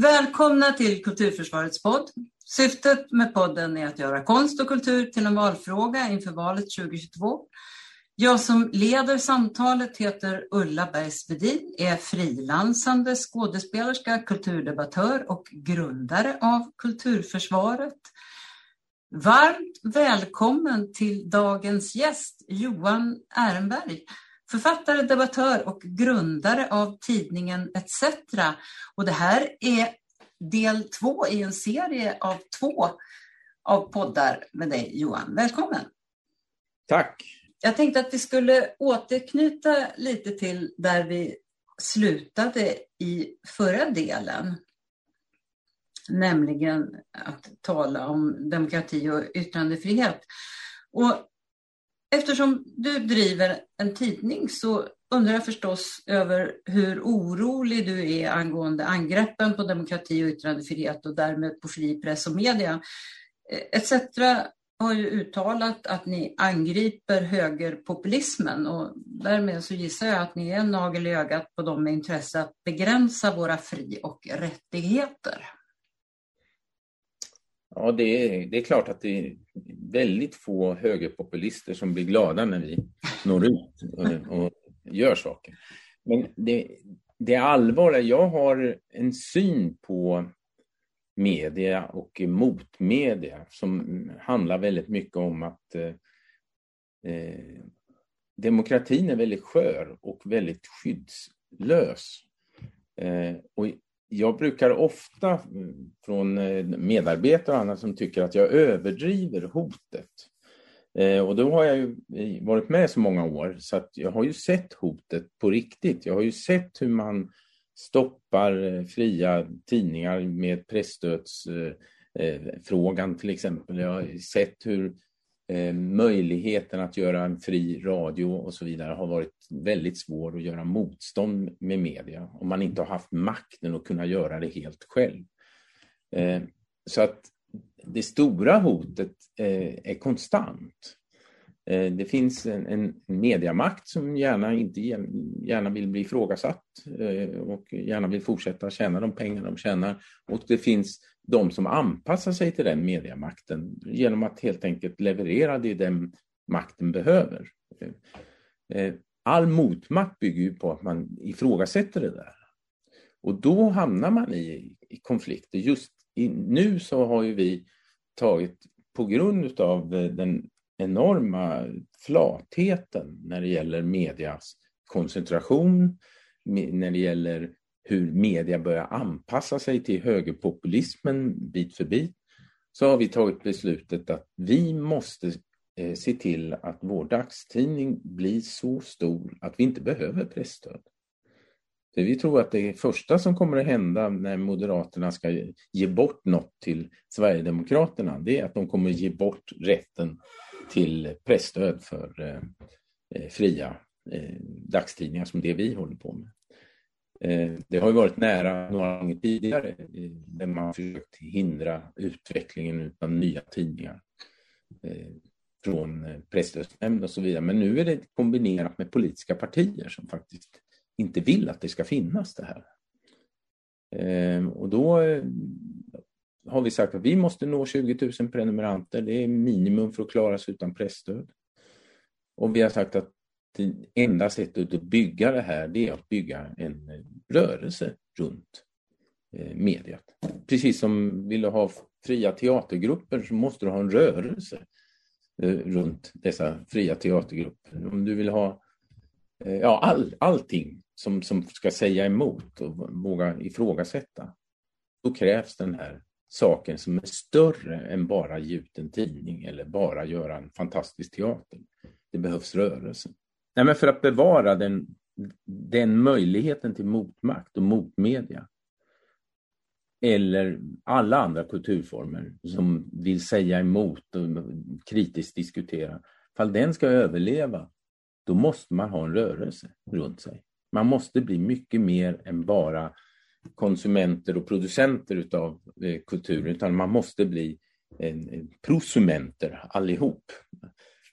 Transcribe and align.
Välkomna 0.00 0.72
till 0.72 1.04
Kulturförsvarets 1.04 1.82
podd. 1.82 2.10
Syftet 2.44 3.12
med 3.12 3.34
podden 3.34 3.76
är 3.76 3.86
att 3.86 3.98
göra 3.98 4.24
konst 4.24 4.60
och 4.60 4.68
kultur 4.68 5.06
till 5.06 5.26
en 5.26 5.34
valfråga 5.34 6.08
inför 6.08 6.30
valet 6.30 6.64
2022. 6.78 7.40
Jag 8.14 8.40
som 8.40 8.70
leder 8.72 9.18
samtalet 9.18 9.96
heter 9.96 10.44
Ulla 10.50 10.88
Bergsvedin, 10.92 11.74
är 11.78 11.96
frilansande 11.96 13.14
skådespelerska, 13.14 14.18
kulturdebattör 14.18 15.30
och 15.30 15.48
grundare 15.52 16.38
av 16.40 16.72
Kulturförsvaret. 16.78 17.98
Varmt 19.14 19.94
välkommen 19.94 20.92
till 20.92 21.30
dagens 21.30 21.94
gäst 21.94 22.44
Johan 22.48 23.16
Ehrenberg, 23.36 24.00
författare, 24.54 25.02
debattör 25.02 25.68
och 25.68 25.80
grundare 25.82 26.68
av 26.70 26.98
tidningen 27.00 27.70
ETC. 27.74 28.04
Och 28.94 29.04
det 29.04 29.12
här 29.12 29.56
är 29.60 29.88
del 30.50 30.88
två 30.88 31.26
i 31.26 31.42
en 31.42 31.52
serie 31.52 32.16
av 32.20 32.38
två 32.60 32.90
av 33.62 33.92
poddar 33.92 34.44
med 34.52 34.70
dig 34.70 35.00
Johan. 35.00 35.34
Välkommen! 35.34 35.84
Tack! 36.88 37.22
Jag 37.60 37.76
tänkte 37.76 38.00
att 38.00 38.14
vi 38.14 38.18
skulle 38.18 38.70
återknyta 38.78 39.86
lite 39.96 40.30
till 40.30 40.74
där 40.78 41.04
vi 41.04 41.36
slutade 41.82 42.76
i 42.98 43.28
förra 43.48 43.90
delen. 43.90 44.54
Nämligen 46.08 46.88
att 47.18 47.50
tala 47.60 48.08
om 48.08 48.50
demokrati 48.50 49.10
och 49.10 49.24
yttrandefrihet. 49.34 50.20
Och 50.92 51.28
Eftersom 52.14 52.64
du 52.66 52.98
driver 52.98 53.60
en 53.82 53.94
tidning 53.94 54.48
så 54.48 54.88
undrar 55.14 55.32
jag 55.32 55.44
förstås 55.44 56.02
över 56.06 56.52
hur 56.64 57.00
orolig 57.00 57.86
du 57.86 58.12
är 58.12 58.30
angående 58.30 58.86
angreppen 58.86 59.54
på 59.54 59.62
demokrati 59.62 60.24
och 60.24 60.28
yttrandefrihet 60.28 61.06
och 61.06 61.16
därmed 61.16 61.60
på 61.60 61.68
fri 61.68 62.00
press 62.00 62.26
och 62.26 62.36
media. 62.36 62.80
Eh, 63.52 63.80
ETC 63.80 63.92
har 64.78 64.94
ju 64.94 65.06
uttalat 65.10 65.86
att 65.86 66.06
ni 66.06 66.34
angriper 66.36 67.20
högerpopulismen 67.20 68.66
och 68.66 68.92
därmed 68.96 69.64
så 69.64 69.74
gissar 69.74 70.06
jag 70.06 70.22
att 70.22 70.34
ni 70.34 70.50
är 70.50 70.58
en 70.58 70.70
nagel 70.70 71.06
i 71.06 71.10
ögat 71.10 71.56
på 71.56 71.62
dem 71.62 71.84
med 71.84 71.92
intresse 71.92 72.40
att 72.40 72.52
begränsa 72.64 73.36
våra 73.36 73.56
fri 73.56 74.00
och 74.02 74.20
rättigheter. 74.30 75.50
Ja, 77.74 77.92
det 77.92 78.02
är, 78.04 78.46
det 78.46 78.58
är 78.58 78.62
klart 78.62 78.88
att 78.88 79.00
det 79.00 79.18
är 79.18 79.36
väldigt 79.90 80.34
få 80.34 80.74
högerpopulister 80.74 81.74
som 81.74 81.94
blir 81.94 82.04
glada 82.04 82.44
när 82.44 82.60
vi 82.60 82.78
når 83.24 83.44
ut 83.46 83.82
och, 83.92 84.38
och 84.38 84.52
gör 84.84 85.14
saker. 85.14 85.58
Men 86.04 86.26
det, 86.36 86.78
det 87.18 87.36
allvarliga, 87.36 88.00
jag 88.00 88.28
har 88.28 88.78
en 88.88 89.12
syn 89.12 89.76
på 89.76 90.24
media 91.16 91.84
och 91.84 92.20
motmedia 92.20 93.46
som 93.50 94.10
handlar 94.20 94.58
väldigt 94.58 94.88
mycket 94.88 95.16
om 95.16 95.42
att 95.42 95.74
eh, 95.74 95.94
demokratin 98.36 99.10
är 99.10 99.16
väldigt 99.16 99.42
skör 99.42 99.98
och 100.00 100.22
väldigt 100.24 100.66
skyddslös. 100.66 102.20
Eh, 102.96 103.36
och 103.54 103.66
jag 104.08 104.38
brukar 104.38 104.70
ofta 104.70 105.30
mm, 105.30 105.90
från 106.04 106.38
eh, 106.38 106.64
medarbetare 106.64 107.56
och 107.56 107.60
andra 107.60 107.76
som 107.76 107.96
tycker 107.96 108.22
att 108.22 108.34
jag 108.34 108.52
överdriver 108.52 109.42
hotet. 109.42 110.10
Eh, 110.98 111.28
och 111.28 111.36
då 111.36 111.50
har 111.50 111.64
jag 111.64 111.76
ju 111.76 111.96
eh, 112.16 112.44
varit 112.44 112.68
med 112.68 112.90
så 112.90 113.00
många 113.00 113.24
år 113.24 113.56
så 113.58 113.76
att 113.76 113.90
jag 113.94 114.10
har 114.10 114.24
ju 114.24 114.32
sett 114.32 114.72
hotet 114.72 115.26
på 115.38 115.50
riktigt. 115.50 116.06
Jag 116.06 116.14
har 116.14 116.22
ju 116.22 116.32
sett 116.32 116.82
hur 116.82 116.88
man 116.88 117.30
stoppar 117.78 118.84
fria 118.86 119.46
tidningar 119.66 120.20
med 120.20 120.66
pressstödsfrågan 120.66 123.18
till 123.18 123.30
exempel. 123.30 123.78
Jag 123.78 123.92
har 123.92 124.18
sett 124.18 124.66
hur 124.66 124.94
Eh, 125.48 125.74
möjligheten 125.74 126.80
att 126.80 126.96
göra 126.96 127.24
en 127.24 127.40
fri 127.40 127.80
radio 127.84 128.24
och 128.24 128.54
så 128.54 128.64
vidare 128.64 128.94
har 128.94 129.06
varit 129.06 129.46
väldigt 129.50 129.98
svår 129.98 130.36
att 130.36 130.42
göra 130.42 130.64
motstånd 130.64 131.56
med 131.60 131.78
media 131.78 132.30
om 132.32 132.48
man 132.48 132.62
inte 132.62 132.82
har 132.82 132.88
haft 132.88 133.12
makten 133.12 133.74
att 133.74 133.84
kunna 133.84 134.06
göra 134.06 134.40
det 134.40 134.48
helt 134.48 134.84
själv. 134.88 135.24
Eh, 136.16 136.42
så 136.90 137.02
att 137.02 137.20
det 137.84 138.02
stora 138.02 138.58
hotet 138.58 139.12
eh, 139.38 139.74
är 139.84 139.98
konstant. 139.98 140.96
Det 141.66 142.10
finns 142.10 142.46
en, 142.46 142.66
en 142.66 142.94
mediamakt 143.06 143.88
som 143.88 144.16
gärna, 144.16 144.54
inte, 144.54 144.80
gärna 144.80 145.70
vill 145.70 145.88
bli 145.88 146.00
ifrågasatt 146.00 146.64
och 147.40 147.72
gärna 147.72 148.08
vill 148.08 148.22
fortsätta 148.22 148.70
tjäna 148.70 149.00
de 149.00 149.14
pengar 149.14 149.44
de 149.44 149.56
tjänar. 149.56 150.04
Och 150.28 150.40
det 150.48 150.58
finns 150.58 151.00
de 151.26 151.50
som 151.50 151.66
anpassar 151.66 152.32
sig 152.32 152.52
till 152.52 152.64
den 152.64 152.84
mediamakten 152.84 153.80
genom 153.86 154.22
att 154.22 154.40
helt 154.40 154.64
enkelt 154.64 155.00
leverera 155.00 155.58
det 155.58 155.74
den 155.74 156.12
makten 156.48 156.92
behöver. 156.92 157.48
Eh, 158.74 158.94
all 159.22 159.46
motmakt 159.46 160.18
bygger 160.18 160.42
ju 160.42 160.54
på 160.54 160.72
att 160.72 160.82
man 160.82 161.18
ifrågasätter 161.20 162.00
det 162.00 162.10
där. 162.10 162.34
Och 163.22 163.40
då 163.40 163.68
hamnar 163.68 164.10
man 164.10 164.34
i, 164.34 164.76
i 164.88 165.00
konflikter. 165.02 165.58
Just 165.58 165.92
i, 166.14 166.28
nu 166.28 166.80
så 166.80 167.04
har 167.04 167.22
ju 167.22 167.34
vi 167.34 167.66
tagit, 168.14 168.58
på 168.92 169.06
grund 169.06 169.60
av 169.60 169.94
eh, 169.94 170.10
den 170.10 170.50
enorma 170.78 171.66
flatheten 171.98 173.20
när 173.24 173.40
det 173.40 173.48
gäller 173.48 173.82
medias 173.82 174.56
koncentration, 174.84 175.98
när 176.44 176.90
det 176.90 176.98
gäller 176.98 177.54
hur 177.84 178.12
media 178.12 178.58
börjar 178.58 178.86
anpassa 178.86 179.58
sig 179.58 179.82
till 179.82 180.02
högerpopulismen 180.02 181.50
bit 181.50 181.76
för 181.76 181.84
bit, 181.84 182.16
så 182.72 182.86
har 182.86 182.96
vi 182.96 183.08
tagit 183.08 183.42
beslutet 183.42 184.10
att 184.10 184.28
vi 184.36 184.74
måste 184.74 185.32
eh, 185.76 185.94
se 185.94 186.12
till 186.12 186.52
att 186.52 186.78
vår 186.80 187.04
dagstidning 187.04 188.00
blir 188.02 188.40
så 188.40 188.80
stor 188.80 189.38
att 189.40 189.54
vi 189.58 189.64
inte 189.64 189.80
behöver 189.80 190.24
pressstöd. 190.24 190.80
För 191.94 192.02
vi 192.02 192.16
tror 192.16 192.40
att 192.40 192.50
det 192.50 192.80
första 192.80 193.18
som 193.18 193.36
kommer 193.36 193.56
att 193.56 193.66
hända 193.66 194.08
när 194.08 194.36
Moderaterna 194.36 195.12
ska 195.12 195.30
ge 195.72 195.86
bort 195.86 196.24
något 196.24 196.52
till 196.60 196.90
Sverigedemokraterna, 197.08 198.18
det 198.18 198.38
är 198.38 198.44
att 198.44 198.54
de 198.54 198.68
kommer 198.68 198.90
att 198.90 198.96
ge 198.96 199.10
bort 199.10 199.52
rätten 199.60 200.18
till 200.70 201.14
pressstöd 201.24 201.82
för 201.82 202.20
eh, 202.20 202.42
eh 203.14 203.28
fria 203.28 203.76
eh, 204.10 204.36
dagstidningar 204.68 205.24
som 205.24 205.40
det 205.40 205.54
vi 205.54 205.74
håller 205.74 205.96
på 205.96 206.12
med. 206.12 206.33
Eh, 207.20 207.52
det 207.68 207.78
har 207.78 207.88
ju 207.88 207.94
varit 207.94 208.16
nära 208.16 208.70
några 208.70 208.98
gånger 208.98 209.16
tidigare 209.16 209.68
eh, 209.68 210.10
där 210.26 210.46
man 210.46 210.74
försökt 210.74 211.16
hindra 211.16 211.82
utvecklingen 211.96 212.96
av 212.98 213.10
nya 213.10 213.40
tidningar 213.40 214.00
eh, 214.82 215.06
från 215.64 216.02
presstödsnämnd 216.02 216.30
presstödsnämnden 216.30 217.04
och 217.04 217.10
så 217.10 217.20
vidare. 217.20 217.40
Men 217.40 217.60
nu 217.60 217.80
är 217.80 217.84
det 217.84 218.00
kombinerat 218.14 218.78
med 218.78 218.90
politiska 218.90 219.34
partier 219.34 219.88
som 219.88 220.08
faktiskt 220.08 220.60
inte 220.98 221.20
vill 221.20 221.48
att 221.48 221.60
det 221.60 221.68
ska 221.68 221.84
finnas 221.84 222.34
det 222.34 222.44
här. 222.44 222.64
Ehm, 223.96 224.52
och 224.52 224.68
då 224.68 224.98
har 226.46 226.60
vi 226.60 226.70
sagt 226.70 226.94
att 226.94 227.02
vi 227.02 227.16
måste 227.16 227.46
nå 227.46 227.66
20 227.66 228.12
000 228.20 228.28
prenumeranter. 228.28 229.02
Det 229.02 229.12
är 229.12 229.28
minimum 229.28 229.92
för 229.92 230.02
att 230.02 230.10
klara 230.10 230.38
sig 230.38 230.54
utan 230.54 230.74
pressstöd. 230.74 231.30
Och 232.36 232.56
vi 232.56 232.62
har 232.62 232.70
sagt 232.70 232.96
att 232.96 233.10
det 233.56 233.74
enda 233.94 234.30
sättet 234.30 234.74
att 234.74 234.82
bygga 234.82 235.32
det 235.32 235.40
här 235.40 235.68
det 235.68 235.88
är 235.88 235.92
att 235.92 236.08
bygga 236.08 236.54
en 236.56 236.90
rörelse 237.28 237.94
runt 238.18 238.64
eh, 239.36 239.54
mediet. 239.54 240.04
Precis 240.46 240.78
som 240.78 241.28
vill 241.28 241.42
du 241.42 241.48
ha 241.48 241.70
fria 242.06 242.32
teatergrupper 242.32 243.22
så 243.22 243.34
måste 243.34 243.66
du 243.66 243.70
ha 243.70 243.80
en 243.80 243.90
rörelse 243.90 244.58
eh, 245.42 245.58
runt 245.58 246.10
dessa 246.14 246.64
fria 246.68 246.94
teatergrupper. 246.94 247.86
Om 247.86 248.04
du 248.04 248.14
vill 248.14 248.28
ha 248.28 248.62
eh, 249.44 249.56
ja, 249.56 249.78
all, 249.78 250.14
allting 250.18 250.82
som, 250.94 251.22
som 251.22 251.42
ska 251.42 251.70
säga 251.70 252.06
emot 252.06 252.60
och 252.60 252.76
våga 253.02 253.40
ifrågasätta, 253.40 254.34
då 255.02 255.14
krävs 255.14 255.56
den 255.56 255.74
här 255.74 256.02
saken 256.28 256.78
som 256.78 256.98
är 256.98 257.06
större 257.06 257.76
än 257.76 258.06
bara 258.06 258.38
ge 258.38 258.56
ut 258.56 258.78
en 258.78 258.90
tidning 258.90 259.44
eller 259.44 259.64
bara 259.64 260.04
göra 260.04 260.38
en 260.38 260.50
fantastisk 260.50 261.14
teater. 261.16 261.60
Det 262.12 262.18
behövs 262.18 262.54
rörelse. 262.54 263.10
Nej, 263.56 263.64
men 263.64 263.74
för 263.74 263.86
att 263.86 264.00
bevara 264.00 264.54
den, 264.54 264.86
den 265.46 265.98
möjligheten 265.98 266.74
till 266.74 266.86
motmakt 266.86 267.56
och 267.56 267.62
motmedia 267.62 268.48
eller 270.04 270.60
alla 270.84 271.16
andra 271.16 271.44
kulturformer 271.44 272.32
som 272.54 272.90
vill 272.92 273.26
säga 273.26 273.60
emot 273.60 274.14
och 274.14 274.44
kritiskt 274.90 275.36
diskutera. 275.36 276.00
Fall 276.36 276.52
den 276.52 276.74
ska 276.74 276.86
överleva, 276.86 277.70
då 278.26 278.34
måste 278.34 278.74
man 278.74 278.90
ha 278.90 279.04
en 279.04 279.14
rörelse 279.14 279.70
runt 279.90 280.20
sig. 280.20 280.42
Man 280.72 280.86
måste 280.86 281.20
bli 281.20 281.38
mycket 281.38 281.80
mer 281.80 282.20
än 282.24 282.44
bara 282.44 282.92
konsumenter 283.54 284.36
och 284.36 284.48
producenter 284.48 285.16
utav 285.16 285.60
eh, 285.82 286.00
kultur, 286.06 286.46
utan 286.46 286.74
man 286.74 286.90
måste 286.90 287.26
bli 287.26 287.58
en, 287.98 288.28
en 288.28 288.48
prosumenter 288.62 289.66
allihop. 289.68 290.24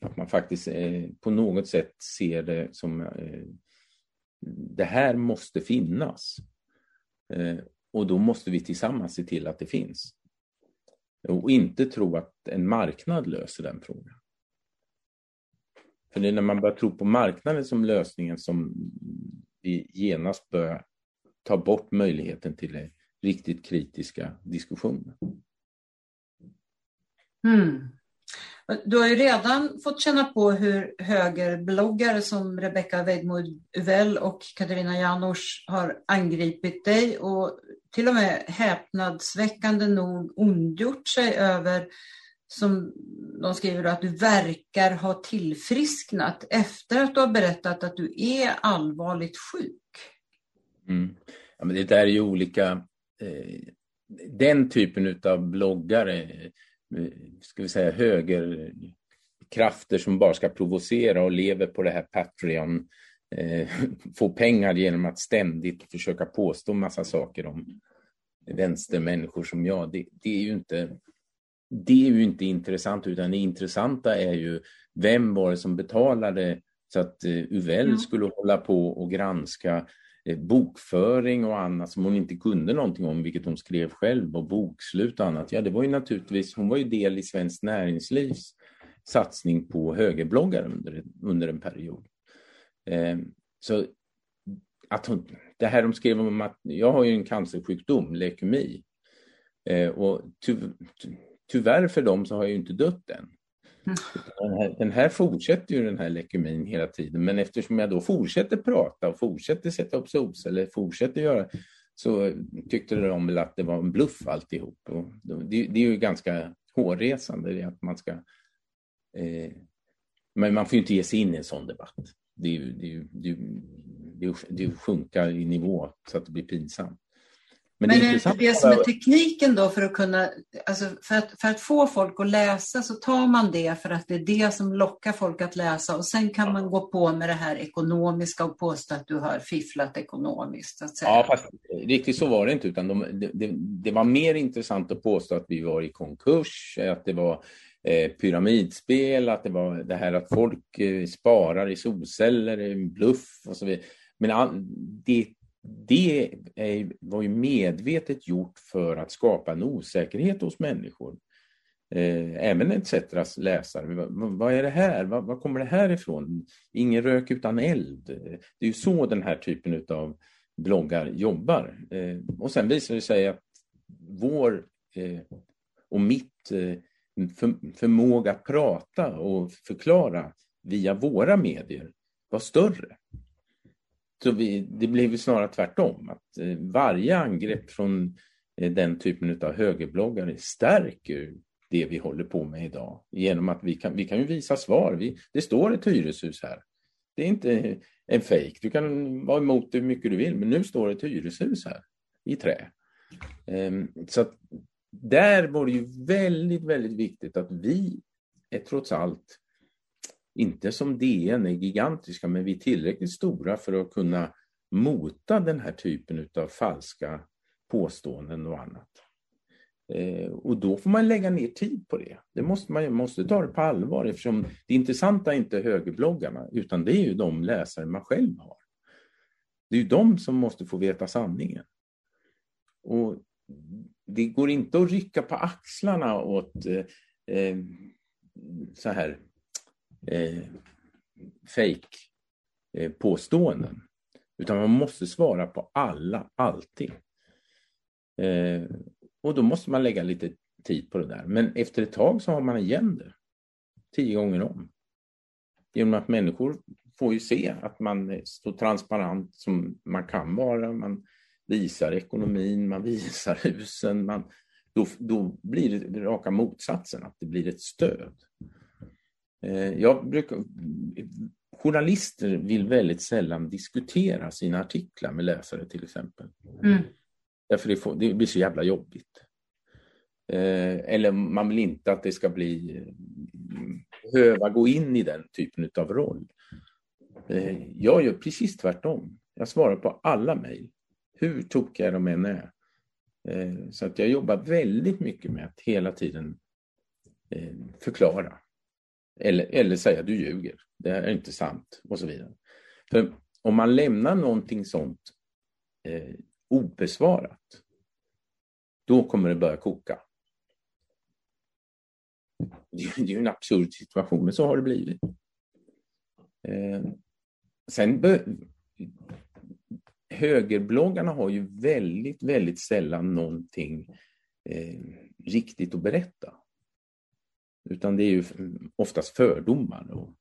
Att 0.02 0.18
man 0.18 0.28
faktiskt 0.28 0.68
eh, 0.68 1.10
på 1.22 1.32
något 1.32 1.68
sätt 1.68 2.02
ser 2.02 2.44
det 2.44 2.76
som 2.76 3.02
eh, 3.02 3.44
det 4.76 4.84
här 4.84 5.16
måste 5.16 5.62
finnas. 5.62 6.38
Eh, 7.34 7.58
och 7.94 8.08
då 8.08 8.18
måste 8.18 8.52
vi 8.52 8.60
tillsammans 8.60 9.16
se 9.16 9.24
till 9.24 9.48
att 9.48 9.60
det 9.60 9.66
finns. 9.66 10.16
Och 11.28 11.52
inte 11.52 11.86
tro 11.86 12.16
att 12.16 12.48
en 12.48 12.68
marknad 12.68 13.28
löser 13.28 13.64
den 13.64 13.82
frågan. 13.82 14.14
För 16.14 16.20
det 16.20 16.28
är 16.28 16.32
när 16.32 16.42
man 16.42 16.62
börjar 16.62 16.76
tro 16.76 16.98
på 16.98 17.06
marknaden 17.06 17.66
som 17.66 17.86
lösningen 17.86 18.38
som 18.38 18.74
vi 19.62 19.92
genast 19.94 20.50
börjar 20.50 20.86
ta 21.44 21.58
bort 21.58 21.92
möjligheten 21.92 22.56
till 22.56 22.90
riktigt 23.22 23.66
kritiska 23.66 24.38
diskussioner. 24.44 25.18
Mm. 27.48 27.88
Du 28.86 28.98
har 28.98 29.08
ju 29.08 29.16
redan 29.16 29.80
fått 29.84 30.02
känna 30.02 30.24
på 30.24 30.52
hur 30.52 30.96
högerbloggare 30.98 32.22
som 32.22 32.60
Rebecca 32.60 33.04
Weidmo 33.04 33.34
Uvell 33.78 34.18
och 34.18 34.42
Katarina 34.56 35.00
Janouch 35.00 35.64
har 35.68 35.98
angripit 36.08 36.86
dig 36.86 37.18
och 37.18 37.60
till 37.92 38.08
och 38.08 38.14
med 38.14 38.44
häpnadsväckande 38.48 39.88
nog 39.88 40.34
ondgjort 40.36 41.08
sig 41.08 41.36
över, 41.36 41.88
som 42.48 42.94
de 43.42 43.54
skriver, 43.54 43.84
att 43.84 44.02
du 44.02 44.18
verkar 44.18 44.92
ha 44.92 45.14
tillfrisknat 45.14 46.46
efter 46.50 47.04
att 47.04 47.16
du 47.16 47.22
har 47.22 47.28
berättat 47.28 47.84
att 47.84 47.98
du 47.98 48.14
är 48.18 48.50
allvarligt 48.62 49.38
sjuk. 49.38 49.82
Mm. 50.88 51.16
Ja, 51.58 51.66
men 51.66 51.76
det 51.76 51.84
där 51.84 51.98
är 51.98 52.06
ju 52.06 52.22
olika. 52.22 52.72
Eh, 53.22 53.60
den 54.30 54.70
typen 54.70 55.20
av 55.24 55.50
bloggare 55.50 56.30
ska 57.42 57.64
vi 57.64 57.70
säga, 57.70 57.92
högerkrafter 57.92 59.98
som 59.98 60.20
bara 60.20 60.34
ska 60.34 60.50
provocera 60.50 61.24
och 61.24 61.32
lever 61.32 61.68
på 61.68 61.84
det 61.84 61.92
här 61.92 62.08
Patreon, 62.12 62.88
eh, 63.36 63.68
få 64.18 64.30
pengar 64.30 64.74
genom 64.74 65.06
att 65.06 65.20
ständigt 65.20 65.92
försöka 65.92 66.26
påstå 66.26 66.74
massa 66.74 67.04
saker 67.04 67.46
om 67.46 67.82
vänstermänniskor 68.46 69.44
som 69.44 69.66
jag. 69.66 69.92
Det, 69.92 70.06
det, 70.12 70.30
är 70.30 70.42
ju 70.42 70.52
inte, 70.52 70.98
det 71.70 72.08
är 72.08 72.12
ju 72.12 72.24
inte 72.24 72.46
intressant, 72.46 73.08
utan 73.08 73.32
det 73.32 73.38
intressanta 73.38 74.16
är 74.16 74.34
ju 74.34 74.62
vem 74.94 75.34
var 75.34 75.52
det 75.52 75.58
som 75.58 75.76
betalade 75.76 76.62
så 76.94 77.00
att 77.00 77.24
eh, 77.24 77.32
Uvell 77.32 77.86
mm. 77.86 77.98
skulle 77.98 78.26
hålla 78.26 78.58
på 78.58 78.88
och 78.88 79.12
granska 79.12 79.78
Eh, 79.78 79.86
Eh, 80.26 80.38
bokföring 80.38 81.46
och 81.46 81.60
annat 81.60 81.90
som 81.90 82.04
hon 82.04 82.16
inte 82.16 82.36
kunde 82.36 82.74
någonting 82.74 83.06
om, 83.06 83.24
vilket 83.24 83.46
hon 83.46 83.58
skrev 83.58 83.90
själv, 83.90 84.36
och 84.36 84.48
bokslut 84.48 85.20
och 85.20 85.26
annat. 85.26 85.52
Ja, 85.52 85.62
det 85.62 85.70
var 85.70 85.84
ju 85.84 85.90
naturligtvis, 85.90 86.56
hon 86.56 86.70
var 86.70 86.78
ju 86.78 86.84
del 86.84 87.18
i 87.18 87.24
Svenskt 87.24 87.64
Näringslivs 87.64 88.56
satsning 89.04 89.68
på 89.68 89.96
högerbloggare 89.96 90.66
under, 90.66 91.04
under 91.22 91.48
en 91.48 91.60
period. 91.60 92.08
Eh, 92.90 93.18
så 93.60 93.86
att 94.90 95.06
hon, 95.06 95.28
det 95.58 95.68
här 95.68 95.82
de 95.82 95.94
skrev 95.94 96.20
om 96.20 96.42
att 96.42 96.60
jag 96.62 96.92
har 96.92 97.04
ju 97.04 97.12
en 97.12 97.26
cancersjukdom, 97.26 98.16
leukemi, 98.16 98.84
eh, 99.70 99.90
och 99.90 100.22
ty, 100.46 100.56
tyvärr 101.52 101.88
för 101.88 102.02
dem 102.02 102.26
så 102.26 102.36
har 102.36 102.44
jag 102.44 102.50
ju 102.50 102.56
inte 102.56 102.74
dött 102.74 103.10
än. 103.10 103.30
Den 103.84 104.54
här, 104.58 104.76
den 104.78 104.92
här, 104.92 105.10
fortsätter 105.10 105.76
ju 105.76 105.86
den 105.86 105.98
här 105.98 106.10
leukemin 106.10 106.66
hela 106.66 106.88
tiden, 106.88 107.26
men 107.26 107.40
eftersom 107.40 107.80
jag 107.80 107.90
då 107.90 108.02
fortsätter 108.02 108.58
prata 108.58 109.10
och 109.10 109.20
fortsätter 109.20 109.70
sätta 109.70 109.98
upp 109.98 110.10
solceller, 110.10 110.70
fortsätter 110.74 111.22
göra 111.22 111.48
så 111.96 112.34
tyckte 112.70 112.96
de 112.96 113.28
väl 113.28 113.38
att 113.38 113.56
det 113.56 113.64
var 113.64 113.80
en 113.80 113.92
bluff 113.92 114.28
alltihop. 114.28 114.80
Och 114.90 115.06
det, 115.24 115.68
det 115.68 115.80
är 115.80 115.88
ju 115.88 115.98
ganska 115.98 116.56
hårresande 116.76 117.68
att 117.68 117.82
man 117.82 117.98
ska... 117.98 118.12
Eh, 119.18 119.52
men 120.36 120.54
man 120.54 120.66
får 120.66 120.74
ju 120.74 120.80
inte 120.80 120.94
ge 120.94 121.04
sig 121.04 121.20
in 121.20 121.34
i 121.34 121.38
en 121.38 121.44
sån 121.44 121.68
debatt. 121.68 121.96
Det 122.36 122.48
är 122.48 122.54
ju, 122.54 122.72
det 122.72 122.86
är 122.86 122.90
ju, 122.90 123.08
det 123.12 123.30
är 123.30 123.34
ju, 124.28 124.34
det 124.50 124.64
är 124.64 124.68
ju 124.68 124.76
sjunka 124.76 125.32
i 125.32 125.46
nivå 125.46 125.94
så 126.12 126.18
att 126.18 126.26
det 126.26 126.32
blir 126.32 126.44
pinsamt. 126.44 127.00
Men, 127.82 127.90
Men 127.90 128.00
det, 128.00 128.06
är 128.26 128.38
det 128.38 128.56
som 128.56 128.72
är 128.72 128.76
tekniken 128.76 129.56
då 129.56 129.70
för 129.70 129.82
att 129.82 129.94
kunna, 129.94 130.30
alltså 130.66 130.86
för 131.04 131.16
att, 131.16 131.42
för 131.42 131.48
att 131.48 131.60
få 131.60 131.88
folk 131.88 132.20
att 132.20 132.30
läsa 132.30 132.82
så 132.82 132.94
tar 132.94 133.28
man 133.28 133.52
det 133.52 133.82
för 133.82 133.90
att 133.90 134.08
det 134.08 134.16
är 134.16 134.26
det 134.26 134.54
som 134.54 134.74
lockar 134.74 135.12
folk 135.12 135.42
att 135.42 135.56
läsa 135.56 135.98
och 135.98 136.06
sen 136.06 136.30
kan 136.30 136.54
man 136.54 136.70
gå 136.70 136.88
på 136.88 137.12
med 137.12 137.30
det 137.30 137.34
här 137.34 137.56
ekonomiska 137.56 138.46
och 138.46 138.60
påstå 138.60 138.96
att 138.96 139.08
du 139.08 139.16
har 139.16 139.40
fifflat 139.40 139.98
ekonomiskt. 139.98 140.82
Att 140.82 140.98
säga. 140.98 141.12
Ja, 141.12 141.26
fast 141.28 141.46
riktigt 141.84 142.18
så 142.18 142.28
var 142.28 142.46
det 142.46 142.52
inte 142.52 142.68
utan 142.68 142.88
de, 142.88 143.06
det, 143.34 143.50
det, 143.84 143.92
var 143.92 144.04
mer 144.04 144.36
intressant 144.36 144.92
att 144.92 145.04
påstå 145.04 145.36
att 145.36 145.46
vi 145.48 145.62
var 145.62 145.82
i 145.82 145.92
konkurs, 145.92 146.80
att 146.92 147.06
det 147.06 147.14
var 147.14 147.44
eh, 147.84 148.12
pyramidspel, 148.12 149.30
att 149.30 149.44
det 149.44 149.50
var 149.50 149.84
det 149.84 149.96
här 149.96 150.14
att 150.14 150.28
folk 150.34 150.80
eh, 150.80 151.06
sparar 151.06 151.70
i 151.70 151.76
solceller, 151.76 152.58
en 152.58 152.94
bluff 152.94 153.42
och 153.48 153.58
så 153.58 153.66
vidare. 153.66 153.84
Men 154.20 154.68
det 155.06 155.28
det 155.64 156.36
är, 156.56 156.92
var 157.00 157.22
ju 157.22 157.30
medvetet 157.30 158.28
gjort 158.28 158.60
för 158.72 158.98
att 158.98 159.12
skapa 159.12 159.52
en 159.52 159.64
osäkerhet 159.64 160.42
hos 160.42 160.60
människor. 160.60 161.18
Eh, 161.96 162.46
även 162.50 162.72
ETCetras 162.72 163.38
läsare. 163.38 163.86
Vad, 163.96 164.38
vad, 164.38 164.54
är 164.54 164.64
det 164.64 164.70
här? 164.70 165.04
Vad, 165.04 165.26
vad, 165.26 165.42
kommer 165.42 165.60
det 165.60 165.66
här 165.66 165.90
ifrån? 165.90 166.46
Ingen 166.74 167.04
rök 167.04 167.32
utan 167.32 167.60
eld. 167.60 168.06
Det 168.60 168.66
är 168.66 168.68
ju 168.68 168.74
så 168.74 169.06
den 169.06 169.24
här 169.24 169.36
typen 169.36 169.86
av 169.90 170.18
bloggar 170.58 171.06
jobbar. 171.06 171.78
Eh, 171.92 172.18
och 172.40 172.52
sen 172.52 172.68
visar 172.68 172.96
det 172.96 173.02
sig 173.02 173.28
att 173.28 173.40
vår 174.08 174.66
eh, 174.96 175.20
och 175.90 176.02
mitt 176.02 176.52
eh, 176.52 176.80
för, 177.38 177.76
förmåga 177.76 178.32
att 178.32 178.44
prata 178.44 179.18
och 179.18 179.52
förklara 179.52 180.34
via 180.64 180.94
våra 180.94 181.38
medier 181.38 181.92
var 182.30 182.40
större. 182.40 182.98
Så 184.24 184.32
vi, 184.32 184.68
det 184.70 184.88
blev 184.88 185.18
snarare 185.18 185.48
tvärtom, 185.48 186.10
att 186.10 186.38
eh, 186.38 186.58
varje 186.60 187.18
angrepp 187.18 187.72
från 187.72 188.18
eh, 188.62 188.72
den 188.72 189.00
typen 189.00 189.42
av 189.44 189.54
högerbloggare 189.54 190.38
stärker 190.38 191.34
det 191.70 191.86
vi 191.86 191.98
håller 191.98 192.24
på 192.24 192.46
med 192.46 192.66
idag. 192.66 193.04
Genom 193.12 193.50
att 193.50 193.64
vi 193.64 193.76
kan, 193.76 193.96
vi 193.96 194.08
kan 194.08 194.18
ju 194.18 194.26
visa 194.26 194.58
svar. 194.58 194.94
Vi, 194.94 195.18
det 195.34 195.42
står 195.42 195.74
ett 195.74 195.88
hyreshus 195.88 196.44
här. 196.44 196.60
Det 197.16 197.24
är 197.24 197.28
inte 197.28 197.80
en 198.08 198.22
fejk. 198.22 198.60
Du 198.62 198.70
kan 198.70 199.26
vara 199.26 199.38
emot 199.38 199.72
det 199.72 199.78
hur 199.78 199.86
mycket 199.86 200.12
du 200.12 200.18
vill, 200.18 200.36
men 200.36 200.50
nu 200.50 200.64
står 200.64 200.90
ett 200.90 201.04
hyreshus 201.04 201.66
här 201.66 201.84
i 202.26 202.36
trä. 202.36 202.72
Ehm, 203.48 203.88
så 204.08 204.22
att 204.22 204.34
där 204.92 205.48
var 205.48 205.66
det 205.66 205.72
ju 205.72 206.06
väldigt, 206.06 206.64
väldigt 206.64 206.98
viktigt 206.98 207.38
att 207.38 207.52
vi 207.52 208.02
är 208.50 208.60
trots 208.60 208.92
allt 208.92 209.40
inte 210.42 210.72
som 210.72 210.98
DN 210.98 211.46
är 211.46 211.50
gigantiska, 211.50 212.28
men 212.28 212.44
vi 212.44 212.56
är 212.56 212.60
tillräckligt 212.60 213.12
stora 213.12 213.58
för 213.58 213.74
att 213.74 213.92
kunna 213.92 214.34
mota 214.72 215.40
den 215.40 215.60
här 215.60 215.72
typen 215.72 216.30
av 216.38 216.48
falska 216.48 217.22
påståenden 217.72 218.48
och 218.48 218.60
annat. 218.60 218.90
Eh, 219.94 220.32
och 220.32 220.58
då 220.58 220.78
får 220.78 220.90
man 220.90 221.08
lägga 221.08 221.30
ner 221.30 221.48
tid 221.48 221.88
på 221.88 221.98
det. 221.98 222.18
det 222.34 222.42
måste 222.42 222.72
man 222.72 222.94
måste 222.94 223.24
ta 223.24 223.42
det 223.42 223.48
på 223.48 223.62
allvar 223.62 224.06
eftersom 224.06 224.46
det 224.68 224.74
intressanta 224.74 225.34
är 225.34 225.38
inte 225.38 225.60
högerbloggarna 225.60 226.48
utan 226.52 226.86
det 226.86 226.92
är 226.92 227.04
ju 227.04 227.14
de 227.14 227.44
läsare 227.44 227.86
man 227.86 228.06
själv 228.06 228.40
har. 228.40 228.58
Det 229.70 229.76
är 229.76 229.82
ju 229.82 229.88
de 229.88 230.18
som 230.18 230.36
måste 230.36 230.66
få 230.66 230.78
veta 230.78 231.08
sanningen. 231.08 231.66
Och 232.84 233.18
det 234.06 234.26
går 234.26 234.50
inte 234.50 234.82
att 234.82 234.92
rycka 234.92 235.22
på 235.22 235.36
axlarna 235.36 236.22
åt 236.22 236.66
eh, 236.66 236.86
eh 237.38 237.58
så 238.74 238.90
här 238.90 239.20
eh, 240.08 240.44
fake 241.48 241.98
eh, 242.78 242.92
påståenden. 242.92 243.82
Utan 244.38 244.58
man 244.58 244.70
måste 244.70 245.08
svara 245.08 245.48
på 245.48 245.72
alla, 245.74 246.30
alltid. 246.36 246.92
Eh, 248.18 248.64
och 249.24 249.36
då 249.36 249.42
måste 249.42 249.72
man 249.72 249.84
lägga 249.84 250.04
lite 250.04 250.34
tid 250.64 250.90
på 250.92 250.98
det 250.98 251.08
där. 251.08 251.24
Men 251.26 251.56
efter 251.56 251.84
ett 251.84 251.94
tag 251.94 252.22
så 252.22 252.32
har 252.32 252.42
man 252.42 252.58
igen 252.58 252.96
det. 252.96 253.14
Tio 253.96 254.16
gånger 254.16 254.42
om. 254.42 254.72
Genom 255.74 255.94
att 255.94 256.08
människor 256.08 256.58
får 257.00 257.14
ju 257.14 257.20
se 257.20 257.56
att 257.62 257.80
man 257.80 258.10
är 258.10 258.22
så 258.24 258.52
transparent 258.52 259.36
som 259.36 259.80
man 259.84 260.08
kan 260.08 260.36
vara. 260.36 260.72
Man 260.72 261.06
visar 261.48 261.92
ekonomin, 261.92 262.68
man 262.68 262.84
visar 262.84 263.40
husen. 263.44 264.06
Man, 264.06 264.24
då, 264.74 264.88
då 265.00 265.38
blir 265.42 265.80
det 265.80 266.00
raka 266.00 266.32
motsatsen, 266.32 267.04
att 267.04 267.16
det 267.20 267.26
blir 267.26 267.48
ett 267.48 267.62
stöd. 267.62 268.16
Eh, 269.42 269.74
jag 269.80 270.10
brukar, 270.10 270.38
journalister 271.58 272.38
vill 272.38 272.68
väldigt 272.68 273.02
sällan 273.02 273.50
diskutera 273.50 274.32
sina 274.32 274.60
artiklar 274.60 275.12
med 275.12 275.26
läsare 275.26 275.66
till 275.66 275.84
exempel. 275.84 276.28
Mm. 276.64 276.78
Därför 277.50 277.70
det, 277.70 277.76
får, 277.76 277.96
det 277.96 278.14
blir 278.14 278.28
så 278.28 278.40
jävla 278.40 278.64
jobbigt. 278.64 279.26
Eh, 280.28 280.94
eller 280.94 281.12
man 281.12 281.50
vill 281.50 281.60
inte 281.60 281.92
att 281.92 282.04
det 282.04 282.12
ska 282.12 282.30
bli 282.30 282.84
behöva 284.14 284.50
gå 284.50 284.68
in 284.68 284.96
i 284.96 285.04
den 285.04 285.28
typen 285.32 285.70
av 285.78 285.94
roll. 285.94 286.28
Eh, 287.28 287.68
jag 287.78 288.06
gör 288.06 288.14
precis 288.14 288.58
tvärtom. 288.58 289.20
Jag 289.36 289.48
svarar 289.48 289.76
på 289.76 290.00
alla 290.04 290.36
mejl, 290.36 290.70
hur 291.14 291.42
tokiga 291.42 291.92
de 291.92 292.08
än 292.08 292.26
är. 292.26 292.52
Så 293.72 293.86
att 293.86 294.00
jag 294.00 294.08
jobbar 294.08 294.38
väldigt 294.38 295.00
mycket 295.00 295.32
med 295.32 295.46
att 295.46 295.62
hela 295.62 295.92
tiden 295.92 296.38
förklara. 297.80 298.41
Eller, 299.20 299.46
eller 299.46 299.76
säga 299.76 300.04
du 300.04 300.16
ljuger, 300.16 300.56
det 300.78 300.90
är 300.90 301.12
inte 301.12 301.32
sant 301.32 301.82
och 301.90 302.00
så 302.00 302.08
vidare. 302.08 302.34
För 302.92 303.14
om 303.42 303.56
man 303.56 303.76
lämnar 303.76 304.16
någonting 304.16 304.66
sånt 304.66 305.02
eh, 305.84 306.16
obesvarat, 306.50 307.62
då 308.86 309.04
kommer 309.04 309.30
det 309.30 309.36
börja 309.36 309.58
koka. 309.58 310.00
Det 312.72 312.98
är 312.98 313.06
ju 313.06 313.18
en 313.18 313.28
absurd 313.28 313.74
situation, 313.74 314.26
men 314.26 314.34
så 314.34 314.48
har 314.48 314.56
det 314.56 314.64
blivit. 314.64 315.02
Eh, 316.48 316.84
sen 317.72 318.02
högerbloggarna 320.10 321.12
har 321.12 321.30
ju 321.30 321.48
väldigt, 321.62 322.24
väldigt 322.24 322.60
sällan 322.60 323.16
någonting 323.16 323.98
eh, 324.50 324.80
riktigt 325.26 325.76
att 325.76 325.82
berätta. 325.82 326.41
Utan 327.70 327.96
det 327.96 328.04
är 328.04 328.10
ju 328.10 328.24
oftast 328.76 329.16
fördomar 329.16 329.92
och 329.92 330.14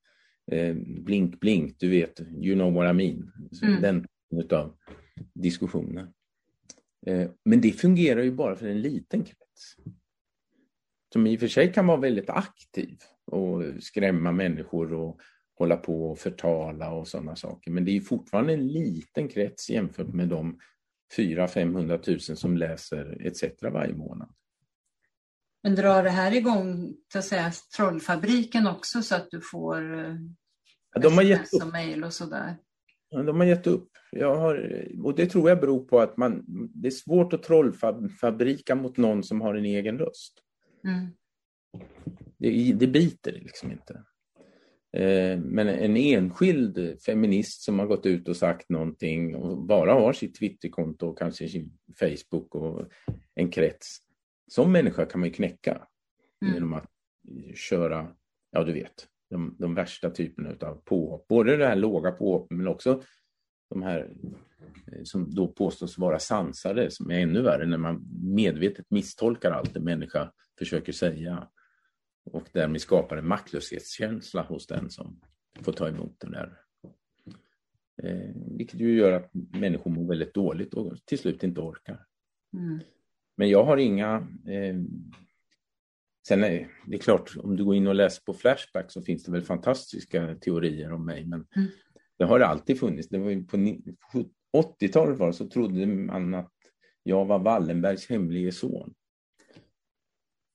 eh, 0.55 0.77
blink, 0.77 1.41
blink, 1.41 1.77
du 1.79 1.91
vet, 1.91 2.21
you 2.21 2.55
know 2.55 2.73
what 2.73 2.91
I 2.91 2.93
mean. 2.93 3.33
Mm. 3.63 3.83
Den 3.83 4.07
av 4.51 4.77
diskussioner. 5.35 6.09
Eh, 7.07 7.31
men 7.45 7.61
det 7.61 7.73
fungerar 7.73 8.23
ju 8.23 8.33
bara 8.33 8.57
för 8.57 8.67
en 8.67 8.81
liten 8.81 9.25
krets. 9.25 9.77
Som 11.13 11.27
i 11.27 11.37
och 11.37 11.41
för 11.41 11.49
sig 11.49 11.73
kan 11.73 11.87
vara 11.87 12.01
väldigt 12.01 12.31
aktiv 12.31 12.99
och 13.25 13.63
skrämma 13.81 14.33
människor 14.33 14.93
och 14.93 15.21
hålla 15.55 15.77
på 15.77 16.11
och 16.11 16.19
förtala 16.19 16.93
och 16.93 17.09
sådana 17.09 17.37
saker. 17.37 17.71
Men 17.71 17.85
det 17.85 17.97
är 17.97 18.01
fortfarande 18.01 18.53
en 18.53 18.69
liten 18.69 19.29
krets 19.29 19.71
jämfört 19.71 20.15
med 20.15 20.29
de 20.29 20.59
400 21.17 21.99
000 22.07 22.21
som 22.21 22.57
läser 22.57 23.27
ETC 23.27 23.45
varje 23.63 23.95
månad. 23.95 24.35
Men 25.63 25.75
drar 25.75 26.03
det 26.03 26.11
här 26.11 26.33
igång 26.33 26.95
så 27.13 27.19
att 27.19 27.25
säga, 27.25 27.53
trollfabriken 27.77 28.67
också 28.67 29.03
så 29.03 29.15
att 29.15 29.31
du 29.31 29.41
får 29.41 29.83
ja, 30.95 31.01
de 31.01 31.15
har 31.15 31.23
gett 31.23 31.55
upp. 31.55 31.63
och 31.63 31.73
mejl 31.73 32.05
och 32.05 32.13
sådär? 32.13 32.57
Ja, 33.09 33.23
de 33.23 33.37
har 33.37 33.47
gett 33.47 33.67
upp. 33.67 33.89
Jag 34.13 34.37
har, 34.37 34.85
och 35.05 35.15
det 35.15 35.27
tror 35.27 35.49
jag 35.49 35.61
beror 35.61 35.85
på 35.85 36.01
att 36.01 36.17
man, 36.17 36.45
det 36.75 36.89
är 36.89 36.91
svårt 36.91 37.33
att 37.33 37.43
trollfabrika 37.43 38.75
mot 38.75 38.97
någon 38.97 39.23
som 39.23 39.41
har 39.41 39.55
en 39.55 39.65
egen 39.65 39.99
röst. 39.99 40.43
Mm. 40.85 41.09
Det, 42.39 42.73
det 42.73 42.87
biter 42.87 43.33
liksom 43.33 43.73
inte. 43.73 44.05
Eh, 44.97 45.39
men 45.39 45.69
en 45.69 45.97
enskild 45.97 47.03
feminist 47.07 47.63
som 47.63 47.79
har 47.79 47.87
gått 47.87 48.07
ut 48.07 48.29
och 48.29 48.37
sagt 48.37 48.69
någonting 48.69 49.35
och 49.35 49.63
bara 49.63 49.93
har 49.93 50.13
sitt 50.13 50.39
Twitterkonto 50.39 51.07
och 51.07 51.19
kanske 51.19 51.49
sin 51.49 51.73
Facebook 52.01 52.55
och 52.55 52.89
en 53.35 53.51
krets. 53.51 53.99
Som 54.51 54.73
människa 54.73 55.07
kan 55.07 55.21
man 55.21 55.29
ju 55.29 55.35
knäcka 55.35 55.87
mm. 56.43 56.55
genom 56.55 56.73
att 56.73 56.91
köra, 57.55 58.15
ja 58.51 58.65
du 58.65 58.73
vet, 58.73 59.09
de, 59.31 59.57
de 59.59 59.75
värsta 59.75 60.11
typerna 60.11 60.55
av 60.61 60.75
påhopp. 60.85 61.29
Både 61.29 61.57
det 61.57 61.67
här 61.67 61.77
låga 61.77 62.13
påhoppet 62.13 62.57
men 62.57 62.69
också 62.69 63.03
de 63.71 63.83
här 63.83 64.13
eh, 64.93 65.03
som 65.05 65.35
då 65.35 65.49
påstås 65.49 65.99
vara 65.99 66.19
sansade, 66.19 66.91
som 66.91 67.11
är 67.11 67.21
ännu 67.21 67.43
värre 67.43 67.67
när 67.67 67.79
man 67.79 68.09
medvetet 68.23 68.91
misstolkar 68.91 69.51
allt 69.51 69.77
en 69.77 69.85
människa 69.85 70.33
försöker 70.59 70.93
säga 70.93 71.49
och 72.25 72.49
därmed 72.53 72.81
skapar 72.81 73.17
en 73.17 73.29
maktlöshetskänsla 73.29 74.43
hos 74.43 74.67
den 74.67 74.91
som 74.91 75.21
får 75.63 75.73
ta 75.73 75.89
emot 75.89 76.21
den 76.21 76.31
där. 76.31 76.61
Eh, 78.03 78.31
vilket 78.57 78.81
ju 78.81 78.97
gör 78.97 79.13
att 79.13 79.31
människor 79.35 79.91
mår 79.91 80.09
väldigt 80.09 80.35
dåligt 80.35 80.75
och 80.75 80.97
till 81.05 81.19
slut 81.19 81.43
inte 81.43 81.61
orkar. 81.61 82.07
Mm. 82.53 82.81
Men 83.37 83.49
jag 83.49 83.65
har 83.65 83.77
inga... 83.77 84.17
Eh, 84.49 84.77
sen 86.29 86.45
är 86.45 86.69
det 86.87 86.97
är 86.97 87.01
klart, 87.01 87.37
om 87.37 87.57
du 87.57 87.65
går 87.65 87.75
in 87.75 87.87
och 87.87 87.95
läser 87.95 88.23
på 88.23 88.35
Flashback 88.35 88.93
så 88.93 89.03
finns 89.03 89.25
det 89.25 89.33
väl 89.33 89.43
fantastiska 89.43 90.35
teorier 90.35 90.93
om 90.93 91.07
mig, 91.07 91.27
men 91.27 91.47
mm. 91.57 91.69
det 92.19 92.25
har 92.25 92.39
det 92.39 92.47
alltid 92.47 92.81
funnits. 92.81 93.09
Det 93.09 93.19
var 93.19 93.47
på 94.13 94.29
80-talet 94.57 95.19
var 95.19 95.33
så 95.33 95.49
trodde 95.49 95.87
man 95.87 96.35
att 96.35 96.53
jag 97.03 97.25
var 97.25 97.39
Wallenbergs 97.39 98.11
hemlige 98.11 98.53
son. 98.53 98.95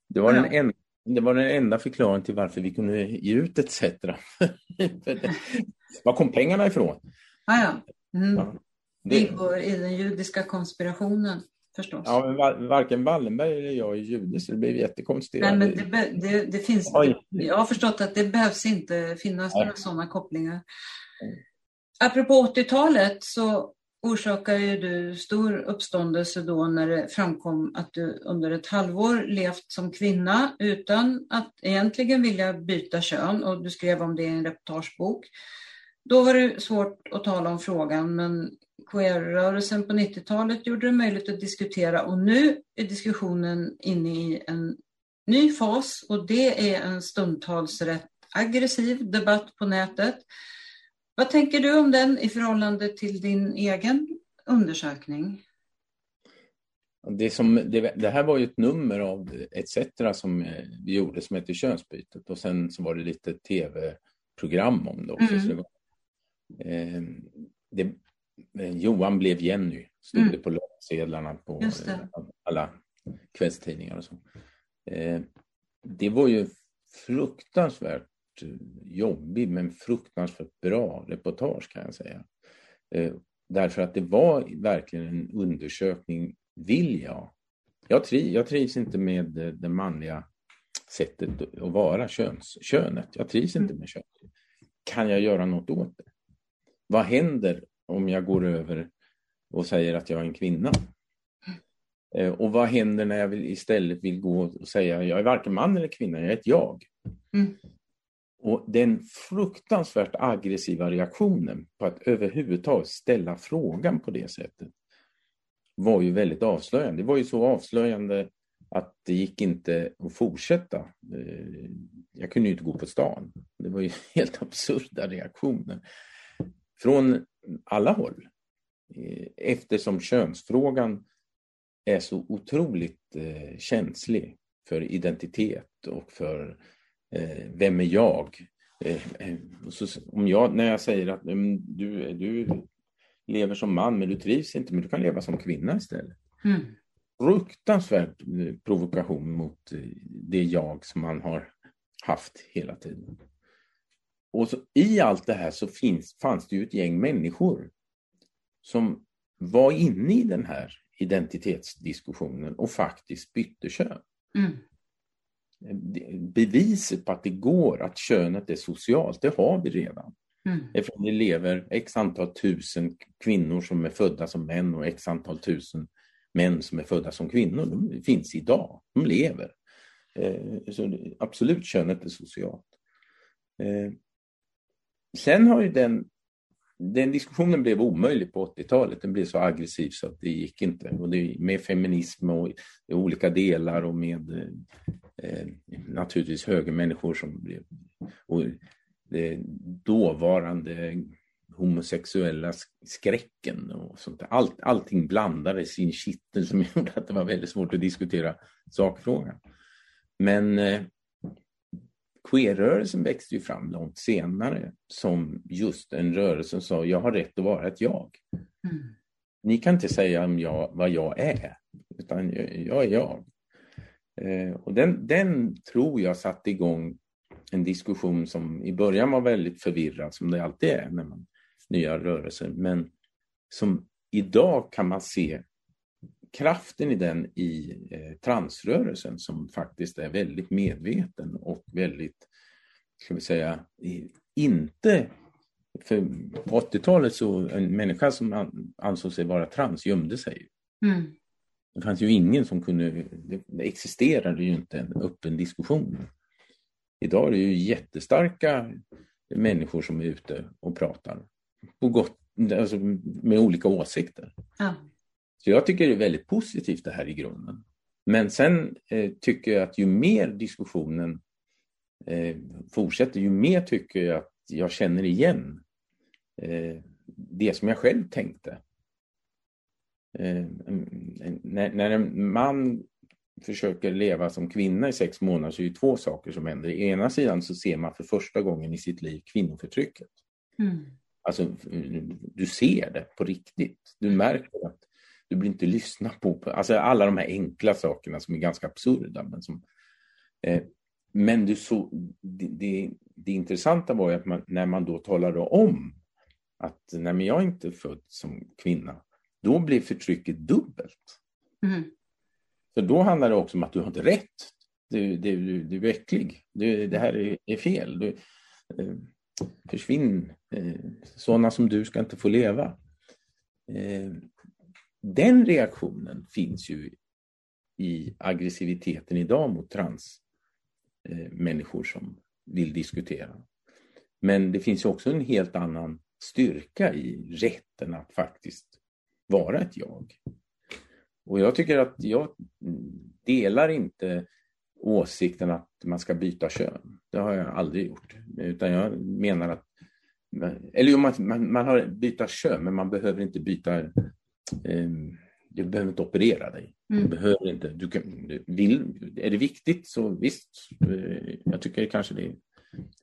Det 0.10 0.20
var, 0.20 0.34
ja. 0.34 0.41
den, 0.41 0.53
enda, 0.53 0.74
det 1.05 1.22
var 1.22 1.34
den 1.34 1.51
enda 1.51 1.79
förklaringen 1.79 2.24
till 2.24 2.36
varför 2.36 2.62
vi 2.62 2.74
kunde 2.74 3.01
ge 3.03 3.34
ut 3.34 3.60
etc. 3.60 3.84
Var 6.03 6.15
kom 6.15 6.32
pengarna 6.32 6.67
ifrån? 6.67 7.00
Ah, 7.46 7.62
ja. 7.63 7.82
Mm. 8.20 8.36
ja. 8.36 8.55
Det 9.03 9.20
ingår 9.20 9.58
i 9.58 9.77
den 9.77 9.96
judiska 9.96 10.44
konspirationen 10.44 11.41
förstås. 11.75 12.01
Ja, 12.05 12.25
men 12.25 12.67
varken 12.67 13.03
Wallenberg 13.03 13.58
eller 13.58 13.72
jag 13.72 13.91
är 13.91 14.01
jude 14.01 14.39
så 14.39 14.51
det 14.51 14.58
blir 14.58 14.75
jättekonstigt. 14.75 15.41
Nej, 15.41 15.58
men 15.58 15.72
det, 15.72 16.12
det, 16.22 16.46
det 16.51 16.60
finns, 16.60 16.91
jag 17.29 17.58
har 17.58 17.65
förstått 17.65 18.01
att 18.01 18.15
det 18.15 18.24
behövs 18.24 18.65
inte 18.65 19.17
finnas 19.20 19.55
Nej. 19.55 19.65
några 19.65 19.77
sådana 19.77 20.08
kopplingar. 20.08 20.62
Mm. 21.24 21.36
Apropå 22.00 22.53
80-talet 22.55 23.24
så 23.24 23.75
orsakade 24.05 24.60
ju 24.60 24.77
du 24.77 25.15
stor 25.15 25.58
uppståndelse 25.58 26.41
då 26.41 26.67
när 26.67 26.88
det 26.88 27.08
framkom 27.12 27.75
att 27.75 27.94
du 27.94 28.20
under 28.25 28.51
ett 28.51 28.67
halvår 28.67 29.24
levt 29.27 29.65
som 29.67 29.91
kvinna 29.91 30.55
utan 30.60 31.27
att 31.29 31.53
egentligen 31.62 32.22
vilja 32.22 32.53
byta 32.53 33.01
kön 33.01 33.44
och 33.44 33.63
du 33.63 33.70
skrev 33.70 34.01
om 34.01 34.15
det 34.15 34.24
i 34.24 34.27
en 34.27 34.46
reportagebok. 34.46 35.25
Då 36.10 36.24
var 36.24 36.34
det 36.34 36.62
svårt 36.62 37.00
att 37.12 37.24
tala 37.24 37.50
om 37.50 37.60
frågan 37.60 38.15
men 38.15 38.51
queer-rörelsen 38.88 39.88
på 39.88 39.94
90-talet 39.94 40.68
gjorde 40.68 40.88
det 40.88 40.94
möjligt 40.94 41.30
att 41.30 41.39
diskutera 41.39 42.04
och 42.04 42.18
nu 42.20 42.62
är 42.75 42.84
diskussionen 42.84 43.77
inne 43.80 44.10
i 44.10 44.44
en 44.48 44.77
ny 45.27 45.51
fas 45.51 46.06
och 46.10 46.27
det 46.27 46.74
är 46.74 46.82
en 46.82 47.01
stundtals 47.01 47.82
rätt 47.82 48.10
aggressiv 48.34 49.12
debatt 49.12 49.56
på 49.56 49.65
nätet 49.65 50.18
vad 51.15 51.30
tänker 51.30 51.60
du 51.60 51.80
om 51.80 51.92
den 51.92 52.20
i 52.20 52.30
förhållande 52.30 52.89
till 52.89 53.22
din 53.22 53.54
egen 53.54 54.20
undersökning? 54.46 55.42
Det, 57.10 57.30
som, 57.30 57.56
det, 57.56 57.94
det, 57.96 58.10
här 58.10 58.24
var 58.24 58.38
ju 58.38 58.46
ett 58.46 58.58
nummer 58.58 59.00
av 59.00 59.48
ETC 59.51 59.77
som 60.13 60.42
eh, 60.42 60.65
vi 60.86 60.96
gjorde 60.96 61.22
som 61.22 61.36
hette 61.36 61.54
Könsbytet 61.54 62.30
och 62.30 62.38
sen 62.38 62.72
så 62.72 62.84
var 62.84 62.96
det 62.96 63.04
lite 63.04 63.34
tv-program 63.34 64.88
om 64.88 65.08
det 65.08 65.13
också. 65.13 65.34
Mm. 65.34 65.48
Det 65.48 65.54
var, 65.54 65.65
eh, 66.60 67.01
det, 67.72 67.94
Johan 68.74 69.20
blev 69.20 69.42
Jenny, 69.42 69.88
stod 70.01 70.22
mm. 70.22 70.32
det 70.32 70.38
på 70.38 70.50
löpsedlarna 70.50 71.36
på 71.36 71.62
eh, 71.62 72.00
alla 72.44 72.70
kvällstidningar 73.32 73.98
och 73.98 74.04
så. 74.04 74.18
Eh, 74.92 75.22
det 75.84 76.10
var 76.10 76.27
ju 76.27 76.48
fruktansvärt 77.06 78.10
jobbig 78.84 79.50
men 79.50 79.72
fruktansvärt 79.72 80.62
bra 80.62 81.06
reportage 81.08 81.70
kan 81.70 81.84
jag 81.86 81.96
säga. 81.96 82.24
Eh, 82.96 83.13
därför 83.50 83.82
att 83.82 83.94
det 83.94 84.01
var 84.01 84.62
verkligen 84.62 85.08
en 85.08 85.32
undersökning, 85.32 86.36
vill 86.56 87.01
jag? 87.01 87.34
Jag, 87.88 88.04
tri, 88.04 88.34
jag 88.34 88.48
trivs 88.48 88.77
inte 88.77 88.98
med 88.98 89.25
det 89.60 89.70
manliga 89.70 90.24
sättet 90.92 91.42
att 91.42 91.72
vara, 91.72 92.08
köns, 92.08 92.58
könet. 92.62 93.10
Jag 93.12 93.30
trivs 93.30 93.56
inte 93.56 93.74
med 93.74 93.89
könet. 93.89 94.06
Kan 94.84 95.10
jag 95.10 95.20
göra 95.20 95.46
något 95.46 95.70
åt 95.70 95.98
det? 95.98 96.04
Vad 96.88 97.06
händer 97.06 97.63
om 97.86 98.10
jag 98.10 98.25
går 98.25 98.46
över 98.46 98.89
och 99.54 99.65
säger 99.65 99.94
att 99.94 100.10
jag 100.10 100.20
är 100.20 100.25
en 100.25 100.34
kvinna? 100.34 100.72
Eh, 102.15 102.34
och 102.34 102.51
vad 102.51 102.68
händer 102.68 103.06
när 103.06 103.18
jag 103.18 103.27
vill, 103.27 103.46
istället 103.46 104.04
vill 104.04 104.20
gå 104.20 104.42
och 104.42 104.68
säga 104.68 105.04
jag 105.04 105.20
är 105.20 105.24
varken 105.24 105.54
man 105.54 105.77
eller 105.77 105.88
kvinna, 105.88 106.20
jag 106.20 106.30
är 106.30 106.34
ett 106.34 106.48
jag? 106.48 106.84
Mm. 107.34 107.56
Och 108.39 108.65
den 108.68 109.00
fruktansvärt 109.30 110.15
aggressiva 110.20 110.92
reaktionen 110.92 111.68
på 111.80 111.86
att 111.86 112.01
överhuvudtaget 112.01 112.88
ställa 112.88 113.38
frågan 113.38 114.00
på 114.00 114.12
det 114.12 114.32
sättet 114.32 114.70
var 115.75 116.01
ju 116.01 116.12
väldigt 116.12 116.44
avslöjande. 116.44 117.01
Det 117.01 117.08
var 117.08 117.18
ju 117.18 117.24
så 117.24 117.46
avslöjande 117.46 118.30
att 118.70 118.94
det 119.06 119.13
gick 119.13 119.42
inte 119.42 119.94
att 120.00 120.13
fortsätta. 120.13 120.77
Eh, 121.13 121.70
jag 122.12 122.32
kunde 122.32 122.50
ju 122.50 122.54
inte 122.54 122.63
gå 122.63 122.77
på 122.77 122.86
stan. 122.86 123.32
Det 123.60 123.70
var 123.70 123.82
ju 123.82 123.89
helt 124.15 124.42
absurda 124.42 125.08
reaktioner 125.08 125.82
från 126.82 127.25
alla 127.64 127.92
håll. 127.92 128.28
Eh, 128.96 129.28
eftersom 129.38 130.00
könsfrågan 130.00 131.06
är 131.86 132.00
så 132.00 132.25
otroligt 132.30 133.16
eh, 133.16 133.58
känslig 133.58 134.38
för 134.70 134.82
identitet 134.82 135.88
och 135.88 136.12
för 136.12 136.58
eh, 137.16 137.46
vem 137.54 137.80
är 137.80 137.84
jag? 137.84 138.38
Om 140.08 140.28
jag? 140.28 140.56
När 140.56 140.72
jag 140.72 140.82
säger 140.82 141.08
att 141.08 141.24
du, 141.24 142.14
du 142.14 142.48
lever 143.28 143.56
som 143.56 143.74
man 143.74 144.00
men 144.00 144.10
du 144.10 144.16
trivs 144.16 144.56
inte, 144.56 144.74
men 144.74 144.84
du 144.84 144.90
kan 144.90 145.02
leva 145.02 145.22
som 145.22 145.38
kvinna 145.38 145.78
istället. 145.78 146.18
Mm. 146.44 146.62
Fruktansvärd 147.22 148.22
eh, 148.40 148.56
provokation 148.64 149.32
mot 149.32 149.72
det 150.08 150.44
jag 150.44 150.86
som 150.86 151.02
man 151.02 151.22
har 151.22 151.50
haft 152.06 152.40
hela 152.54 152.75
tiden. 152.75 153.18
Och 154.36 154.50
så, 154.50 154.58
i 154.74 155.00
allt 155.00 155.25
det 155.25 155.34
här 155.34 155.51
så 155.51 155.68
finns, 155.68 156.18
fanns 156.22 156.48
det 156.48 156.56
ju 156.56 156.63
ett 156.63 156.74
gäng 156.74 157.00
människor 157.00 157.72
som 158.62 159.06
var 159.39 159.72
inne 159.72 160.13
i 160.13 160.24
den 160.24 160.46
här 160.46 160.74
identitetsdiskussionen 161.00 162.56
och 162.56 162.72
faktiskt 162.72 163.34
bytte 163.34 163.70
kön. 163.70 164.01
Mm 164.38 164.58
beviset 166.13 167.06
på 167.06 167.12
att 167.12 167.24
det 167.24 167.30
går, 167.30 167.82
att 167.82 167.98
könet 167.98 168.50
är 168.50 168.56
socialt, 168.56 169.22
det 169.22 169.38
har 169.38 169.62
vi 169.63 169.70
redan. 169.70 170.15
Mm. 170.50 170.60
Eftersom 170.74 171.06
det 171.06 171.12
lever 171.12 171.68
x 171.72 171.98
antal 171.98 172.34
tusen 172.34 172.98
kvinnor 173.24 173.62
som 173.62 173.86
är 173.86 173.89
födda 173.89 174.27
som 174.27 174.46
män 174.46 174.75
och 174.75 174.86
x 174.86 175.08
antal 175.08 175.38
tusen 175.38 175.88
män 176.34 176.62
som 176.62 176.80
är 176.80 176.84
födda 176.84 177.12
som 177.12 177.30
kvinnor. 177.30 177.65
De 177.65 178.04
finns 178.04 178.36
idag, 178.36 178.82
de 178.94 179.06
lever. 179.06 179.51
Eh, 180.20 180.72
så 180.72 180.98
absolut, 181.20 181.65
könet 181.65 182.06
är 182.06 182.10
socialt. 182.10 182.65
Sen 185.17 185.48
har 185.48 185.62
ju 185.62 185.69
den, 185.69 186.05
den 186.79 187.12
diskussionen 187.12 187.63
blev 187.63 187.81
omöjlig 187.81 188.34
på 188.34 188.45
80-talet. 188.45 189.01
Den 189.01 189.13
blev 189.13 189.25
så 189.25 189.38
aggressiv 189.38 189.89
så 189.89 190.07
att 190.07 190.22
det 190.22 190.29
gick 190.29 190.62
inte. 190.62 190.89
Och 190.89 191.10
det, 191.10 191.36
med 191.39 191.62
feminism 191.62 192.29
och 192.29 192.50
i 192.88 192.93
olika 192.93 193.29
delar 193.29 193.81
och 193.81 193.95
med 193.95 194.31
eh, 195.24 195.48
naturligtvis 195.88 196.45
högermänniskor 196.45 197.13
som 197.13 197.43
blev... 197.43 197.63
Och 198.25 198.43
det 199.10 199.39
dåvarande 199.86 201.03
homosexuella 201.57 202.53
skräcken 202.86 203.72
och 203.72 204.00
sånt 204.00 204.19
där. 204.19 204.27
Allt, 204.29 204.62
allting 204.62 205.07
blandades 205.07 205.79
i 205.79 205.84
en 205.84 205.91
kittel 205.91 206.48
som 206.48 206.65
gjorde 206.75 206.91
att 206.95 207.07
det 207.07 207.13
var 207.13 207.24
väldigt 207.24 207.50
svårt 207.50 207.74
att 207.74 207.81
diskutera 207.81 208.36
sakfrågan. 208.72 209.39
Men 210.19 210.60
eh, 210.60 210.81
queerrörelsen 212.32 213.03
växte 213.03 213.36
ju 213.36 213.41
fram 213.41 213.72
långt 213.72 213.98
senare 213.98 214.72
som 214.88 215.41
just 215.46 215.94
en 215.94 216.13
rörelse 216.13 216.50
som 216.50 216.62
sa 216.62 216.86
jag 216.86 217.00
har 217.00 217.12
rätt 217.12 217.39
att 217.39 217.46
vara 217.46 217.67
ett 217.67 217.82
jag. 217.82 218.12
Mm. 218.67 218.84
Ni 219.44 219.58
kan 219.58 219.74
inte 219.74 219.89
säga 219.89 220.25
om 220.25 220.39
jag, 220.39 220.72
vad 220.74 220.89
jag 220.89 221.20
är, 221.20 221.58
utan 221.98 222.29
jag, 222.29 222.58
jag 222.58 222.84
är 222.86 222.89
jag. 222.89 223.25
Eh, 224.22 224.55
och 224.55 224.74
den, 224.74 225.08
den 225.08 225.55
tror 225.62 226.01
jag 226.01 226.17
satte 226.17 226.50
igång 226.50 226.98
en 227.51 227.63
diskussion 227.63 228.27
som 228.27 228.63
i 228.63 228.74
början 228.74 229.12
var 229.12 229.22
väldigt 229.22 229.62
förvirrad, 229.62 230.13
som 230.13 230.32
det 230.32 230.44
alltid 230.44 230.70
är 230.70 230.89
när 230.89 231.03
man 231.03 231.25
nya 231.70 232.00
rörelser, 232.00 232.50
men 232.50 232.89
som 233.50 233.88
idag 234.12 234.72
kan 234.72 234.88
man 234.88 235.01
se 235.01 235.41
kraften 236.38 236.92
i 236.92 236.96
den 236.96 237.25
i 237.36 237.77
eh, 237.92 238.18
transrörelsen 238.18 239.20
som 239.20 239.48
faktiskt 239.48 239.98
är 239.98 240.10
väldigt 240.10 240.50
medveten 240.50 241.36
och 241.36 241.63
väldigt, 241.72 242.27
ska 242.98 243.15
vi 243.15 243.22
säga, 243.22 243.65
inte 244.36 245.08
för 245.82 246.01
på 246.46 246.60
80-talet 246.60 247.13
så 247.13 247.50
en 247.50 247.75
människa 247.75 248.12
som 248.12 248.51
ansåg 248.77 249.13
sig 249.13 249.25
vara 249.25 249.46
trans 249.46 249.86
gömde 249.86 250.18
sig. 250.18 250.48
Mm. 250.86 251.04
Det 251.75 251.82
fanns 251.82 252.01
ju 252.01 252.12
ingen 252.12 252.46
som 252.46 252.62
kunde, 252.62 253.06
det 253.48 253.63
existerade 253.63 254.44
ju 254.44 254.54
inte 254.54 254.80
en 254.80 254.94
öppen 255.01 255.38
diskussion. 255.38 255.98
Idag 257.00 257.27
är 257.27 257.32
det 257.32 257.38
ju 257.38 257.54
jättestarka 257.54 258.74
människor 259.36 259.82
som 259.82 260.01
är 260.01 260.06
ute 260.06 260.46
och 260.60 260.77
pratar 260.77 261.25
på 261.80 261.89
gott, 261.89 262.18
alltså 262.51 262.77
med 263.24 263.39
olika 263.39 263.68
åsikter. 263.68 264.34
Ja. 264.58 264.74
Så 265.38 265.50
jag 265.50 265.65
tycker 265.65 265.88
det 265.88 265.94
är 265.94 265.98
väldigt 265.98 266.27
positivt 266.27 266.84
det 266.84 266.92
här 266.92 267.08
i 267.08 267.13
grunden. 267.13 267.63
Men 268.06 268.32
sen 268.32 268.75
eh, 268.89 269.12
tycker 269.22 269.51
jag 269.51 269.63
att 269.63 269.77
ju 269.77 269.86
mer 269.86 270.27
diskussionen 270.27 271.22
eh, 272.06 272.38
fortsätter, 272.72 273.20
ju 273.20 273.30
mer 273.30 273.62
tycker 273.62 274.00
jag 274.00 274.18
att 274.18 274.32
jag 274.50 274.72
känner 274.72 275.04
igen 275.04 275.63
eh, 276.42 276.82
det 277.15 277.56
som 277.56 277.68
jag 277.68 277.77
själv 277.77 278.10
tänkte. 278.10 278.51
Eh, 280.20 280.46
när, 281.44 281.74
när 281.74 281.92
en 281.92 282.32
man 282.32 282.84
försöker 283.42 283.92
leva 283.92 284.30
som 284.30 284.50
kvinna 284.50 284.89
i 284.89 284.94
sex 284.94 285.22
månader 285.22 285.51
så 285.51 285.62
är 285.62 285.70
det 285.70 285.75
två 285.75 285.98
saker 285.98 286.32
som 286.32 286.46
händer. 286.46 286.70
I 286.70 286.88
ena 286.88 287.10
sidan 287.10 287.42
så 287.42 287.56
ser 287.56 287.77
man 287.77 287.94
för 287.94 288.04
första 288.04 288.42
gången 288.42 288.74
i 288.74 288.77
sitt 288.77 289.01
liv 289.01 289.22
kvinnoförtrycket. 289.34 290.08
Mm. 290.60 290.86
Alltså, 291.22 291.56
du 292.22 292.46
ser 292.46 292.92
det 292.92 293.15
på 293.18 293.24
riktigt. 293.24 293.96
Du 294.00 294.12
märker 294.12 294.65
att 294.68 294.80
du 295.27 295.36
blir 295.36 295.51
inte 295.51 295.65
lyssnad 295.65 296.20
på. 296.20 296.41
Alltså 296.46 296.77
alla 296.77 297.05
de 297.05 297.17
här 297.17 297.27
enkla 297.27 297.74
sakerna 297.74 298.20
som 298.20 298.36
är 298.36 298.39
ganska 298.39 298.67
absurda. 298.67 299.24
Men, 299.24 299.41
som, 299.41 299.63
eh, 300.41 300.63
men 301.11 301.46
du 301.46 301.55
så, 301.55 301.90
det, 302.22 302.48
det, 302.48 302.92
det, 303.16 303.31
intressanta 303.31 303.94
var 303.94 304.09
ju 304.09 304.16
att 304.16 304.25
man, 304.25 304.44
när 304.48 304.66
man 304.66 304.85
då 304.85 304.98
talade 304.98 305.40
om 305.40 305.94
att 306.57 306.81
nej, 306.94 307.14
men 307.14 307.25
jag 307.25 307.42
är 307.42 307.46
inte 307.46 307.72
född 307.72 308.01
som 308.07 308.48
kvinna, 308.64 309.01
då 309.44 309.59
blev 309.59 309.81
förtrycket 309.81 310.38
dubbelt. 310.38 311.20
Mm. 311.64 311.83
För 312.74 312.81
då 312.81 313.01
handlar 313.01 313.29
det 313.29 313.35
också 313.35 313.57
om 313.57 313.64
att 313.64 313.74
du 313.74 313.79
har 313.79 313.88
inte 313.88 314.03
rätt. 314.03 314.50
Du, 314.90 315.18
du, 315.18 315.64
du 315.64 315.90
är 315.90 315.92
äcklig. 315.92 316.46
Du, 316.53 316.88
det 316.88 317.00
här 317.00 317.18
är, 317.18 317.38
är 317.46 317.57
fel. 317.57 318.00
Du, 318.00 318.07
eh, 318.77 318.96
försvinn. 319.70 320.33
Eh, 320.55 320.75
sådana 321.03 321.51
som 321.51 321.70
du 321.70 321.85
ska 321.85 322.00
inte 322.00 322.18
få 322.18 322.29
leva. 322.29 322.77
Eh, 323.72 324.11
den 325.13 325.46
reaktionen 325.46 326.25
finns 326.25 326.70
ju 326.70 326.91
i 327.77 328.15
aggressiviteten 328.20 329.18
idag 329.18 329.50
mot 329.50 329.72
transmänniskor 329.72 331.79
eh, 331.79 331.91
som 331.94 332.18
vill 332.46 332.74
diskutera. 332.74 333.41
Men 334.22 334.51
det 334.51 334.59
finns 334.59 334.85
också 334.85 335.11
en 335.11 335.22
helt 335.22 335.55
annan 335.55 336.00
styrka 336.24 336.94
i 336.94 337.35
rätten 337.35 337.94
att 337.94 338.13
faktiskt 338.13 338.68
vara 339.27 339.59
ett 339.59 339.77
jag. 339.77 340.13
Och 341.25 341.39
jag 341.39 341.55
tycker 341.55 341.77
att 341.77 341.96
jag 341.98 342.35
delar 343.25 343.70
inte 343.70 344.25
åsikten 344.79 345.51
att 345.51 345.70
man 345.83 346.00
ska 346.00 346.15
byta 346.15 346.50
kön. 346.50 347.00
Det 347.11 347.18
har 347.18 347.33
jag 347.33 347.48
aldrig 347.48 347.87
gjort. 347.87 348.15
Utan 348.37 348.72
jag 348.72 349.01
menar 349.01 349.50
att, 349.50 349.65
eller 350.74 350.91
jo, 350.91 350.98
man, 350.98 351.13
man, 351.20 351.51
man 351.51 351.65
har 351.65 351.85
byta 351.85 352.27
kön, 352.27 352.63
men 352.63 352.74
man 352.74 352.89
behöver 352.89 353.22
inte 353.22 353.39
byta, 353.39 353.83
du 355.50 355.64
behöver 355.64 355.90
inte 355.90 356.01
operera 356.01 356.51
dig. 356.51 356.74
Mm. 356.90 357.03
Du 357.03 357.10
behöver 357.10 357.50
inte, 357.50 357.70
du, 357.70 357.90
kan, 357.90 358.27
du 358.27 358.44
vill, 358.48 359.12
är 359.18 359.31
det 359.31 359.38
viktigt 359.38 359.88
så 359.88 360.10
visst, 360.10 360.70
eh, 360.81 361.36
jag 361.46 361.62
tycker 361.62 361.86
kanske 361.86 362.14
det 362.14 362.36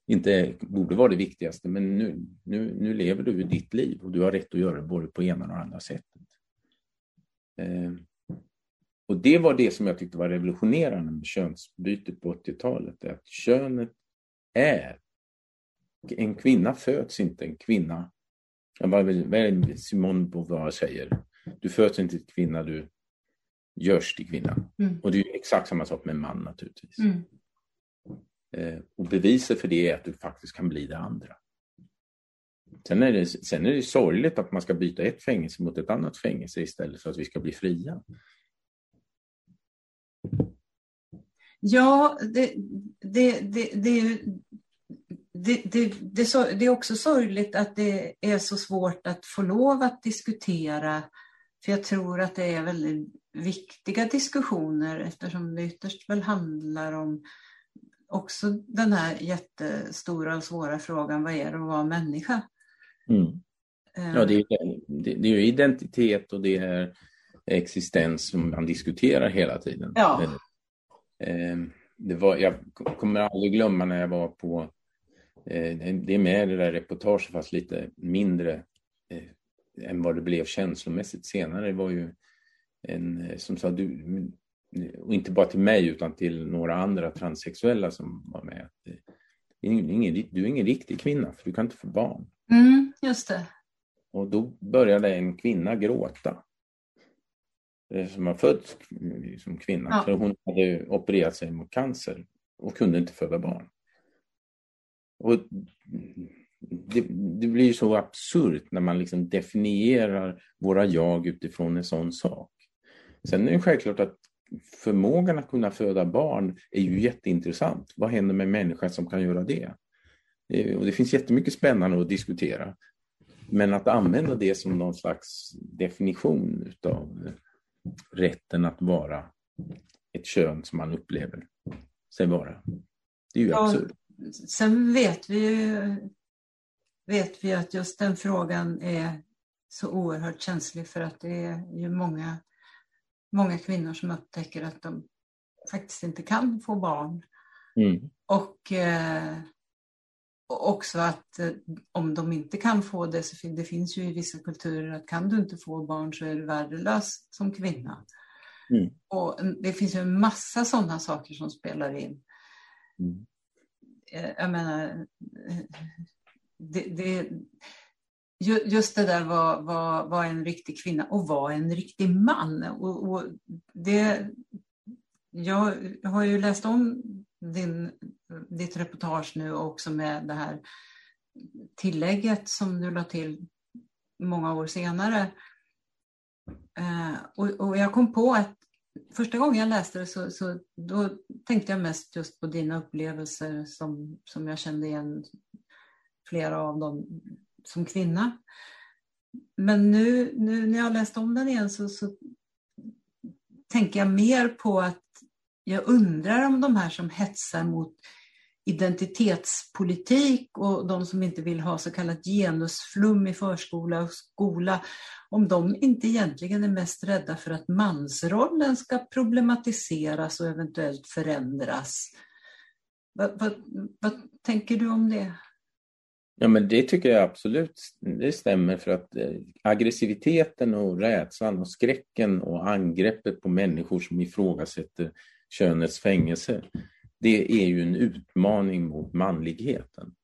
inte 0.06 0.54
borde 0.60 0.94
vara 0.94 1.08
det 1.08 1.16
viktigaste, 1.16 1.68
men 1.68 1.98
nu, 1.98 2.26
nu, 2.42 2.74
nu 2.74 2.94
lever 2.94 3.22
du 3.22 3.42
ditt 3.42 3.74
liv 3.74 4.00
och 4.02 4.10
du 4.10 4.20
har 4.20 4.32
rätt 4.32 4.54
att 4.54 4.60
göra 4.60 4.76
det 4.76 4.82
både 4.82 5.06
på 5.06 5.22
ena 5.22 5.44
och 5.44 5.58
andra 5.58 5.80
sättet. 5.80 6.22
Eh, 7.56 7.92
och 9.08 9.16
det 9.16 9.38
var 9.38 9.54
det 9.54 9.70
som 9.70 9.86
jag 9.86 9.98
tyckte 9.98 10.18
var 10.18 10.28
revolutionerande 10.28 11.12
med 11.12 11.26
könsbytet 11.26 12.20
på 12.20 12.34
80-talet. 12.34 13.04
Att 13.04 13.26
könet 13.26 13.92
är... 14.54 14.98
En 16.08 16.34
kvinna 16.34 16.74
föds 16.74 17.20
inte 17.20 17.44
en 17.44 17.56
kvinna. 17.56 18.12
Vad 18.80 19.06
Simone 19.80 20.28
Beauvoir 20.28 20.70
säger? 20.70 21.22
Du 21.60 21.68
föds 21.68 21.98
inte 21.98 22.18
till 22.18 22.26
kvinna, 22.26 22.62
du 22.62 22.88
görs 23.80 24.14
till 24.14 24.28
kvinna. 24.28 24.70
Mm. 24.78 25.00
Och 25.00 25.12
det 25.12 25.18
är 25.18 25.34
exakt 25.34 25.68
samma 25.68 25.84
sak 25.84 26.04
med 26.04 26.16
man 26.16 26.38
naturligtvis. 26.38 26.98
Mm. 26.98 27.22
Eh, 28.56 28.80
och 28.96 29.08
beviset 29.08 29.60
för 29.60 29.68
det 29.68 29.90
är 29.90 29.94
att 29.94 30.04
du 30.04 30.12
faktiskt 30.12 30.52
kan 30.52 30.68
bli 30.68 30.86
det 30.86 30.98
andra. 30.98 31.36
Sen 32.88 33.02
är, 33.02 33.12
det, 33.12 33.26
sen 33.26 33.66
är 33.66 33.72
det 33.72 33.82
sorgligt 33.82 34.38
att 34.38 34.52
man 34.52 34.62
ska 34.62 34.74
byta 34.74 35.02
ett 35.02 35.22
fängelse 35.22 35.62
mot 35.62 35.78
ett 35.78 35.90
annat 35.90 36.16
fängelse 36.16 36.60
istället 36.60 37.02
för 37.02 37.10
att 37.10 37.16
vi 37.16 37.24
ska 37.24 37.40
bli 37.40 37.52
fria. 37.52 38.02
Ja, 41.60 42.18
det, 42.34 42.54
det, 43.00 43.40
det, 43.40 43.70
det, 43.74 44.20
det, 45.32 45.62
det, 45.64 45.94
det, 46.54 46.64
är 46.64 46.68
också 46.68 46.96
sorgligt 46.96 47.54
att 47.54 47.76
det 47.76 48.14
är 48.20 48.38
så 48.38 48.56
svårt 48.56 49.06
att 49.06 49.26
få 49.26 49.42
lov 49.42 49.82
att 49.82 50.02
diskutera. 50.02 51.02
För 51.64 51.72
jag 51.72 51.82
tror 51.82 52.20
att 52.20 52.34
det 52.34 52.54
är 52.54 52.62
väldigt 52.62 53.08
viktiga 53.32 54.06
diskussioner 54.06 55.00
eftersom 55.00 55.54
det 55.54 55.62
ytterst 55.62 56.10
väl 56.10 56.22
handlar 56.22 56.92
om 56.92 57.24
också 58.08 58.50
den 58.50 58.92
här 58.92 59.16
jättestora 59.20 60.36
och 60.36 60.44
svåra 60.44 60.78
frågan, 60.78 61.22
vad 61.22 61.32
är 61.32 61.50
det 61.50 61.56
att 61.56 61.66
vara 61.66 61.84
människa? 61.84 62.42
Mm. 63.08 63.26
Ja, 63.94 64.24
det 64.24 64.34
är, 64.34 64.44
det, 64.86 65.14
det 65.14 65.28
är 65.28 65.38
identitet 65.38 66.32
och 66.32 66.40
det 66.40 66.56
är 66.56 66.94
existens 67.46 68.28
som 68.28 68.50
man 68.50 68.66
diskuterar 68.66 69.28
hela 69.28 69.58
tiden. 69.58 69.92
Ja. 69.94 70.22
Eh, 71.18 71.56
det 71.96 72.14
var, 72.14 72.36
jag 72.36 72.54
kommer 72.98 73.20
aldrig 73.20 73.52
glömma 73.52 73.84
när 73.84 74.00
jag 74.00 74.08
var 74.08 74.28
på, 74.28 74.62
eh, 75.46 75.76
det 75.78 76.14
är 76.14 76.18
med 76.18 76.48
i 76.48 76.50
det 76.50 76.56
där 76.56 76.72
reportaget 76.72 77.26
fast 77.26 77.52
lite 77.52 77.90
mindre 77.96 78.54
eh, 79.08 79.22
än 79.80 80.02
vad 80.02 80.14
det 80.14 80.22
blev 80.22 80.44
känslomässigt 80.44 81.26
senare. 81.26 81.72
Var 81.72 81.90
ju 81.90 82.14
en 82.82 83.32
som 83.38 83.56
sa, 83.56 83.70
du, 83.70 84.30
och 84.98 85.14
inte 85.14 85.30
bara 85.30 85.46
till 85.46 85.60
mig 85.60 85.88
utan 85.88 86.14
till 86.16 86.46
några 86.46 86.74
andra 86.74 87.10
transsexuella 87.10 87.90
som 87.90 88.22
var 88.32 88.42
med. 88.42 88.68
Du 89.60 89.68
är 89.68 89.72
ingen, 89.72 90.28
du 90.30 90.42
är 90.42 90.46
ingen 90.46 90.66
riktig 90.66 91.00
kvinna 91.00 91.32
för 91.32 91.44
du 91.44 91.52
kan 91.52 91.66
inte 91.66 91.76
få 91.76 91.86
barn. 91.86 92.26
Mm, 92.50 92.92
just 93.02 93.28
det. 93.28 93.46
Och 94.10 94.30
då 94.30 94.52
började 94.60 95.14
en 95.14 95.36
kvinna 95.36 95.76
gråta. 95.76 96.44
Eh, 97.94 98.08
som 98.08 98.26
har 98.26 98.34
fötts 98.34 98.76
som 99.38 99.56
kvinna. 99.56 99.90
Ja. 99.90 100.02
För 100.04 100.12
hon 100.12 100.36
hade 100.46 100.86
opererat 100.86 101.36
sig 101.36 101.50
mot 101.50 101.70
cancer 101.70 102.26
och 102.58 102.76
kunde 102.76 102.98
inte 102.98 103.12
föda 103.12 103.38
barn. 103.38 103.68
Och 105.18 105.32
det, 106.70 107.00
det 107.40 107.46
blir 107.46 107.72
så 107.72 107.96
absurt 107.96 108.72
när 108.72 108.80
man 108.80 108.98
liksom 108.98 109.28
definierar 109.28 110.42
våra 110.60 110.86
jag 110.86 111.26
utifrån 111.26 111.76
en 111.76 111.84
sån 111.84 112.12
sak. 112.12 112.50
Sen 113.28 113.48
är 113.48 113.52
det 113.52 113.60
självklart 113.60 114.00
att 114.00 114.16
förmågan 114.84 115.38
att 115.38 115.48
kunna 115.48 115.70
föda 115.70 116.04
barn 116.04 116.58
är 116.70 116.80
ju 116.80 117.00
jätteintressant. 117.00 117.92
Vad 117.96 118.10
händer 118.10 118.34
med 118.34 118.48
människan 118.48 118.90
som 118.90 119.06
kan 119.06 119.22
göra 119.22 119.44
det? 119.44 119.74
Och 120.76 120.86
det 120.86 120.92
finns 120.92 121.12
jättemycket 121.12 121.52
spännande 121.52 122.00
att 122.00 122.08
diskutera. 122.08 122.76
Men 123.48 123.74
att 123.74 123.88
använda 123.88 124.34
det 124.34 124.54
som 124.54 124.78
någon 124.78 124.94
slags 124.94 125.52
definition 125.52 126.72
av 126.86 127.32
rätten 128.12 128.64
att 128.64 128.82
vara 128.82 129.24
ett 130.12 130.26
kön 130.26 130.64
som 130.64 130.76
man 130.76 130.92
upplever 130.92 131.46
sig 132.16 132.26
vara. 132.26 132.62
Det 133.34 133.40
är 133.40 133.44
ju 133.44 133.48
ja, 133.48 133.66
absurt. 133.66 133.92
Sen 134.48 134.92
vet 134.92 135.30
vi 135.30 135.38
ju 135.38 135.96
vet 137.06 137.44
vi 137.44 137.52
att 137.52 137.74
just 137.74 137.98
den 137.98 138.16
frågan 138.16 138.82
är 138.82 139.22
så 139.68 139.90
oerhört 139.90 140.40
känslig 140.40 140.88
för 140.88 141.00
att 141.00 141.20
det 141.20 141.44
är 141.44 141.76
ju 141.76 141.90
många, 141.90 142.36
många 143.32 143.58
kvinnor 143.58 143.94
som 143.94 144.10
upptäcker 144.10 144.62
att 144.62 144.82
de 144.82 145.08
faktiskt 145.70 146.02
inte 146.02 146.22
kan 146.22 146.60
få 146.60 146.74
barn. 146.74 147.22
Mm. 147.76 148.10
Och 148.26 148.72
eh, 148.72 149.38
också 150.46 150.98
att 150.98 151.38
eh, 151.38 151.50
om 151.92 152.14
de 152.14 152.32
inte 152.32 152.56
kan 152.56 152.82
få 152.82 153.06
det, 153.06 153.22
så 153.22 153.46
det 153.46 153.64
finns 153.64 153.96
ju 153.96 154.02
i 154.02 154.12
vissa 154.12 154.38
kulturer 154.38 154.92
att 154.92 155.06
kan 155.06 155.28
du 155.28 155.38
inte 155.38 155.56
få 155.56 155.86
barn 155.86 156.12
så 156.12 156.24
är 156.24 156.34
du 156.34 156.46
värdelös 156.46 157.26
som 157.30 157.52
kvinna. 157.52 158.04
Mm. 158.70 158.90
Och 159.08 159.38
det 159.62 159.72
finns 159.72 159.94
ju 159.94 160.00
en 160.00 160.20
massa 160.20 160.64
sådana 160.64 160.98
saker 160.98 161.34
som 161.34 161.50
spelar 161.50 161.94
in. 161.94 162.22
Mm. 162.98 163.26
Eh, 164.12 164.30
jag 164.36 164.50
menar, 164.50 165.06
det, 166.70 166.96
det, 166.96 167.30
just 168.66 168.96
det 168.96 169.06
där 169.06 169.24
vad, 169.24 169.64
vad, 169.64 170.10
vad 170.10 170.26
en 170.26 170.44
riktig 170.44 170.82
kvinna 170.82 171.04
och 171.04 171.28
vad 171.28 171.52
en 171.52 171.74
riktig 171.74 172.10
man. 172.10 172.62
Och, 172.62 173.08
och 173.08 173.24
det, 173.72 174.30
jag 175.30 175.74
har 176.04 176.24
ju 176.24 176.40
läst 176.40 176.64
om 176.64 177.02
din, 177.40 177.90
ditt 178.48 178.76
reportage 178.76 179.32
nu 179.36 179.54
också 179.54 179.90
med 179.90 180.26
det 180.28 180.34
här 180.34 180.60
tillägget 181.76 182.48
som 182.48 182.80
du 182.80 182.90
la 182.90 183.04
till 183.04 183.46
många 184.22 184.54
år 184.54 184.66
senare. 184.66 185.30
Eh, 186.78 187.14
och, 187.36 187.50
och, 187.50 187.76
jag 187.76 187.92
kom 187.92 188.12
på 188.12 188.32
att 188.32 188.56
första 189.14 189.38
gången 189.38 189.58
jag 189.58 189.68
läste 189.68 189.98
det 189.98 190.06
så, 190.06 190.30
så 190.30 190.58
då 190.76 191.08
tänkte 191.46 191.72
jag 191.72 191.80
mest 191.80 192.16
just 192.16 192.40
på 192.40 192.46
dina 192.46 192.78
upplevelser 192.78 193.64
som, 193.64 194.18
som 194.24 194.48
jag 194.48 194.58
kände 194.58 194.86
igen 194.86 195.24
flera 196.32 196.60
av 196.60 196.78
dem 196.78 197.06
som 197.64 197.84
kvinna. 197.84 198.38
Men 199.56 199.90
nu, 199.90 200.32
nu 200.36 200.66
när 200.66 200.78
jag 200.78 200.92
läst 200.92 201.16
om 201.16 201.34
den 201.34 201.48
igen 201.48 201.70
så, 201.70 201.88
så 201.88 202.16
tänker 203.72 204.00
jag 204.00 204.10
mer 204.10 204.48
på 204.48 204.80
att 204.80 205.02
jag 205.64 205.88
undrar 205.88 206.46
om 206.46 206.60
de 206.60 206.76
här 206.76 206.90
som 206.90 207.10
hetsar 207.10 207.64
mot 207.64 207.94
identitetspolitik 208.64 210.58
och 210.58 210.86
de 210.86 211.06
som 211.06 211.22
inte 211.22 211.42
vill 211.42 211.60
ha 211.60 211.78
så 211.78 211.90
kallat 211.90 212.24
genusflum 212.24 213.26
i 213.26 213.34
förskola 213.34 214.02
och 214.02 214.12
skola, 214.12 214.84
om 215.30 215.48
de 215.48 215.76
inte 215.80 216.08
egentligen 216.08 216.64
är 216.64 216.68
mest 216.68 217.04
rädda 217.04 217.36
för 217.36 217.50
att 217.50 217.68
mansrollen 217.68 218.76
ska 218.76 218.98
problematiseras 218.98 220.40
och 220.40 220.46
eventuellt 220.46 221.06
förändras. 221.06 222.08
Vad, 223.12 223.38
vad, 223.38 223.52
vad 224.00 224.12
tänker 224.42 224.76
du 224.76 224.90
om 224.90 225.10
det? 225.10 225.34
Ja, 226.36 226.48
men 226.48 226.68
det 226.68 226.82
tycker 226.82 227.10
jag 227.10 227.22
absolut 227.22 227.80
det 228.00 228.32
stämmer 228.32 228.76
för 228.76 228.90
att 228.90 229.16
eh, 229.16 229.30
aggressiviteten 229.62 230.74
och 230.74 230.98
rädslan 230.98 231.58
och 231.58 231.68
skräcken 231.68 232.42
och 232.42 232.68
angreppet 232.68 233.40
på 233.40 233.48
människor 233.48 234.00
som 234.00 234.20
ifrågasätter 234.20 235.12
könets 235.50 236.00
fängelse, 236.00 236.62
det 237.20 237.62
är 237.62 237.66
ju 237.66 237.82
en 237.82 237.96
utmaning 237.96 238.84
mot 238.84 239.12
manligheten. 239.12 240.14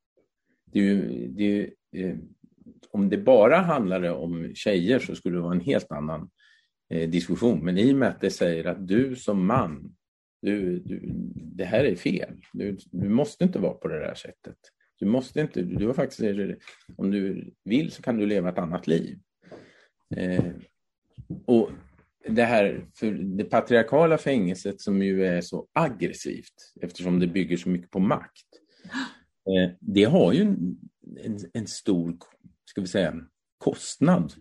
Det 0.65 0.79
är 0.79 0.85
ju, 0.85 1.29
det 1.29 1.45
är, 1.45 1.71
eh, 1.93 2.17
om 2.91 3.09
det 3.09 3.19
bara 3.19 3.57
handlade 3.57 4.11
om 4.11 4.55
tjejer 4.55 4.99
så 4.99 5.15
skulle 5.15 5.37
det 5.37 5.43
vara 5.43 5.55
en 5.55 5.61
helt 5.61 5.93
annan 5.93 6.31
eh, 6.91 7.11
diskussion. 7.11 7.65
Men 7.65 7.79
i 7.79 7.93
och 7.93 7.97
med 7.97 8.09
att 8.09 8.21
det 8.21 8.31
säger 8.31 8.65
att 8.65 8.89
du 8.89 9.17
som 9.17 9.47
man, 9.47 9.97
du, 10.43 10.79
du, 10.79 11.01
det 11.35 11.65
här 11.65 11.85
är 11.85 11.97
fel. 11.97 12.35
Du, 12.53 12.79
du 12.91 13.09
måste 13.09 13.45
inte 13.45 13.59
vara 13.59 13.75
på 13.75 13.89
det 13.89 14.01
där 14.01 14.15
sättet. 14.15 14.57
Du 14.99 15.07
måste 15.07 15.41
inte, 15.41 15.63
du 15.63 15.87
har 15.87 15.95
faktiskt, 15.95 16.21
om 16.97 17.11
du 17.11 17.51
vill 17.65 17.93
så 17.93 18.03
kan 18.03 18.17
du 18.17 18.27
leva 18.27 18.49
ett 18.49 18.59
annat 18.59 18.87
liv. 18.87 19.19
Eh, 20.17 20.45
och 21.45 21.71
det 22.29 22.45
här, 22.45 22.87
för 22.95 23.13
det 23.13 23.45
patriarkala 23.45 24.19
fängelset 24.19 24.81
som 24.81 25.03
ju 25.03 25.25
är 25.25 25.41
så 25.41 25.67
aggressivt 25.73 26.73
eftersom 26.81 27.21
det 27.21 27.27
bygger 27.27 27.57
så 27.57 27.69
mycket 27.69 27.91
på 27.91 27.99
makt. 27.99 28.47
Eh, 29.49 29.71
det 29.81 30.05
har 30.05 30.33
ju 30.33 30.41
en, 30.41 30.79
en, 31.25 31.39
en, 31.53 31.67
stor, 31.67 32.17
ska 32.65 32.81
vi 32.81 32.87
säga, 32.87 33.27
kostnad 33.59 34.33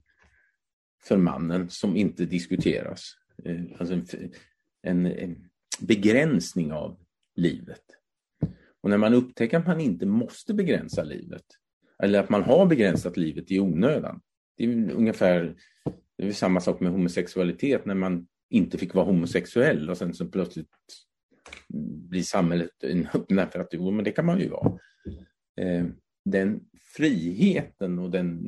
för 1.04 1.18
mannen 1.18 1.70
som 1.70 1.96
inte 1.96 2.26
diskuteras. 2.26 3.14
Eh, 3.46 3.62
alltså 3.80 4.02
en, 4.82 5.06
en 5.06 5.50
begränsning 5.80 6.72
av 6.72 7.00
livet. 7.36 7.84
Och 8.88 8.92
när 8.92 8.98
man 8.98 9.14
upptäcker 9.14 9.58
att 9.58 9.68
man 9.68 9.80
inte 9.80 10.06
måste 10.06 10.54
begränsa 10.54 11.04
livet, 11.04 11.44
eller 12.04 12.20
att 12.20 12.30
man 12.30 12.44
har 12.44 12.66
begränsat 12.66 13.18
livet 13.18 13.52
i 13.52 13.60
onödan. 13.60 14.22
Det 14.58 14.64
är 14.64 14.92
ungefär 14.92 15.56
det 16.18 16.28
är 16.28 16.32
samma 16.32 16.60
sak 16.60 16.80
med 16.80 16.92
homosexualitet, 16.92 17.86
när 17.86 17.96
man 17.96 18.28
inte 18.50 18.78
fick 18.78 18.94
vara 18.94 19.06
homosexuell 19.06 19.90
och 19.90 19.98
sen 19.98 20.14
så 20.14 20.26
plötsligt 20.26 20.70
blir 22.10 22.22
samhället 22.22 22.70
öppna 23.14 23.48
för 23.48 23.60
att 23.60 23.70
jo, 23.72 23.92
men 23.92 24.06
det 24.06 24.12
kan 24.12 24.26
man 24.26 24.40
ju 24.40 24.50
vara. 24.50 24.80
Eh, 25.58 25.86
den 26.26 26.60
friheten 26.96 28.00
och 28.00 28.12
den 28.12 28.48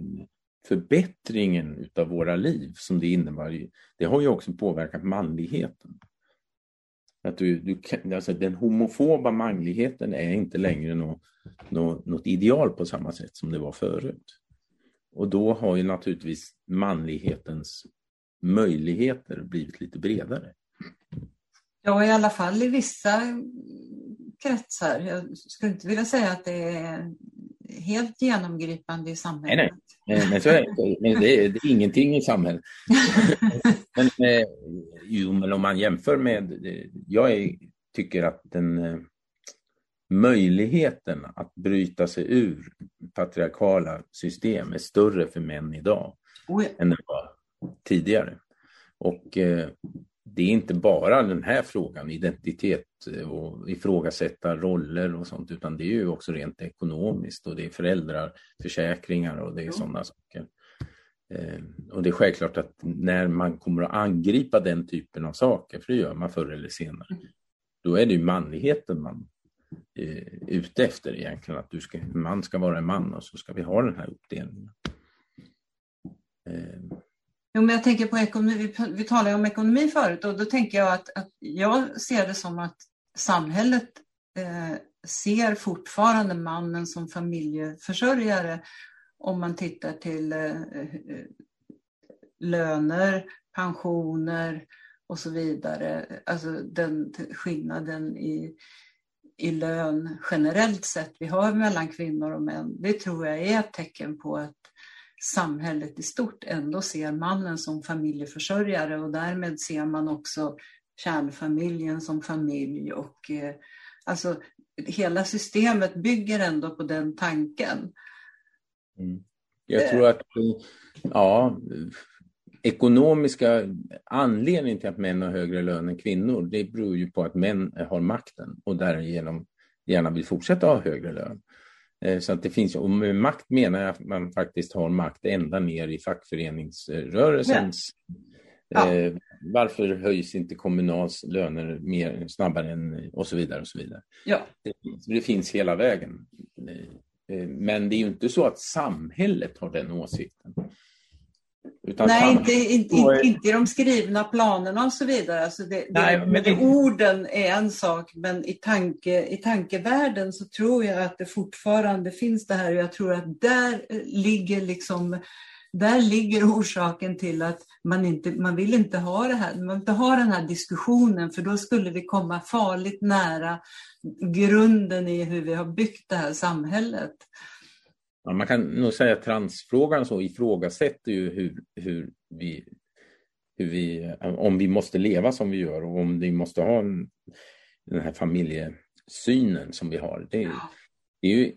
förbättringen 0.68 1.76
utav 1.76 2.08
våra 2.08 2.36
liv 2.36 2.72
som 2.76 3.00
det 3.00 3.08
innebär, 3.08 3.70
det 3.98 4.06
har 4.06 4.22
ju 4.22 4.28
också 4.28 4.54
påverkat 4.54 5.04
manligheten. 5.04 6.00
Att 7.24 7.38
du, 7.38 7.60
du, 7.60 8.16
alltså 8.16 8.34
den 8.34 8.56
homofoba 8.56 9.32
manligheten 9.32 10.14
är 10.14 10.34
inte 10.34 10.58
längre 10.58 10.96
något, 10.96 11.22
något, 11.70 12.06
något 12.06 12.28
ideal 12.28 12.70
på 12.70 12.86
samma 12.86 13.12
sätt 13.12 13.36
som 13.36 13.52
det 13.52 13.60
var 13.60 13.72
förut. 13.72 14.40
Och 15.12 15.28
då 15.28 15.54
har 15.54 15.76
ju 15.76 15.84
naturligtvis 15.84 16.52
manlighetens 16.68 17.86
möjligheter 18.42 19.42
blivit 19.42 19.82
lite 19.82 20.00
bredare. 20.00 20.54
Ja, 21.82 22.06
i 22.06 22.12
alla 22.12 22.30
fall 22.30 22.64
i 22.64 22.68
vissa 22.68 23.22
kretsar. 24.44 25.00
Jag 25.00 25.38
skulle 25.38 25.72
inte 25.72 25.88
vilja 25.88 26.06
säga 26.06 26.32
att 26.32 26.46
det 26.46 26.64
är 26.64 27.14
helt 27.70 28.22
genomgripande 28.22 29.12
i 29.12 29.16
samhället. 29.16 29.74
Nej, 30.08 30.18
nej. 30.18 30.30
men, 30.30 30.42
så 30.42 30.50
är 30.50 30.62
det. 30.62 30.98
men 31.02 31.22
det, 31.22 31.46
är, 31.46 31.50
det 31.50 31.60
är 31.64 31.72
ingenting 31.72 32.16
i 32.16 32.22
samhället. 32.22 32.62
men, 33.96 34.06
eh, 34.06 34.46
jo, 35.10 35.34
men 35.34 35.54
om 35.54 35.62
man 35.62 35.78
jämför 35.78 36.18
med... 36.18 36.66
Jag 37.08 37.32
är, 37.32 37.56
tycker 37.96 38.24
att 38.24 38.42
den 38.44 38.78
eh, 38.78 39.00
möjligheten 40.10 41.26
att 41.36 41.56
bryta 41.56 42.08
sig 42.08 42.26
ur 42.30 42.74
patriarkala 43.14 44.04
system 44.12 44.74
är 44.74 44.78
större 44.78 45.28
för 45.28 45.40
män 45.40 45.74
idag 45.74 46.16
oh 46.48 46.64
ja. 46.64 46.70
än 46.78 46.90
det 46.90 46.98
var 47.06 47.30
tidigare. 47.84 48.40
Och 48.98 49.38
eh, 49.38 49.70
det 50.24 50.42
är 50.44 50.48
inte 50.48 50.74
bara 50.74 51.24
den 51.24 51.44
här 51.44 51.62
frågan, 51.62 52.12
identitet 52.12 52.86
och 53.28 53.70
ifrågasätta 53.70 54.56
roller 54.56 55.16
och 55.16 55.28
sånt, 55.28 55.52
utan 55.52 55.78
det 55.78 55.84
är 55.84 55.94
ju 55.94 56.08
också 56.08 56.32
rent 56.32 56.62
ekonomiskt 56.62 57.48
och 57.48 57.56
det 57.56 57.66
är 57.66 57.70
föräldraförsäkringar 57.70 59.38
och 59.38 59.56
det 59.56 59.66
är 59.66 59.72
sådana 59.72 60.04
saker. 60.04 60.46
Eh, 61.34 61.62
och 61.92 62.04
det 62.04 62.10
är 62.10 62.14
självklart 62.14 62.58
att 62.58 62.74
när 62.82 63.28
man 63.28 63.58
kommer 63.58 63.82
att 63.82 63.92
angripa 63.92 64.60
den 64.60 64.88
typen 64.88 65.26
av 65.26 65.34
saker, 65.34 65.80
för 65.80 65.94
det 65.94 66.00
gör 66.00 66.14
man 66.14 66.30
förr 66.30 66.52
eller 66.52 66.70
senare, 66.70 67.16
mm. 67.16 67.28
då 67.84 67.96
är 67.96 68.06
det 68.06 68.14
ju 68.14 68.24
manligheten 68.24 69.02
man 69.02 69.28
är 69.96 70.50
ute 70.50 70.86
efter 70.86 71.16
egentligen, 71.16 71.60
att 71.60 71.72
du 71.72 71.82
ska, 71.82 72.00
man 72.14 72.44
ska 72.44 72.58
vara 72.58 72.78
en 72.78 72.86
man 72.86 73.14
och 73.14 73.24
så 73.24 73.38
ska 73.38 73.54
vi 73.54 73.62
ha 73.62 73.82
den 73.82 73.96
här 73.96 74.10
uppdelningen. 74.10 74.72
Eh, 76.50 76.98
Jo, 77.54 77.62
men 77.62 77.76
jag 77.76 77.84
tänker 77.84 78.08
på 78.08 78.18
ekonomi, 78.18 78.74
vi 78.90 79.04
talade 79.04 79.36
om 79.36 79.46
ekonomi 79.46 79.88
förut 79.88 80.26
och 80.26 80.38
då 80.38 80.46
tänker 80.46 80.78
jag 80.78 80.94
att, 80.94 81.10
att 81.18 81.30
jag 81.40 82.02
ser 82.02 82.28
det 82.28 82.34
som 82.34 82.60
att 82.60 82.76
samhället 83.18 83.90
eh, 84.38 84.78
ser 85.08 85.56
fortfarande 85.56 86.36
mannen 86.36 86.88
som 86.88 87.08
familjeförsörjare 87.08 88.62
om 89.20 89.40
man 89.40 89.56
tittar 89.56 89.94
till 89.94 90.34
eh, 90.34 90.62
eh, 90.62 91.26
löner, 92.40 93.26
pensioner 93.56 94.66
och 95.08 95.20
så 95.20 95.30
vidare. 95.30 96.22
Alltså 96.26 96.52
den 96.52 97.14
skillnaden 97.34 98.18
i, 98.18 98.56
i 99.38 99.52
lön 99.52 100.18
generellt 100.32 100.86
sett 100.86 101.14
vi 101.20 101.26
har 101.26 101.54
mellan 101.54 101.88
kvinnor 101.88 102.32
och 102.32 102.42
män, 102.42 102.82
det 102.82 102.94
tror 102.94 103.28
jag 103.28 103.40
är 103.40 103.60
ett 103.60 103.74
tecken 103.74 104.18
på 104.18 104.38
att 104.38 104.56
samhället 105.22 106.00
i 106.00 106.04
stort 106.04 106.44
ändå 106.44 106.82
ser 106.82 107.12
mannen 107.12 107.58
som 107.58 107.84
familjeförsörjare 107.84 109.00
och 109.00 109.12
därmed 109.12 109.60
ser 109.60 109.86
man 109.86 110.08
också 110.08 110.56
kärnfamiljen 111.04 112.02
som 112.02 112.22
familj 112.22 112.94
och 112.94 113.32
eh, 113.32 113.56
alltså 114.04 114.42
hela 114.88 115.26
systemet 115.26 115.94
bygger 115.96 116.40
ändå 116.40 116.76
på 116.76 116.84
den 116.84 117.16
tanken. 117.16 117.92
Mm. 119.00 119.24
Jag 119.66 119.90
tror 119.90 120.08
att 120.08 120.22
ja, 121.04 121.60
ekonomiska 122.64 123.76
anledningen 124.04 124.80
till 124.80 124.90
att 124.90 124.98
män 124.98 125.22
har 125.22 125.30
högre 125.30 125.62
lön 125.62 125.90
än 125.90 125.98
kvinnor, 125.98 126.42
det 126.52 126.64
beror 126.64 126.98
ju 126.98 127.12
på 127.12 127.24
att 127.24 127.36
män 127.36 127.74
har 127.90 128.00
makten 128.00 128.56
och 128.64 128.76
därigenom 128.76 129.46
gärna 129.86 130.10
vill 130.10 130.26
fortsätta 130.26 130.68
ha 130.68 130.82
högre 130.82 131.14
lön. 131.14 131.42
Eh, 132.06 132.20
så 132.20 132.34
att 132.34 132.44
det 132.44 132.50
finns, 132.50 132.76
och 132.76 132.90
med 132.90 133.16
makt 133.16 133.50
menar 133.50 133.82
jag 133.82 133.90
att 133.90 134.00
man 134.00 134.32
faktiskt 134.32 134.74
har 134.74 134.90
makt 134.90 135.26
ända 135.26 135.60
ner 135.60 135.88
i 135.88 136.00
fackföreningsrörelsens 136.00 137.90
ja. 138.70 138.94
Eh, 138.94 139.14
varför 139.54 139.96
höjs 139.96 140.36
inte 140.36 140.56
Kommunals 140.56 141.24
löner 141.24 141.80
mer 141.80 142.28
snabbare 142.28 142.72
än 142.72 143.10
och 143.14 143.28
så 143.28 143.36
vidare 143.36 143.62
och 143.62 143.68
så 143.68 143.80
vidare. 143.80 144.02
Ja. 144.26 144.48
Det, 144.64 144.74
det 145.14 145.22
finns 145.22 145.52
hela 145.52 145.76
vägen. 145.76 146.28
Eh, 147.30 147.48
men 147.48 147.90
det 147.90 147.96
är 147.96 147.98
ju 147.98 148.08
inte 148.08 148.30
så 148.30 148.46
att 148.46 148.60
samhället 148.60 149.58
har 149.58 149.70
den 149.70 149.92
åsikten. 149.92 150.54
Utan 151.88 152.08
Nej, 152.08 152.32
inte, 152.32 152.52
inte, 152.52 152.96
är... 152.96 153.26
inte 153.26 153.48
i 153.48 153.52
de 153.52 153.68
skrivna 153.68 154.24
planerna 154.24 154.86
och 154.86 154.94
så 154.94 155.06
vidare. 155.06 155.44
Alltså 155.44 155.64
det, 155.64 155.86
Nej, 155.90 156.20
det, 156.20 156.26
men 156.26 156.44
det... 156.44 156.58
Orden 156.58 157.26
är 157.26 157.52
en 157.52 157.72
sak, 157.72 158.12
men 158.16 158.46
i, 158.46 158.54
tanke, 158.54 159.26
i 159.26 159.38
tankevärlden 159.38 160.34
så 160.34 160.46
tror 160.46 160.86
jag 160.86 161.04
att 161.04 161.18
det 161.18 161.26
fortfarande 161.26 162.12
finns 162.12 162.48
det 162.48 162.54
här. 162.54 162.72
Och 162.72 162.82
jag 162.82 162.92
tror 162.92 163.14
att 163.14 163.42
där 163.42 163.86
ligger 164.06 164.62
liksom 164.62 165.18
där 165.74 166.02
ligger 166.02 166.44
orsaken 166.44 167.18
till 167.18 167.42
att 167.42 167.60
man 167.84 168.06
inte 168.06 168.32
man 168.32 168.56
vill 168.56 168.74
inte 168.74 168.98
ha 168.98 169.28
det 169.28 169.34
här. 169.34 169.56
Man 169.56 169.68
vill 169.68 169.76
inte 169.76 169.92
ha 169.92 170.16
den 170.16 170.32
här 170.32 170.48
diskussionen 170.48 171.32
för 171.32 171.42
då 171.42 171.58
skulle 171.58 171.92
vi 171.92 172.06
komma 172.06 172.40
farligt 172.40 173.02
nära 173.02 173.60
grunden 174.34 175.08
i 175.08 175.24
hur 175.24 175.42
vi 175.42 175.54
har 175.54 175.66
byggt 175.66 176.10
det 176.10 176.16
här 176.16 176.34
samhället. 176.34 177.16
Ja, 178.24 178.34
man 178.34 178.48
kan 178.48 178.62
nog 178.62 178.94
säga 178.94 179.14
att 179.14 179.24
transfrågan 179.24 180.06
så 180.06 180.22
ifrågasätter 180.22 181.12
ju 181.12 181.30
hur, 181.30 181.64
hur 181.76 182.10
vi, 182.30 182.66
hur 183.58 183.66
vi, 183.66 184.14
om 184.22 184.58
vi 184.58 184.68
måste 184.68 184.98
leva 184.98 185.32
som 185.32 185.52
vi 185.52 185.58
gör 185.58 185.84
och 185.84 186.00
om 186.00 186.20
vi 186.20 186.32
måste 186.32 186.62
ha 186.62 186.80
en, 186.80 187.10
den 187.86 188.02
här 188.02 188.14
familjesynen 188.14 189.74
som 189.74 189.90
vi 189.90 189.98
har. 189.98 190.28
Det, 190.32 190.50
det, 191.22 191.28
är 191.28 191.38
ju, 191.38 191.54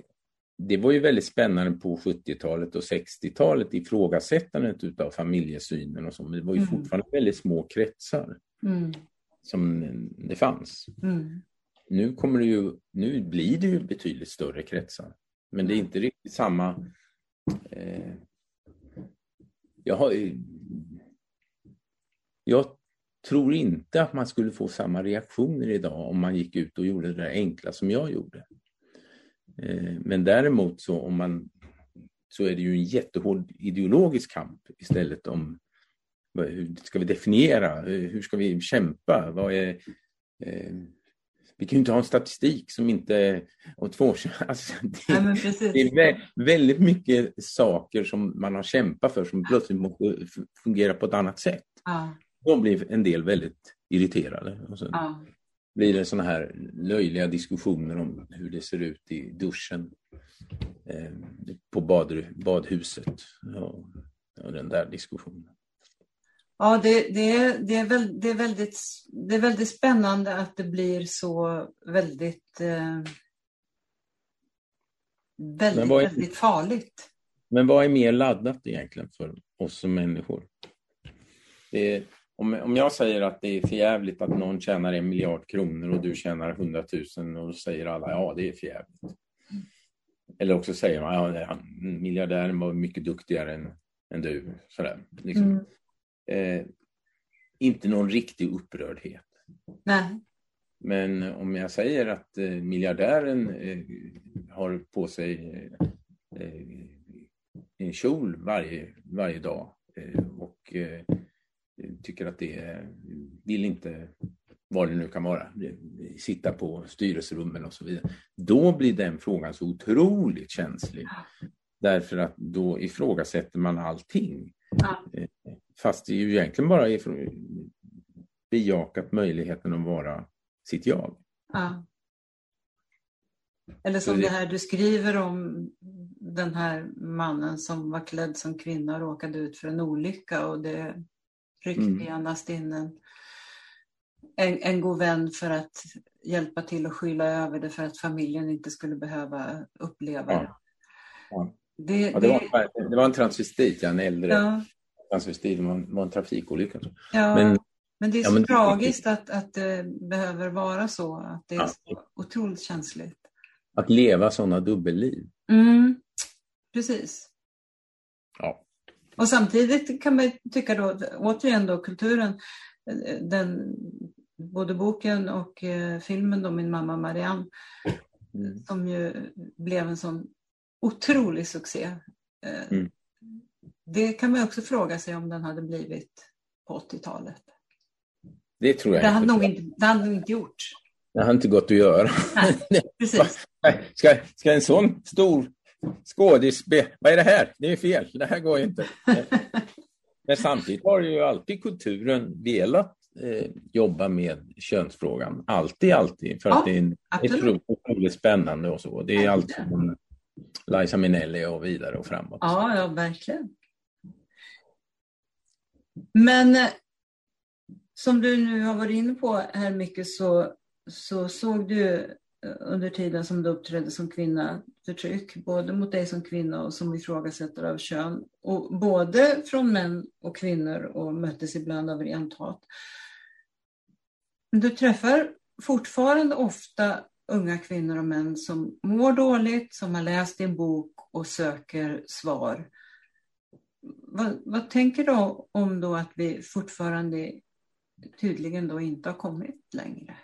det 0.68 0.76
var 0.76 0.92
ju 0.92 1.00
väldigt 1.00 1.24
spännande 1.24 1.72
på 1.72 1.96
70-talet 1.96 2.74
och 2.74 2.82
60-talet 2.82 3.74
ifrågasättandet 3.74 4.84
utav 4.84 5.10
familjesynen 5.10 6.06
och 6.06 6.14
så, 6.14 6.22
men 6.22 6.32
det 6.32 6.46
var 6.46 6.54
ju 6.54 6.60
mm. 6.60 6.70
fortfarande 6.70 7.08
väldigt 7.12 7.36
små 7.36 7.66
kretsar 7.74 8.38
mm. 8.66 8.92
som 9.42 9.84
det 10.28 10.34
fanns. 10.34 10.86
Mm. 11.02 11.42
Nu, 11.88 12.14
kommer 12.14 12.38
det 12.38 12.46
ju, 12.46 12.72
nu 12.92 13.20
blir 13.20 13.58
det 13.58 13.66
ju 13.66 13.80
betydligt 13.80 14.28
större 14.28 14.62
kretsar. 14.62 15.14
Men 15.50 15.66
det 15.66 15.74
är 15.74 15.78
inte 15.78 16.00
riktigt 16.00 16.32
samma... 16.32 16.86
Eh, 17.70 18.14
jag, 19.84 19.96
har, 19.96 20.14
jag 22.44 22.66
tror 23.28 23.54
inte 23.54 24.02
att 24.02 24.12
man 24.12 24.26
skulle 24.26 24.50
få 24.50 24.68
samma 24.68 25.02
reaktioner 25.02 25.70
idag 25.70 26.08
om 26.08 26.20
man 26.20 26.36
gick 26.36 26.56
ut 26.56 26.78
och 26.78 26.86
gjorde 26.86 27.08
det 27.08 27.22
där 27.22 27.30
enkla 27.30 27.72
som 27.72 27.90
jag 27.90 28.12
gjorde. 28.12 28.44
Eh, 29.58 29.94
men 30.00 30.24
däremot 30.24 30.80
så 30.80 31.00
om 31.00 31.16
man 31.16 31.48
så 32.28 32.44
är 32.44 32.56
det 32.56 32.62
ju 32.62 32.72
en 32.72 32.84
jättehård 32.84 33.52
ideologisk 33.58 34.32
kamp 34.32 34.60
istället 34.78 35.26
om 35.26 35.58
hur 36.38 36.74
ska 36.84 36.98
vi 36.98 37.04
definiera, 37.04 37.80
hur 37.80 38.22
ska 38.22 38.36
vi 38.36 38.60
kämpa, 38.60 39.30
vad 39.30 39.52
är 39.52 39.78
eh, 40.44 40.72
vi 41.62 41.66
kan 41.66 41.76
ju 41.76 41.78
inte 41.78 41.92
ha 41.92 41.98
en 41.98 42.04
statistik 42.04 42.70
som 42.70 42.90
inte... 42.90 43.42
Och 43.76 43.92
två, 43.92 44.14
alltså, 44.48 44.72
det, 44.82 44.98
ja, 45.08 45.20
det, 45.72 46.02
är 46.02 46.30
väldigt 46.36 46.78
mycket 46.78 47.44
saker 47.44 48.04
som 48.04 48.40
man 48.40 48.54
har 48.54 48.62
kämpat 48.62 49.14
för 49.14 49.24
som 49.24 49.44
plötsligt 49.44 49.80
måste 49.80 50.26
fungera 50.64 50.94
på 50.94 51.06
ett 51.06 51.14
annat 51.14 51.38
sätt. 51.38 51.64
Ja. 51.84 52.16
Då 52.44 52.56
blir 52.56 52.92
en 52.92 53.02
del 53.02 53.22
väldigt 53.22 53.74
irriterade. 53.90 54.58
Och 54.68 54.78
så 54.78 54.88
ja. 54.92 55.24
Blir 55.74 55.94
det 55.94 56.04
sådana 56.04 56.28
här 56.28 56.70
löjliga 56.72 57.26
diskussioner 57.26 57.98
om 57.98 58.26
hur 58.30 58.50
det 58.50 58.60
ser 58.60 58.78
ut 58.78 59.10
i 59.10 59.30
duschen 59.30 59.90
eh, 60.86 61.12
på 61.70 61.80
bad, 61.80 62.24
badhuset. 62.44 63.22
Ja, 63.42 63.84
den 64.34 64.68
där 64.68 64.90
diskussionen. 64.90 65.48
Ja, 66.58 66.80
det, 66.82 67.14
det, 67.14 67.58
det, 67.66 67.74
är 67.74 67.86
väl, 67.86 68.20
det, 68.20 68.30
är 68.30 68.34
väldigt, 68.34 68.78
det 69.06 69.34
är 69.34 69.40
väldigt 69.40 69.68
spännande 69.68 70.36
att 70.36 70.56
det 70.56 70.64
blir 70.64 71.04
så 71.04 71.68
väldigt, 71.86 72.60
eh, 72.60 73.02
väldigt, 75.58 75.90
är, 75.90 76.02
väldigt 76.02 76.36
farligt. 76.36 77.10
Men 77.48 77.66
vad 77.66 77.84
är 77.84 77.88
mer 77.88 78.12
laddat 78.12 78.66
egentligen 78.66 79.08
för 79.16 79.34
oss 79.58 79.78
som 79.78 79.94
människor? 79.94 80.46
Är, 81.70 82.04
om, 82.42 82.54
om 82.54 82.76
jag 82.76 82.92
säger 82.92 83.22
att 83.22 83.40
det 83.40 83.48
är 83.48 83.66
förjävligt 83.66 84.22
att 84.22 84.38
någon 84.38 84.60
tjänar 84.60 84.92
en 84.92 85.08
miljard 85.08 85.48
kronor 85.48 85.88
och 85.88 86.02
du 86.02 86.14
tjänar 86.14 86.52
hundratusen 86.52 87.36
och 87.36 87.46
då 87.46 87.52
säger 87.52 87.86
alla 87.86 88.10
ja, 88.10 88.34
det 88.36 88.48
är 88.48 88.52
förjävligt. 88.52 89.00
Eller 90.38 90.54
också 90.54 90.74
säger 90.74 91.00
man 91.00 91.34
ja, 91.34 91.58
miljardären 91.80 92.58
var 92.58 92.72
mycket 92.72 93.04
duktigare 93.04 93.54
än, 93.54 93.68
än 94.14 94.22
du. 94.22 94.44
Sådär, 94.68 94.98
liksom. 95.22 95.42
Mm 95.42 95.64
eh, 96.26 96.66
inte 97.58 97.88
någon 97.88 98.10
riktig 98.10 98.52
upprördhet. 98.52 99.24
Nej. 99.84 100.20
Men 100.78 101.22
om 101.22 101.54
jag 101.54 101.70
säger 101.70 102.06
att 102.06 102.38
eh, 102.38 102.50
miljardären 102.50 103.50
eh, 103.50 103.78
har 104.50 104.78
på 104.78 105.08
sig 105.08 105.54
eh, 106.36 106.62
en 107.78 107.92
kjol 107.92 108.36
varje, 108.36 108.94
varje 109.04 109.38
dag 109.38 109.74
eh, 109.96 110.28
och 110.38 110.74
eh, 110.74 111.04
tycker 112.02 112.26
att 112.26 112.38
det 112.38 112.56
är, 112.56 112.88
vill 113.44 113.64
inte, 113.64 114.08
vad 114.68 114.88
det 114.88 114.94
nu 114.94 115.08
kan 115.08 115.22
vara, 115.22 115.52
sitta 116.18 116.52
på 116.52 116.84
styrelserummen 116.86 117.64
och 117.64 117.72
så 117.72 117.84
vidare. 117.84 118.10
Då 118.36 118.76
blir 118.76 118.92
den 118.92 119.18
frågan 119.18 119.54
så 119.54 119.68
otroligt 119.68 120.50
känslig. 120.50 121.06
Därför 121.80 122.16
att 122.16 122.36
då 122.36 122.80
ifrågasätter 122.80 123.58
man 123.58 123.78
allting. 123.78 124.52
Ja. 124.70 125.04
Eh, 125.12 125.28
fast 125.82 126.06
det 126.06 126.12
är 126.12 126.16
ju 126.16 126.30
egentligen 126.30 126.68
bara 126.68 126.86
bejakat 128.50 129.12
möjligheten 129.12 129.72
att 129.72 129.84
vara 129.84 130.24
sitt 130.68 130.86
jag. 130.86 131.16
Ja. 131.52 131.86
Eller 133.84 134.00
som 134.00 134.16
det... 134.16 134.22
det 134.22 134.28
här 134.28 134.46
du 134.46 134.58
skriver 134.58 135.16
om 135.16 135.70
den 136.20 136.54
här 136.54 136.90
mannen 136.96 137.58
som 137.58 137.90
var 137.90 138.06
klädd 138.06 138.36
som 138.36 138.58
kvinna 138.58 138.94
och 138.94 139.00
råkade 139.00 139.38
ut 139.38 139.56
för 139.56 139.68
en 139.68 139.80
olycka 139.80 140.46
och 140.46 140.62
det 140.62 141.04
ryckte 141.64 141.82
mm. 141.82 142.00
genast 142.00 142.50
in 142.50 142.72
en, 142.72 142.90
en, 144.36 144.58
en 144.62 144.80
god 144.80 144.98
vän 144.98 145.30
för 145.30 145.50
att 145.50 145.82
hjälpa 146.24 146.62
till 146.62 146.86
att 146.86 146.92
skyla 146.92 147.24
över 147.24 147.60
det 147.60 147.70
för 147.70 147.84
att 147.84 147.98
familjen 147.98 148.50
inte 148.50 148.70
skulle 148.70 148.96
behöva 148.96 149.66
uppleva 149.80 150.26
det. 150.26 150.50
Ja. 151.30 151.54
Det, 151.78 152.00
ja, 152.00 152.20
det, 152.20 152.28
var, 152.28 152.90
det 152.90 152.96
var 152.96 153.04
en 153.04 153.12
transvestit, 153.12 153.82
en 153.82 154.00
äldre 154.00 154.32
ja. 154.32 154.64
transvestit, 155.10 155.58
det 155.58 155.64
var 155.94 156.02
en 156.02 156.10
trafikolycka. 156.10 156.80
Ja, 157.12 157.34
men, 157.34 157.58
men 158.00 158.10
det 158.10 158.18
är 158.18 158.22
så 158.22 158.30
ja, 158.30 158.34
men, 158.34 158.44
tragiskt 158.44 159.06
att, 159.06 159.30
att 159.30 159.54
det 159.54 159.84
behöver 160.00 160.50
vara 160.50 160.88
så, 160.88 161.16
att 161.16 161.44
det 161.46 161.54
är 161.54 161.66
så 161.66 162.02
otroligt 162.14 162.60
känsligt. 162.62 163.18
Att 163.76 163.90
leva 163.90 164.30
sådana 164.30 164.60
dubbelliv. 164.60 165.26
Mm, 165.50 166.00
precis. 166.72 167.28
Ja. 168.38 168.64
Och 169.16 169.28
samtidigt 169.28 170.02
kan 170.02 170.16
man 170.16 170.32
tycka 170.52 170.74
då, 170.74 170.98
återigen 171.16 171.66
då, 171.66 171.78
kulturen, 171.78 172.40
den, 173.20 173.76
både 174.36 174.74
boken 174.74 175.28
och 175.28 175.64
eh, 175.64 176.00
filmen 176.00 176.42
då, 176.42 176.50
Min 176.50 176.70
mamma 176.70 176.96
Marianne, 176.96 177.46
mm. 178.34 178.58
som 178.58 178.88
ju 178.88 179.32
blev 179.56 179.88
en 179.88 179.96
sån 179.96 180.26
otrolig 180.80 181.48
succé. 181.48 181.90
Eh, 182.46 182.72
mm. 182.72 182.90
Det 183.86 184.12
kan 184.12 184.30
man 184.30 184.42
också 184.42 184.62
fråga 184.62 184.98
sig 184.98 185.16
om 185.16 185.28
den 185.28 185.44
hade 185.44 185.62
blivit 185.62 186.26
på 186.66 186.78
80-talet. 186.78 187.42
Det 188.60 188.74
tror 188.74 188.94
jag 188.94 189.04
det. 189.04 189.08
Hade 189.08 189.26
nog 189.26 189.44
inte. 189.44 189.62
Det 189.76 189.86
hade 189.86 190.04
nog 190.04 190.14
inte 190.14 190.32
gjort. 190.32 190.56
Det 191.14 191.24
har 191.24 191.30
inte 191.30 191.48
gått 191.48 191.64
att 191.64 191.70
göra. 191.70 192.10
Nej, 192.70 192.82
precis. 192.98 193.46
ska, 193.94 194.16
ska 194.36 194.52
en 194.52 194.60
sån 194.60 195.02
stor 195.04 195.52
skådis. 196.04 196.64
Vad 197.00 197.12
är 197.12 197.16
det 197.16 197.22
här? 197.22 197.52
Det 197.58 197.72
är 197.72 197.76
fel. 197.76 198.10
Det 198.14 198.26
här 198.26 198.40
går 198.40 198.58
inte. 198.58 198.86
Men 200.26 200.36
samtidigt 200.36 200.84
har 200.84 201.00
ju 201.00 201.20
alltid 201.20 201.62
kulturen 201.62 202.42
velat 202.42 202.96
eh, 203.20 203.50
jobba 203.72 204.08
med 204.08 204.52
könsfrågan. 204.56 205.44
Alltid, 205.46 205.92
alltid. 205.92 206.42
För 206.42 206.50
ja, 206.50 206.58
att 206.58 206.64
det 206.64 206.76
är, 206.76 207.60
otroligt 207.66 208.12
spännande 208.12 208.70
och 208.70 208.80
så. 208.80 209.02
Det 209.02 209.24
är 209.24 209.30
alltid 209.30 209.56
Liza 210.66 210.96
Minnelli 210.96 211.46
och 211.46 211.64
vidare 211.64 211.98
och 211.98 212.06
framåt. 212.06 212.38
Ja, 212.40 212.76
ja 212.76 212.86
verkligen. 212.86 213.48
Men 216.14 216.56
eh, 216.56 216.68
som 217.94 218.20
du 218.20 218.36
nu 218.36 218.60
har 218.60 218.74
varit 218.74 218.94
inne 218.94 219.14
på 219.14 219.42
här 219.54 219.70
mycket 219.70 220.08
så, 220.08 220.54
så 220.90 221.28
såg 221.28 221.68
du 221.68 222.14
under 222.60 222.90
tiden 222.90 223.24
som 223.24 223.42
du 223.42 223.50
uppträdde 223.50 223.90
som 223.90 224.08
kvinna 224.08 224.62
förtryck, 224.86 225.34
både 225.34 225.72
mot 225.72 225.92
dig 225.92 226.06
som 226.06 226.22
kvinna 226.22 226.62
och 226.62 226.74
som 226.74 226.94
ifrågasättare 226.94 227.70
av 227.70 227.78
kön. 227.78 228.24
Och 228.42 228.78
både 228.78 229.42
från 229.46 229.72
män 229.72 230.06
och 230.20 230.36
kvinnor 230.36 230.82
och 230.82 231.14
möttes 231.14 231.56
ibland 231.56 231.90
av 231.90 232.02
rent 232.02 232.34
hat. 232.34 232.64
Du 234.52 234.70
träffar 234.70 235.30
fortfarande 235.62 236.34
ofta 236.34 237.04
unga 237.32 237.58
kvinnor 237.58 237.98
och 237.98 238.04
män 238.04 238.36
som 238.36 238.78
mår 238.82 239.12
dåligt, 239.12 239.74
som 239.74 239.94
har 239.94 240.02
läst 240.02 240.38
din 240.38 240.56
bok 240.56 240.92
och 241.12 241.26
söker 241.26 242.04
svar. 242.06 242.68
Vad, 244.02 244.42
vad 244.44 244.70
tänker 244.70 245.04
du 245.04 245.12
om 245.52 245.80
då 245.80 245.94
att 245.94 246.12
vi 246.14 246.42
fortfarande 246.42 247.40
tydligen 248.20 248.68
då 248.68 248.80
inte 248.80 249.08
har 249.08 249.16
kommit 249.16 249.74
längre? 249.74 250.16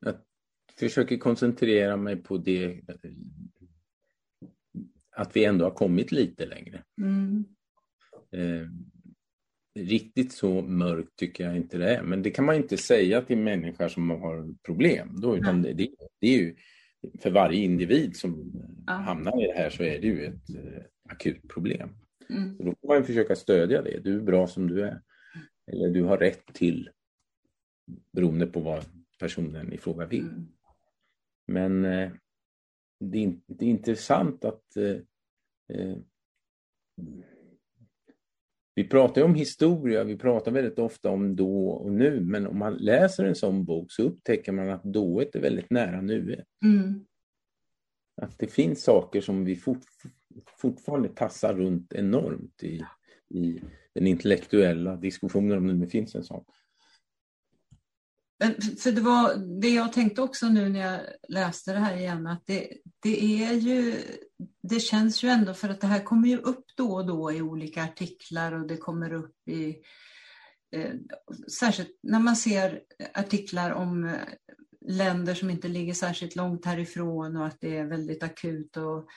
Jag 0.00 0.14
försöker 0.78 1.16
koncentrera 1.16 1.96
mig 1.96 2.16
på 2.16 2.38
det 2.38 2.80
att 5.16 5.36
vi 5.36 5.44
ändå 5.44 5.64
har 5.64 5.70
kommit 5.70 6.12
lite 6.12 6.46
längre. 6.46 6.82
Mm. 7.00 7.44
Eh, 8.30 8.68
riktigt 9.80 10.32
så 10.32 10.62
mörkt 10.62 11.16
tycker 11.16 11.44
jag 11.44 11.56
inte 11.56 11.78
det 11.78 11.94
är, 11.94 12.02
men 12.02 12.22
det 12.22 12.30
kan 12.30 12.44
man 12.44 12.56
inte 12.56 12.76
säga 12.76 13.22
till 13.22 13.38
människor 13.38 13.88
som 13.88 14.10
har 14.10 14.54
problem. 14.62 15.20
Då, 15.20 15.36
utan 15.36 15.62
det, 15.62 15.72
det, 15.72 15.90
det, 16.20 16.26
är 16.26 16.38
ju, 16.38 16.56
för 17.20 17.30
varje 17.30 17.64
individ 17.64 18.16
som 18.16 18.52
ja. 18.86 18.92
hamnar 18.92 19.44
i 19.44 19.46
det 19.46 19.58
här 19.58 19.70
så 19.70 19.82
är 19.82 20.00
det 20.00 20.06
ju 20.06 20.24
ett 20.24 20.50
eh, 20.54 20.82
akut 21.10 21.48
problem. 21.48 21.90
Mm. 22.30 22.56
Då 22.58 22.64
får 22.64 22.88
man 22.88 23.04
försöka 23.04 23.36
stödja 23.36 23.82
det. 23.82 24.00
Du 24.04 24.16
är 24.16 24.20
bra 24.20 24.46
som 24.46 24.68
du 24.68 24.82
är. 24.82 25.00
Eller 25.72 25.88
du 25.88 26.02
har 26.02 26.18
rätt 26.18 26.54
till 26.54 26.90
beroende 28.12 28.46
på 28.46 28.60
vad 28.60 28.84
personen 29.18 29.72
i 29.72 29.78
fråga 29.78 30.06
vill. 30.06 30.20
Mm. 30.20 30.48
Men 31.48 31.84
eh, 31.84 32.10
det, 33.00 33.24
är, 33.24 33.34
det, 33.46 33.64
är, 33.64 33.70
intressant 33.70 34.44
att 34.44 34.76
eh, 34.76 34.96
eh, 35.76 35.96
vi 38.74 38.88
pratar 38.88 39.22
om 39.22 39.34
historia, 39.34 40.04
vi 40.04 40.16
pratar 40.16 40.52
väldigt 40.52 40.78
ofta 40.78 41.10
om 41.10 41.36
då 41.36 41.68
och 41.70 41.92
nu, 41.92 42.20
men 42.20 42.46
om 42.46 42.58
man 42.58 42.74
läser 42.74 43.24
en 43.24 43.34
sån 43.34 43.64
bok 43.64 43.92
så 43.92 44.02
upptäcker 44.02 44.52
man 44.52 44.70
att 44.70 44.84
dået 44.84 45.34
är 45.34 45.40
väldigt 45.40 45.70
nära 45.70 46.00
nuet. 46.00 46.46
Mm. 46.64 47.06
Att 48.22 48.38
det 48.38 48.46
finns 48.46 48.82
saker 48.82 49.20
som 49.20 49.44
vi 49.44 49.56
fort, 49.56 49.82
fortfarande 50.60 51.08
tassar 51.08 51.54
runt 51.54 51.92
enormt 51.92 52.62
i, 52.62 52.84
i 53.28 53.60
den 53.94 54.06
intellektuella 54.06 54.96
diskussionen, 54.96 55.58
om 55.58 55.66
det 55.66 55.74
nu 55.74 55.86
finns 55.86 56.14
en 56.14 56.24
sån. 56.24 56.44
Men, 58.38 58.54
för 58.78 58.92
det 58.92 59.00
var 59.00 59.34
det 59.60 59.70
jag 59.70 59.92
tänkte 59.92 60.22
också 60.22 60.48
nu 60.48 60.68
när 60.68 60.80
jag 60.80 61.00
läste 61.28 61.72
det 61.72 61.78
här 61.78 61.96
igen, 61.96 62.26
att 62.26 62.46
det, 62.46 62.68
det 63.02 63.44
är 63.44 63.52
ju, 63.52 64.02
det 64.62 64.80
känns 64.80 65.22
ju 65.22 65.28
ändå 65.28 65.54
för 65.54 65.68
att 65.68 65.80
det 65.80 65.86
här 65.86 66.04
kommer 66.04 66.28
ju 66.28 66.38
upp 66.38 66.64
då 66.76 66.94
och 66.94 67.06
då 67.06 67.32
i 67.32 67.42
olika 67.42 67.84
artiklar 67.84 68.52
och 68.52 68.66
det 68.66 68.76
kommer 68.76 69.12
upp 69.12 69.48
i, 69.48 69.76
eh, 70.76 70.92
särskilt 71.58 71.98
när 72.02 72.20
man 72.20 72.36
ser 72.36 72.80
artiklar 73.14 73.70
om 73.70 74.04
eh, 74.04 74.14
länder 74.88 75.34
som 75.34 75.50
inte 75.50 75.68
ligger 75.68 75.94
särskilt 75.94 76.36
långt 76.36 76.64
härifrån 76.64 77.36
och 77.36 77.46
att 77.46 77.60
det 77.60 77.76
är 77.76 77.84
väldigt 77.84 78.22
akut 78.22 78.76
och 78.76 79.08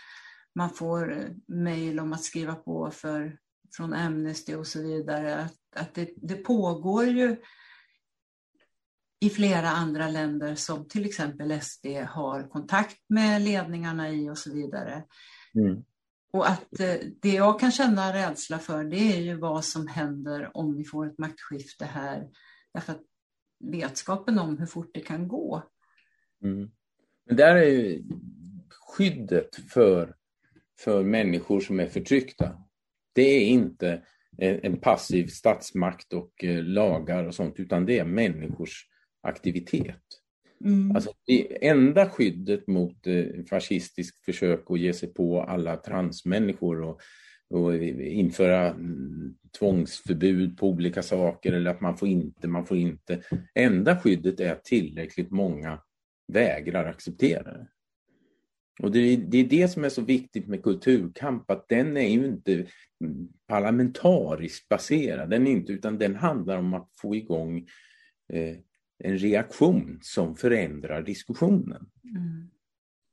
man 0.56 0.70
får 0.70 1.14
eh, 1.18 1.26
mejl 1.48 2.00
om 2.00 2.14
att 2.14 2.24
skriva 2.24 2.56
på 2.56 2.92
för, 2.92 3.38
från 3.76 3.94
Amnesty 3.94 4.56
och 4.56 4.68
så 4.68 4.82
vidare. 4.82 5.36
Att, 5.36 5.58
att 5.76 5.94
det, 5.94 6.10
det 6.16 6.36
pågår 6.36 7.06
ju 7.06 7.38
i 9.22 9.30
flera 9.30 9.70
andra 9.70 10.10
länder 10.10 10.56
som 10.56 10.88
till 10.88 11.06
exempel 11.06 11.62
SD 11.62 11.86
har 12.10 12.50
kontakt 12.50 12.98
med 13.10 13.42
ledningarna 13.42 14.10
i 14.10 14.30
och 14.30 14.38
så 14.38 14.54
vidare. 14.54 15.04
Mm. 15.56 15.84
Och 16.34 16.50
att 16.50 16.80
eh, 16.80 16.96
det 17.22 17.34
jag 17.34 17.60
kan 17.60 17.72
känna 17.72 18.14
rädsla 18.14 18.60
för 18.60 18.84
det 18.84 18.98
är 18.98 19.22
ju 19.22 19.36
vad 19.36 19.66
som 19.66 19.88
händer 19.88 20.58
om 20.58 20.78
vi 20.78 20.84
får 20.84 21.08
ett 21.08 21.18
maktskifte 21.18 21.86
här. 21.86 22.28
Därför 22.74 22.94
att 22.94 23.02
vetskapen 23.60 24.40
om 24.40 24.58
hur 24.58 24.66
fort 24.66 24.92
det 24.94 25.00
kan 25.00 25.28
gå. 25.28 25.64
Mm. 26.44 26.72
Men 27.26 27.38
där 27.38 27.56
är 27.56 27.70
ju 27.70 28.04
skyddet 28.70 29.56
för, 29.56 30.16
för 30.80 31.04
människor 31.04 31.60
som 31.60 31.80
är 31.80 31.88
förtryckta. 31.88 32.64
Det 33.14 33.22
är 33.22 33.46
inte 33.46 34.04
en 34.38 34.80
passiv 34.80 35.28
statsmakt 35.28 36.14
och 36.14 36.44
eh, 36.44 36.64
lagar 36.64 37.24
och 37.24 37.36
sånt, 37.36 37.60
utan 37.60 37.86
det 37.86 38.00
är 38.00 38.06
människors 38.06 38.91
aktivitet. 39.22 40.02
Mm. 40.66 40.96
Alltså, 40.96 41.14
det 41.26 41.68
enda 41.68 42.10
skyddet 42.10 42.68
mot 42.68 43.08
eh, 43.08 43.26
fascistiskt 43.50 44.26
försök 44.26 44.72
att 44.72 44.80
ge 44.80 44.94
sig 44.94 45.14
på 45.14 45.42
alla 45.42 45.78
transmänniskor 45.78 46.82
och, 46.82 47.02
och 47.50 47.76
införa 47.76 48.70
mm, 48.70 49.36
tvångsförbud 49.60 50.58
på 50.58 50.70
olika 50.70 51.04
saker 51.04 51.54
eller 51.54 51.72
att 51.72 51.82
man 51.82 51.98
får 51.98 52.08
inte, 52.08 52.48
man 52.48 52.66
får 52.66 52.78
inte. 52.78 53.22
Enda 53.56 54.00
skyddet 54.00 54.40
är 54.40 54.52
att 54.52 54.64
tillräckligt 54.64 55.32
många 55.32 55.80
vägrar 56.28 56.86
acceptera 56.86 57.44
det. 57.44 57.68
Och 58.82 58.92
det 58.92 59.00
är, 59.00 59.18
det 59.18 59.38
är 59.38 59.44
det 59.44 59.68
som 59.68 59.84
är 59.84 59.90
så 59.90 60.02
viktigt 60.02 60.48
med 60.48 60.64
kulturkamp, 60.64 61.52
att 61.52 61.70
den 61.70 61.98
är 61.98 62.08
ju 62.08 62.26
inte 62.26 62.54
mm, 63.04 63.28
parlamentariskt 63.48 64.70
baserad, 64.70 65.30
den 65.30 65.48
inte, 65.48 65.72
utan 65.72 65.98
den 65.98 66.16
handlar 66.16 66.58
om 66.58 66.74
att 66.74 66.90
få 67.02 67.16
igång 67.16 67.68
eh, 68.34 68.56
en 69.04 69.18
reaktion 69.18 70.00
som 70.02 70.36
förändrar 70.36 71.02
diskussionen. 71.02 71.90
Mm. 72.04 72.50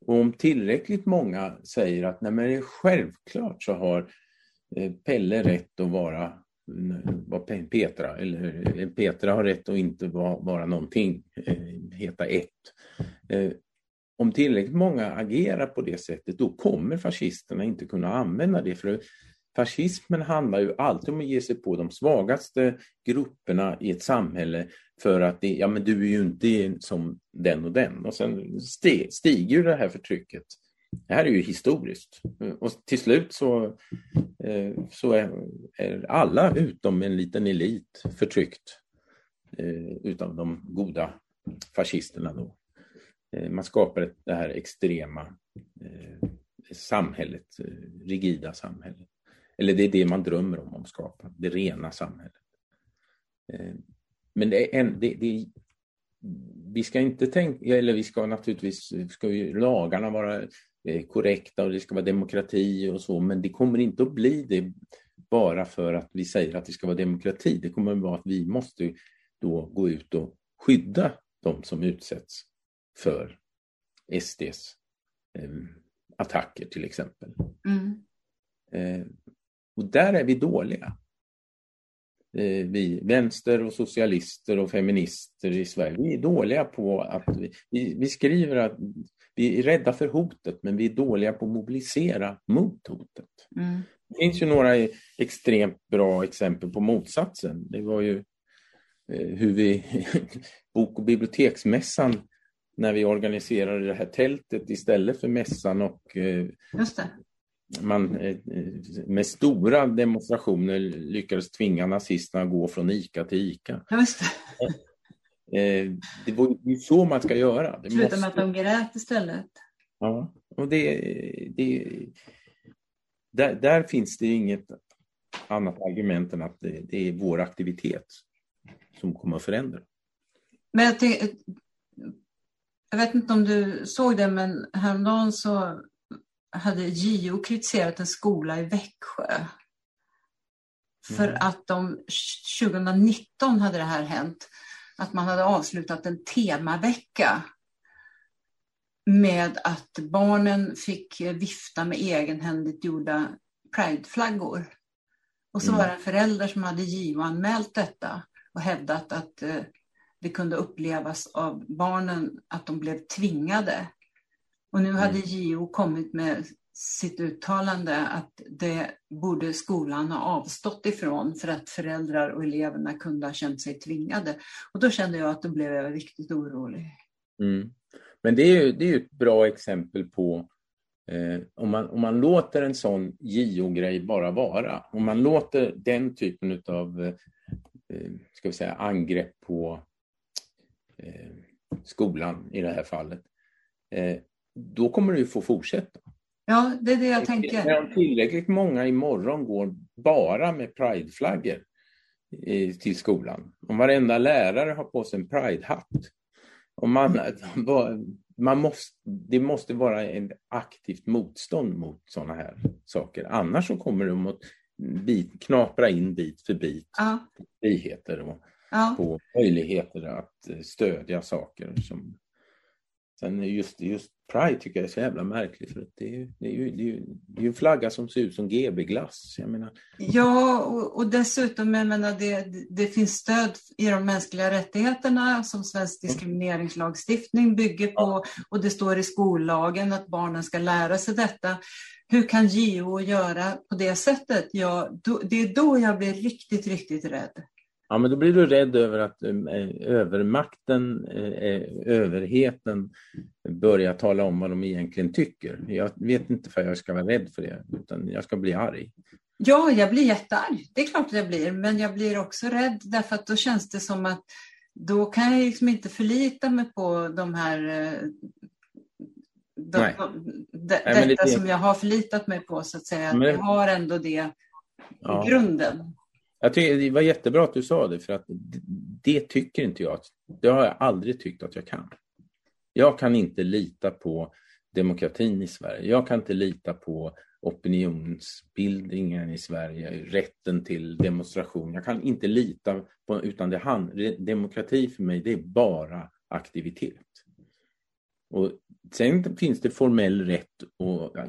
Och 0.06 0.14
om 0.14 0.32
tillräckligt 0.32 1.06
många 1.06 1.56
säger 1.62 2.04
att 2.04 2.20
nej 2.20 2.32
men 2.32 2.62
självklart 2.62 3.62
så 3.62 3.72
har 3.72 4.10
eh, 4.76 4.92
Pelle 4.92 5.42
rätt 5.42 5.80
att 5.80 5.90
vara, 5.90 6.32
vara 7.26 7.40
Petra, 7.70 8.16
eller 8.16 8.78
eh, 8.80 8.88
Petra 8.88 9.32
har 9.32 9.44
rätt 9.44 9.68
att 9.68 9.76
inte 9.76 10.08
vara, 10.08 10.38
vara 10.38 10.66
någonting, 10.66 11.22
eh, 11.46 11.56
heta 11.92 12.24
ett. 12.24 12.48
Om 14.18 14.32
tillräckligt 14.32 14.76
många 14.76 15.06
agerar 15.06 15.66
på 15.66 15.82
det 15.82 16.00
sättet, 16.00 16.38
då 16.38 16.52
kommer 16.52 16.96
fascisterna 16.96 17.64
inte 17.64 17.86
kunna 17.86 18.12
använda 18.12 18.62
det. 18.62 18.74
För 18.74 19.00
fascismen 19.58 20.22
handlar 20.22 20.60
ju 20.60 20.74
alltid 20.78 21.08
om 21.08 21.20
att 21.20 21.26
ge 21.26 21.40
sig 21.40 21.56
på 21.56 21.76
de 21.76 21.90
svagaste 21.90 22.78
grupperna 23.06 23.76
i 23.80 23.90
ett 23.90 24.02
samhälle 24.02 24.68
för 25.02 25.20
att 25.20 25.40
det, 25.40 25.54
ja 25.54 25.68
men 25.68 25.84
du 25.84 26.02
är 26.02 26.08
ju 26.08 26.20
inte 26.20 26.76
som 26.80 27.20
den 27.32 27.64
och 27.64 27.72
den. 27.72 28.06
Och 28.06 28.14
sen 28.14 28.60
stiger 29.10 29.56
ju 29.56 29.62
det 29.62 29.76
här 29.76 29.88
förtrycket. 29.88 30.42
Det 31.06 31.14
här 31.14 31.24
är 31.24 31.30
ju 31.30 31.40
historiskt. 31.40 32.22
Och 32.60 32.70
till 32.84 32.98
slut 32.98 33.32
så, 33.32 33.64
eh, 34.44 34.74
så 34.90 35.12
är, 35.12 35.32
är 35.78 36.10
alla 36.10 36.56
utom 36.56 37.02
en 37.02 37.16
liten 37.16 37.46
elit 37.46 38.02
förtryckt 38.18 38.80
eh, 39.58 39.92
utav 40.04 40.34
de 40.34 40.60
goda 40.64 41.14
fascisterna. 41.76 42.32
Då. 42.32 42.56
Eh, 43.36 43.50
man 43.50 43.64
skapar 43.64 44.14
det 44.24 44.34
här 44.34 44.48
extrema 44.48 45.36
samhället, 46.72 47.46
rigida 48.04 48.52
samhället. 48.52 49.08
Eller 49.58 49.74
det 49.74 49.82
är 49.82 49.88
det 49.88 50.06
man 50.06 50.22
drömmer 50.22 50.58
om 50.58 50.82
att 50.82 50.88
skapa, 50.88 51.32
det 51.38 51.48
rena 51.48 51.90
samhället. 51.90 52.32
Men 54.34 54.50
det 54.50 54.76
är 54.76 54.80
en, 54.80 55.00
det, 55.00 55.14
det, 55.14 55.46
vi 56.72 56.84
ska 56.84 57.00
inte 57.00 57.26
tänka, 57.26 57.76
eller 57.76 57.92
vi 57.92 58.02
ska 58.02 58.26
naturligtvis, 58.26 58.92
ska 59.10 59.28
ju 59.28 59.58
lagarna 59.58 60.10
vara 60.10 60.42
eh, 60.84 61.06
korrekta 61.08 61.64
och 61.64 61.70
det 61.70 61.80
ska 61.80 61.94
vara 61.94 62.04
demokrati 62.04 62.88
och 62.88 63.00
så, 63.00 63.20
men 63.20 63.42
det 63.42 63.50
kommer 63.50 63.78
inte 63.78 64.02
att 64.02 64.12
bli 64.12 64.42
det 64.42 64.72
bara 65.30 65.64
för 65.64 65.94
att 65.94 66.10
vi 66.12 66.24
säger 66.24 66.56
att 66.56 66.64
det 66.64 66.72
ska 66.72 66.86
vara 66.86 66.96
demokrati. 66.96 67.58
Det 67.58 67.70
kommer 67.70 67.92
att 67.92 67.98
vara 67.98 68.18
att 68.18 68.26
vi 68.26 68.46
måste 68.46 68.94
då 69.40 69.66
gå 69.66 69.88
ut 69.88 70.14
och 70.14 70.34
skydda 70.66 71.12
de 71.42 71.62
som 71.62 71.82
utsätts 71.82 72.42
för 72.98 73.38
SDs 74.20 74.76
eh, 75.38 75.50
attacker 76.16 76.66
till 76.66 76.84
exempel. 76.84 77.34
Mm. 77.66 78.04
Eh, 78.72 79.06
och 79.78 79.90
där 79.90 80.14
är 80.14 80.24
vi 80.24 80.34
dåliga. 80.34 80.96
Eh, 82.36 82.66
vi 82.66 83.00
vänster 83.02 83.64
och 83.64 83.72
socialister 83.72 84.58
och 84.58 84.70
feminister 84.70 85.50
i 85.50 85.64
Sverige, 85.64 85.96
vi 85.98 86.14
är 86.14 86.18
dåliga 86.18 86.64
på 86.64 87.00
att 87.00 87.36
vi, 87.70 87.94
vi, 87.94 88.06
skriver 88.06 88.56
att 88.56 88.76
vi 89.34 89.58
är 89.58 89.62
rädda 89.62 89.92
för 89.92 90.08
hotet 90.08 90.58
men 90.62 90.76
vi 90.76 90.86
är 90.86 90.94
dåliga 90.94 91.32
på 91.32 91.44
att 91.44 91.52
mobilisera 91.52 92.38
mot 92.46 92.86
hotet. 92.88 93.28
Mm. 93.56 93.80
Det 94.08 94.14
finns 94.18 94.42
ju 94.42 94.46
några 94.46 94.74
extremt 95.18 95.88
bra 95.90 96.24
exempel 96.24 96.70
på 96.70 96.80
motsatsen. 96.80 97.66
Det 97.70 97.82
var 97.82 98.00
ju 98.00 98.24
eh, 99.12 99.26
hur 99.26 99.52
vi, 99.52 99.84
bok 100.74 100.98
och 100.98 101.04
biblioteksmässan 101.04 102.14
när 102.76 102.92
vi 102.92 103.04
organiserade 103.04 103.86
det 103.86 103.94
här 103.94 104.06
tältet 104.06 104.70
istället 104.70 105.20
för 105.20 105.28
mässan 105.28 105.82
och 105.82 106.16
eh. 106.16 106.46
Man 107.80 108.16
eh, 108.16 108.36
med 109.06 109.26
stora 109.26 109.86
demonstrationer 109.86 110.78
lyckades 110.90 111.50
tvinga 111.50 111.86
nazisterna 111.86 112.44
att 112.44 112.50
gå 112.50 112.68
från 112.68 112.90
ICA 112.90 113.24
till 113.24 113.38
ICA. 113.38 113.84
Just 113.90 114.20
det. 114.20 114.26
Eh, 115.52 115.92
det 116.26 116.32
var 116.32 116.58
ju 116.64 116.76
så 116.76 117.04
man 117.04 117.22
ska 117.22 117.36
göra. 117.36 117.78
Det 117.78 117.90
Sluta 117.90 118.16
med 118.16 118.28
att 118.28 118.36
de 118.36 118.52
grät 118.52 118.96
istället. 118.96 119.46
Ja, 119.98 120.34
och 120.56 120.68
det, 120.68 121.00
det, 121.56 121.88
där, 123.32 123.54
där 123.54 123.82
finns 123.82 124.18
det 124.18 124.26
inget 124.26 124.66
annat 125.46 125.82
argument 125.82 126.32
än 126.32 126.42
att 126.42 126.56
det, 126.60 126.80
det 126.88 127.08
är 127.08 127.12
vår 127.12 127.40
aktivitet 127.40 128.04
som 129.00 129.14
kommer 129.14 129.36
att 129.36 129.42
förändra. 129.42 129.80
Men 130.72 130.84
jag, 130.84 130.96
jag 132.90 132.98
vet 132.98 133.14
inte 133.14 133.32
om 133.32 133.44
du 133.44 133.86
såg 133.86 134.16
det, 134.16 134.28
men 134.28 134.66
häromdagen 134.72 135.32
så 135.32 135.80
hade 136.50 136.88
JO 136.88 137.42
kritiserat 137.42 138.00
en 138.00 138.06
skola 138.06 138.60
i 138.60 138.64
Växjö. 138.64 139.44
För 141.06 141.28
mm. 141.28 141.38
att 141.40 141.66
de 141.66 141.98
2019 142.60 143.60
hade 143.60 143.78
det 143.78 143.84
här 143.84 144.02
hänt, 144.02 144.48
att 144.98 145.12
man 145.12 145.28
hade 145.28 145.44
avslutat 145.44 146.06
en 146.06 146.24
temavecka 146.24 147.42
med 149.06 149.58
att 149.64 149.98
barnen 149.98 150.76
fick 150.76 151.20
vifta 151.20 151.84
med 151.84 151.98
egenhändigt 151.98 152.84
gjorda 152.84 153.28
prideflaggor. 153.76 154.66
Och 155.52 155.62
så 155.62 155.68
mm. 155.68 155.78
var 155.78 155.86
det 155.86 155.92
en 155.92 156.00
förälder 156.00 156.48
som 156.48 156.62
hade 156.62 156.82
JO-anmält 156.82 157.74
detta 157.74 158.22
och 158.52 158.60
hävdat 158.60 159.12
att 159.12 159.42
eh, 159.42 159.62
det 160.20 160.28
kunde 160.28 160.56
upplevas 160.56 161.26
av 161.26 161.64
barnen 161.68 162.30
att 162.48 162.66
de 162.66 162.78
blev 162.78 163.06
tvingade. 163.06 163.86
Och 164.72 164.82
nu 164.82 164.92
hade 164.92 165.18
mm. 165.18 165.22
JO 165.24 165.66
kommit 165.66 166.14
med 166.14 166.44
sitt 166.72 167.20
uttalande 167.20 168.06
att 168.06 168.40
det 168.50 168.90
borde 169.10 169.52
skolan 169.52 170.12
ha 170.12 170.20
avstått 170.20 170.86
ifrån 170.86 171.34
för 171.34 171.48
att 171.48 171.68
föräldrar 171.68 172.30
och 172.30 172.44
eleverna 172.44 172.94
kunde 172.94 173.26
ha 173.26 173.32
känt 173.32 173.60
sig 173.60 173.78
tvingade. 173.78 174.36
Och 174.74 174.80
då 174.80 174.90
kände 174.90 175.18
jag 175.18 175.30
att 175.30 175.42
då 175.42 175.48
blev 175.48 175.72
jag 175.72 175.94
riktigt 175.94 176.30
orolig. 176.30 176.86
Mm. 177.42 177.70
Men 178.22 178.36
det 178.36 178.42
är 178.42 178.64
ju 178.64 178.72
det 178.72 178.90
är 178.90 178.96
ett 178.96 179.10
bra 179.10 179.46
exempel 179.46 180.04
på 180.04 180.48
eh, 181.10 181.40
om, 181.54 181.70
man, 181.70 181.90
om 181.90 182.00
man 182.00 182.20
låter 182.20 182.62
en 182.62 182.74
sån 182.74 183.16
JO-grej 183.20 184.00
bara 184.00 184.30
vara, 184.30 184.84
om 184.92 185.04
man 185.04 185.22
låter 185.22 185.74
den 185.76 186.14
typen 186.14 186.62
av 186.66 187.14
eh, 187.88 188.10
ska 188.32 188.48
vi 188.48 188.52
säga, 188.52 188.72
angrepp 188.72 189.40
på 189.40 189.80
eh, 190.96 191.30
skolan 191.84 192.50
i 192.52 192.60
det 192.60 192.72
här 192.72 192.84
fallet, 192.84 193.22
eh, 193.90 194.16
då 194.58 194.88
kommer 194.88 195.14
ju 195.14 195.26
få 195.26 195.40
fortsätta. 195.40 196.00
Ja, 196.46 196.72
det 196.80 196.92
är 196.92 196.96
det 196.96 197.08
jag 197.08 197.24
tänker. 197.24 197.78
Om 197.78 197.94
tillräckligt 197.94 198.48
många 198.48 198.86
imorgon 198.86 199.44
går 199.44 199.74
bara 199.96 200.52
med 200.52 200.74
prideflaggor 200.74 201.64
till 202.80 202.96
skolan, 202.96 203.52
om 203.68 203.78
varenda 203.78 204.18
lärare 204.18 204.70
har 204.70 204.84
på 204.84 205.04
sig 205.04 205.20
en 205.20 205.28
pridehatt, 205.28 205.88
om 206.74 206.92
man, 206.92 207.20
man 208.36 208.58
måste, 208.58 208.96
det 209.04 209.40
måste 209.40 209.74
vara 209.74 210.04
ett 210.04 210.30
aktivt 210.48 211.06
motstånd 211.06 211.74
mot 211.74 212.02
sådana 212.04 212.34
här 212.34 212.58
saker. 212.84 213.24
Annars 213.30 213.66
så 213.66 213.76
kommer 213.76 214.06
de 214.06 214.26
att 214.26 214.40
bit, 215.04 215.42
knapra 215.42 215.88
in 215.88 216.14
bit 216.14 216.42
för 216.46 216.54
bit 216.54 216.88
ja. 216.98 217.18
friheter 217.60 218.20
och 218.20 218.42
ja. 218.70 218.94
på 218.96 219.18
möjligheter 219.34 220.02
att 220.02 220.66
stödja 220.66 221.22
saker. 221.22 221.74
Som, 221.88 222.18
sen 223.20 223.42
just, 223.42 223.80
just 223.80 224.10
Pride 224.32 224.60
tycker 224.60 224.80
jag 224.80 224.88
är 224.88 224.92
så 224.92 225.00
jävla 225.00 225.24
märkligt 225.24 225.72
för 225.72 225.86
det 225.96 226.16
är, 226.16 226.28
det 226.38 226.46
är 226.46 226.52
ju, 226.52 226.70
det 226.70 226.82
är 226.82 226.86
ju, 226.86 227.02
det 227.06 227.42
är 227.42 227.46
en 227.46 227.54
flagga 227.54 227.90
som 227.90 228.08
ser 228.08 228.20
ut 228.20 228.34
som 228.34 228.48
GB-glass. 228.48 229.34
Jag 229.38 229.50
menar. 229.50 229.70
Ja, 229.98 230.62
och, 230.64 230.96
och 230.96 231.06
dessutom, 231.10 231.74
jag 231.74 231.86
menar, 231.86 232.12
det, 232.18 232.46
det 232.70 232.86
finns 232.86 233.14
stöd 233.14 233.50
i 233.78 233.90
de 233.90 234.04
mänskliga 234.04 234.50
rättigheterna 234.50 235.44
som 235.44 235.64
svensk 235.64 236.00
diskrimineringslagstiftning 236.00 237.56
bygger 237.56 237.86
på 237.86 238.24
och 238.48 238.62
det 238.62 238.70
står 238.70 238.98
i 238.98 239.02
skollagen 239.02 239.92
att 239.92 240.06
barnen 240.06 240.42
ska 240.42 240.58
lära 240.58 240.98
sig 240.98 241.14
detta. 241.14 241.56
Hur 242.08 242.28
kan 242.28 242.46
JO 242.46 243.00
göra 243.00 243.52
på 243.70 243.76
det 243.76 243.94
sättet? 243.94 244.48
Ja, 244.52 244.90
då, 245.04 245.20
det 245.24 245.36
är 245.36 245.54
då 245.54 245.78
jag 245.78 245.98
blir 245.98 246.14
riktigt, 246.14 246.66
riktigt 246.66 247.04
rädd. 247.04 247.32
Ja, 247.88 247.98
men 247.98 248.10
då 248.10 248.16
blir 248.16 248.32
du 248.32 248.46
rädd 248.46 248.76
över 248.76 248.98
att 248.98 249.22
äh, 249.22 249.30
övermakten, 249.80 251.04
äh, 251.08 251.62
överheten 251.86 252.90
börjar 253.48 253.94
tala 253.94 254.24
om 254.24 254.40
vad 254.40 254.50
de 254.50 254.64
egentligen 254.64 255.12
tycker. 255.12 255.58
Jag 255.68 255.90
vet 255.96 256.30
inte 256.30 256.50
för 256.50 256.60
jag 256.60 256.78
ska 256.78 256.94
vara 256.94 257.06
rädd 257.06 257.28
för 257.34 257.42
det, 257.42 257.64
utan 257.80 258.08
jag 258.08 258.24
ska 258.24 258.36
bli 258.36 258.54
arg. 258.54 258.90
Ja, 259.36 259.70
jag 259.70 259.90
blir 259.90 260.02
jättearg. 260.02 260.66
Det 260.74 260.80
är 260.80 260.86
klart 260.86 261.06
att 261.06 261.12
jag 261.12 261.28
blir, 261.28 261.52
men 261.52 261.78
jag 261.78 261.94
blir 261.94 262.18
också 262.18 262.46
rädd 262.46 262.80
därför 262.84 263.14
att 263.14 263.26
då 263.26 263.36
känns 263.36 263.68
det 263.68 263.80
som 263.80 264.06
att 264.06 264.24
då 264.74 265.06
kan 265.06 265.32
jag 265.32 265.46
liksom 265.46 265.68
inte 265.68 265.88
förlita 265.88 266.50
mig 266.50 266.72
på 266.74 267.08
de 267.08 267.34
här 267.34 267.58
de, 269.58 269.78
Nej. 269.78 269.94
De, 270.52 270.74
Nej, 270.84 271.08
detta 271.08 271.24
det... 271.24 271.30
som 271.30 271.46
jag 271.46 271.56
har 271.56 271.74
förlitat 271.74 272.26
mig 272.26 272.40
på 272.40 272.62
så 272.62 272.76
att 272.76 272.86
säga. 272.86 273.14
Men... 273.14 273.28
Jag 273.28 273.38
har 273.38 273.68
ändå 273.68 273.98
det 273.98 274.30
ja. 275.00 275.24
i 275.24 275.28
grunden. 275.28 275.94
Jag 276.40 276.54
tycker 276.54 276.78
det 276.78 276.90
var 276.90 277.00
jättebra 277.00 277.44
att 277.44 277.54
du 277.54 277.62
sa 277.62 277.88
det, 277.88 278.00
för 278.00 278.12
att 278.12 278.24
det 279.02 279.20
tycker 279.20 279.62
inte 279.62 279.82
jag. 279.82 280.00
Det 280.40 280.48
har 280.48 280.64
jag 280.64 280.76
aldrig 280.80 281.20
tyckt 281.20 281.42
att 281.42 281.54
jag 281.54 281.66
kan. 281.66 281.90
Jag 282.72 282.98
kan 282.98 283.14
inte 283.14 283.42
lita 283.42 283.90
på 283.90 284.32
demokratin 284.74 285.42
i 285.42 285.46
Sverige. 285.46 285.90
Jag 285.90 286.06
kan 286.06 286.20
inte 286.20 286.34
lita 286.34 286.74
på 286.74 287.14
opinionsbildningen 287.40 289.30
i 289.30 289.38
Sverige, 289.38 289.90
rätten 289.90 290.64
till 290.64 290.96
demonstration. 290.96 291.74
Jag 291.74 291.84
kan 291.84 292.02
inte 292.02 292.26
lita 292.26 292.84
på, 293.06 293.22
utan 293.22 293.50
det 293.50 293.58
hand, 293.58 293.92
demokrati 294.18 294.88
för 294.88 295.02
mig, 295.02 295.20
det 295.20 295.32
är 295.32 295.42
bara 295.42 296.10
aktivitet. 296.28 296.94
Och 298.30 298.52
sen 298.92 299.36
finns 299.36 299.60
det 299.60 299.70
formell 299.70 300.26
rätt 300.26 300.62
att 300.62 301.28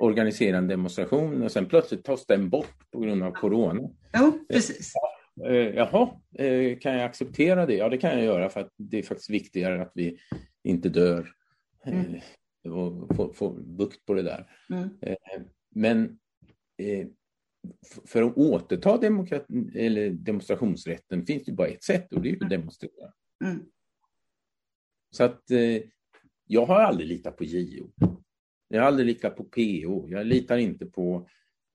organisera 0.00 0.58
en 0.58 0.68
demonstration 0.68 1.42
och 1.42 1.52
sen 1.52 1.66
plötsligt 1.66 2.04
tas 2.04 2.26
den 2.26 2.50
bort 2.50 2.90
på 2.90 3.00
grund 3.00 3.22
av 3.22 3.30
corona. 3.30 3.90
Jo, 4.18 4.44
precis. 4.48 4.92
Eh, 5.46 5.54
jaha, 5.54 6.10
eh, 6.38 6.78
kan 6.78 6.92
jag 6.92 7.02
acceptera 7.02 7.66
det? 7.66 7.74
Ja, 7.74 7.88
det 7.88 7.98
kan 7.98 8.10
jag 8.10 8.24
göra 8.24 8.48
för 8.48 8.60
att 8.60 8.72
det 8.76 8.98
är 8.98 9.02
faktiskt 9.02 9.30
viktigare 9.30 9.82
att 9.82 9.92
vi 9.94 10.18
inte 10.64 10.88
dör 10.88 11.32
eh, 11.86 12.04
mm. 12.04 12.20
och 12.74 13.16
får, 13.16 13.32
får 13.32 13.52
bukt 13.60 14.06
på 14.06 14.14
det 14.14 14.22
där. 14.22 14.46
Mm. 14.70 14.90
Men 15.74 16.18
för 18.06 18.22
att 18.22 18.36
återta 18.36 18.98
eller 19.74 20.10
demonstrationsrätten 20.10 21.26
finns 21.26 21.44
det 21.44 21.52
bara 21.52 21.68
ett 21.68 21.82
sätt 21.82 22.12
och 22.12 22.22
det 22.22 22.28
är 22.28 22.34
att 22.34 22.40
mm. 22.40 22.48
demonstrera. 22.48 23.12
Mm. 23.44 23.62
Så 25.10 25.24
att 25.24 25.42
jag 26.46 26.66
har 26.66 26.80
aldrig 26.80 27.08
litat 27.08 27.36
på 27.36 27.44
JO. 27.44 27.90
Jag 28.72 28.80
har 28.80 28.86
aldrig 28.86 29.06
litat 29.06 29.36
på 29.36 29.44
PO. 29.44 30.08
Jag 30.08 30.26
litar 30.26 30.58
inte 30.58 30.86
på... 30.86 31.28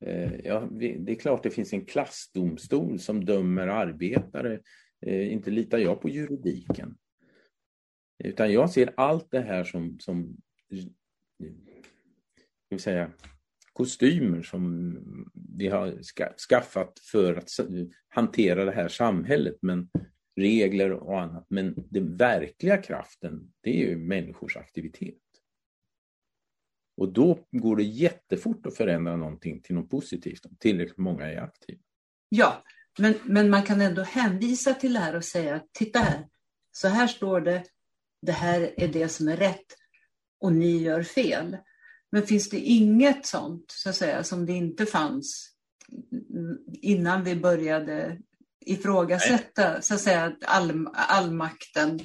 Eh, 0.06 0.36
ja, 0.36 0.68
det 0.72 1.12
är 1.12 1.16
klart 1.16 1.44
det 1.44 1.50
finns 1.50 1.74
en 1.74 1.86
klassdomstol 1.86 3.00
som 3.00 3.26
dömer 3.26 3.68
arbetare. 3.68 4.60
Eh, 5.06 5.34
inte 5.34 5.52
litar 5.52 5.78
jag 5.78 6.02
på 6.02 6.10
juridiken. 6.10 6.98
Utan 8.24 8.54
jag 8.54 8.70
ser 8.70 8.94
allt 8.98 9.32
det 9.32 9.42
här 9.42 9.64
som, 9.64 10.00
som 10.00 10.38
ska 12.68 12.80
säga, 12.80 13.12
kostymer 13.74 14.42
som 14.42 14.98
vi 15.58 15.68
har 15.68 16.04
skaffat 16.50 17.00
för 17.00 17.36
att 17.36 17.50
hantera 18.08 18.66
det 18.66 18.72
här 18.72 18.88
samhället. 18.88 19.58
Men 19.62 19.90
regler 20.36 20.92
och 20.92 21.22
annat. 21.22 21.46
Men 21.50 21.74
den 21.90 22.18
verkliga 22.18 22.78
kraften, 22.78 23.54
det 23.62 23.70
är 23.70 23.90
ju 23.90 23.98
människors 23.98 24.58
aktivitet. 24.58 25.25
Och 26.98 27.14
då 27.14 27.40
går 27.52 27.76
det 27.76 27.84
jättefort 27.84 28.66
att 28.66 28.78
förändra 28.78 29.16
någonting 29.16 29.62
till 29.62 29.76
något 29.76 29.90
positivt 29.90 30.46
om 30.46 30.56
tillräckligt 30.60 30.98
många 30.98 31.26
är 31.32 31.42
aktiva. 31.42 31.82
Ja, 32.30 32.64
men, 33.00 33.14
men 33.24 33.50
man 33.50 33.64
kan 33.64 33.82
ändå 33.82 34.02
hänvisa 34.02 34.74
till 34.74 34.94
det 34.94 35.00
här 35.00 35.16
och 35.16 35.26
säga 35.26 35.62
titta 35.72 36.00
här, 36.00 36.28
så 36.72 36.88
här 36.88 37.08
står 37.08 37.42
det, 37.42 37.64
det 38.22 38.32
här 38.32 38.74
är 38.78 38.88
det 38.88 39.10
som 39.10 39.28
är 39.28 39.38
rätt 39.38 39.66
och 40.40 40.54
ni 40.54 40.78
gör 40.78 41.04
fel. 41.04 41.58
Men 42.12 42.24
finns 42.24 42.50
det 42.50 42.60
inget 42.60 43.26
sånt, 43.26 43.66
så 43.68 43.90
att 43.90 43.96
säga, 43.96 44.24
som 44.24 44.46
det 44.46 44.54
inte 44.54 44.86
fanns 44.86 45.52
innan 46.82 47.24
vi 47.24 47.36
började 47.36 48.18
ifrågasätta 48.66 49.82
så 49.82 49.94
att 49.94 50.02
säga, 50.02 50.36
all, 50.46 50.88
allmakten, 50.94 52.00